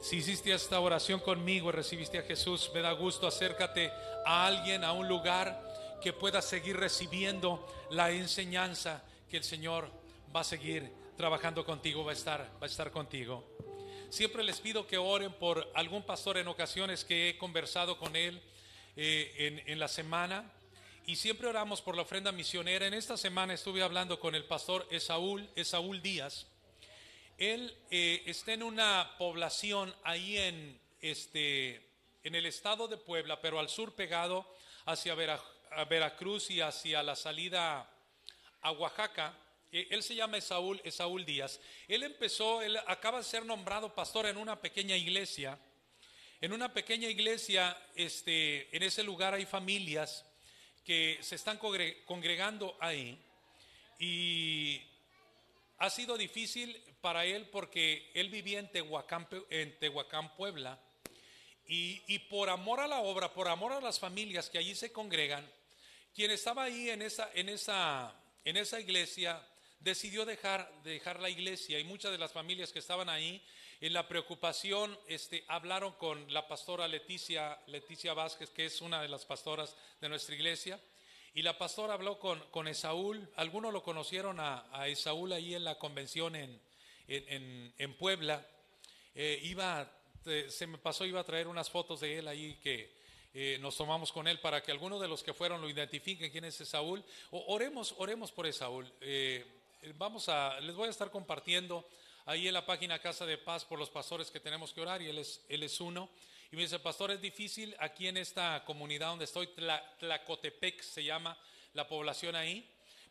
[0.00, 3.26] Si hiciste esta oración conmigo y recibiste a Jesús, me da gusto.
[3.26, 3.90] Acércate
[4.24, 9.90] a alguien, a un lugar que pueda seguir recibiendo la enseñanza que el Señor
[10.34, 13.44] va a seguir trabajando contigo, va a estar, va a estar contigo.
[14.08, 18.40] Siempre les pido que oren por algún pastor en ocasiones que he conversado con él
[18.96, 20.50] eh, en, en la semana.
[21.06, 22.86] Y siempre oramos por la ofrenda misionera.
[22.86, 26.46] En esta semana estuve hablando con el pastor Esaúl, Esaúl Díaz.
[27.38, 31.80] Él eh, está en una población ahí en, este,
[32.24, 34.44] en el estado de Puebla, pero al sur pegado
[34.86, 37.88] hacia Veracruz y hacia la salida
[38.60, 39.38] a Oaxaca.
[39.70, 41.60] Eh, Él se llama Esaúl, Esaúl Díaz.
[41.86, 45.56] Él empezó, él acaba de ser nombrado pastor en una pequeña iglesia.
[46.40, 50.24] En una pequeña iglesia, este, en ese lugar hay familias
[50.84, 53.16] que se están congre- congregando ahí.
[54.00, 54.82] Y
[55.78, 60.80] ha sido difícil para él porque él vivía en Tehuacán, en Tehuacán Puebla.
[61.66, 64.90] Y, y por amor a la obra, por amor a las familias que allí se
[64.90, 65.46] congregan,
[66.14, 69.40] quien estaba ahí en esa, en esa, en esa iglesia
[69.80, 73.42] decidió dejar, dejar la iglesia y muchas de las familias que estaban ahí
[73.80, 79.08] en la preocupación este, hablaron con la pastora Leticia, Leticia Vázquez, que es una de
[79.08, 80.80] las pastoras de nuestra iglesia.
[81.34, 85.62] Y la pastora habló con, con Esaúl, algunos lo conocieron a, a Esaúl ahí en
[85.62, 86.60] la convención en,
[87.08, 88.46] en, Puebla.
[89.14, 89.90] Eh, iba,
[90.48, 92.96] se me pasó, iba a traer unas fotos de él ahí que
[93.34, 96.44] eh, nos tomamos con él para que algunos de los que fueron lo identifiquen quién
[96.44, 97.04] es Esaúl.
[97.30, 98.90] O- oremos, oremos por Esaúl.
[99.00, 99.44] Eh,
[99.96, 101.88] vamos a, les voy a estar compartiendo
[102.26, 105.08] ahí en la página Casa de Paz por los pastores que tenemos que orar y
[105.08, 106.10] él es, uno.
[106.50, 111.04] Y me dice, pastor, es difícil aquí en esta comunidad donde estoy, Tla- Tlacotepec se
[111.04, 111.38] llama
[111.74, 112.68] la población ahí.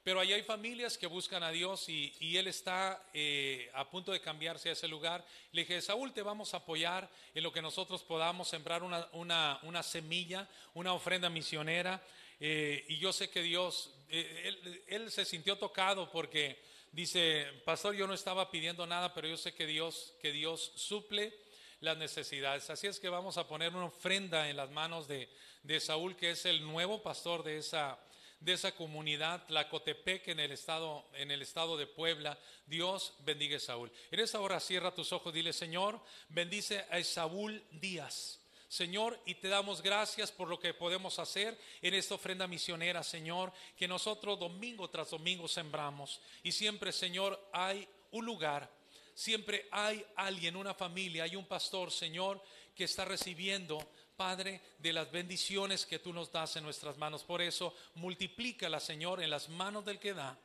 [0.08, 4.22] Pero ahí hay familias que buscan a Dios y, él está eh, a punto de
[4.22, 5.22] cambiarse a ese lugar.
[5.52, 10.48] Le dije, Saúl, te vamos a apoyar en lo que nosotros podamos sembrar una, semilla,
[10.76, 12.02] una ofrenda misionera.
[12.40, 16.58] Eh, y yo sé que Dios, eh, él, él se sintió tocado porque
[16.94, 21.34] dice, pastor, yo no estaba pidiendo nada, pero yo sé que Dios, que Dios suple
[21.82, 22.70] las necesidades.
[22.70, 25.28] Así es que vamos a poner una ofrenda en las manos de,
[25.64, 28.00] de Saúl, que es el nuevo pastor de esa,
[28.40, 32.38] de esa comunidad, Tlacotepec, en el estado, en el estado de Puebla.
[32.66, 33.92] Dios bendiga a Saúl.
[34.12, 36.00] En esa hora cierra tus ojos, dile, Señor,
[36.30, 38.40] bendice a Saúl Díaz.
[38.70, 43.54] Señor, y te damos gracias por lo que podemos hacer en esta ofrenda misionera, Señor,
[43.78, 46.20] que nosotros domingo tras domingo sembramos.
[46.44, 48.70] Y siempre, Señor, hay un lugar
[49.18, 52.40] Siempre hay alguien, una familia, hay un pastor, Señor,
[52.76, 53.80] que está recibiendo,
[54.18, 57.24] Padre, de las bendiciones que tú nos das en nuestras manos.
[57.24, 60.38] Por eso, multiplícala, Señor, en las manos del que da.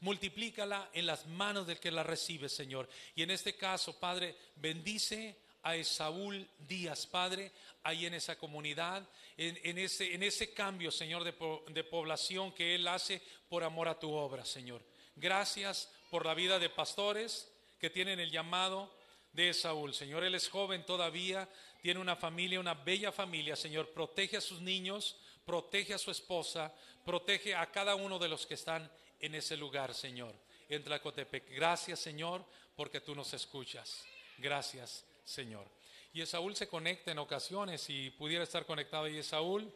[0.00, 2.88] Multiplícala en las manos del que la recibe, Señor.
[3.14, 7.52] Y en este caso, Padre, bendice a Esaúl Díaz, Padre,
[7.84, 11.34] ahí en esa comunidad, en, ese, cambio, Señor, de,
[11.72, 14.82] de población que Él hace por amor a tu obra, Señor.
[15.14, 18.90] Gracias por la vida de pastores que tienen el llamado
[19.32, 19.94] de Saúl.
[19.94, 21.48] Señor, él es joven todavía,
[21.82, 23.56] tiene una familia, una bella familia.
[23.56, 28.46] Señor, protege a sus niños, protege a su esposa, protege a cada uno de los
[28.46, 30.34] que están en ese lugar, Señor,
[30.68, 31.50] en Tlacotepec.
[31.50, 32.44] Gracias, Señor,
[32.76, 34.04] porque tú nos escuchas.
[34.38, 35.66] Gracias, Señor.
[36.12, 39.72] Y Esaúl se conecta en ocasiones, si pudiera estar conectado ahí Esaúl,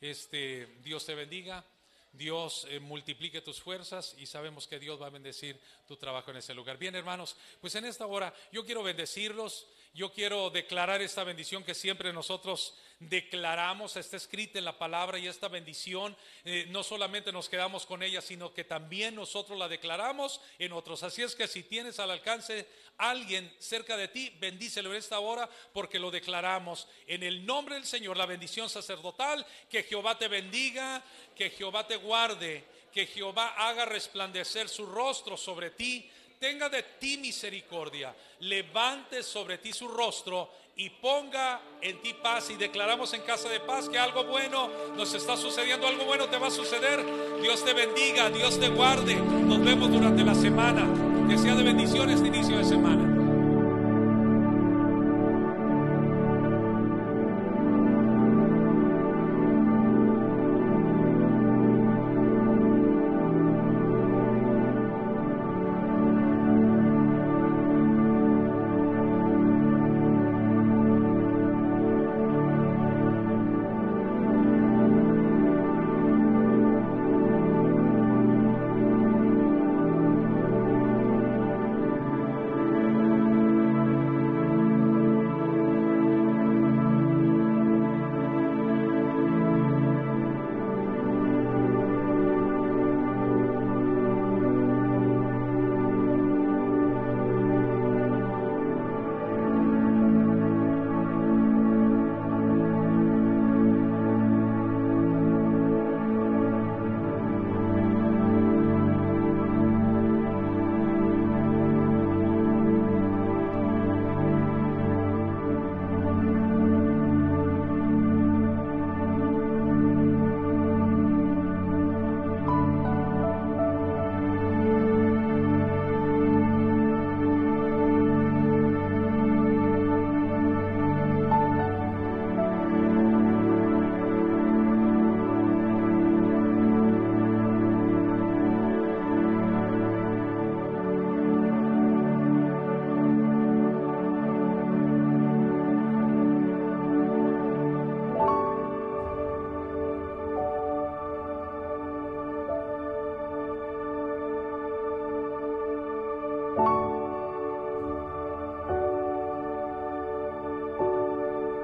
[0.00, 1.64] este, Dios te bendiga.
[2.12, 6.38] Dios eh, multiplique tus fuerzas y sabemos que Dios va a bendecir tu trabajo en
[6.38, 6.78] ese lugar.
[6.78, 11.74] Bien, hermanos, pues en esta hora yo quiero bendecirlos, yo quiero declarar esta bendición que
[11.74, 17.48] siempre nosotros declaramos, está escrita en la palabra y esta bendición eh, no solamente nos
[17.48, 21.02] quedamos con ella, sino que también nosotros la declaramos en otros.
[21.02, 25.48] Así es que si tienes al alcance alguien cerca de ti, bendícelo en esta hora
[25.72, 31.02] porque lo declaramos en el nombre del Señor, la bendición sacerdotal, que Jehová te bendiga,
[31.36, 37.18] que Jehová te guarde, que Jehová haga resplandecer su rostro sobre ti, tenga de ti
[37.18, 42.50] misericordia, levante sobre ti su rostro y ponga en ti paz.
[42.50, 46.38] Y declaramos en casa de paz que algo bueno nos está sucediendo, algo bueno te
[46.38, 47.04] va a suceder.
[47.42, 49.14] Dios te bendiga, Dios te guarde.
[49.14, 50.86] Nos vemos durante la semana.
[51.28, 53.07] Que sea de bendiciones este inicio de semana.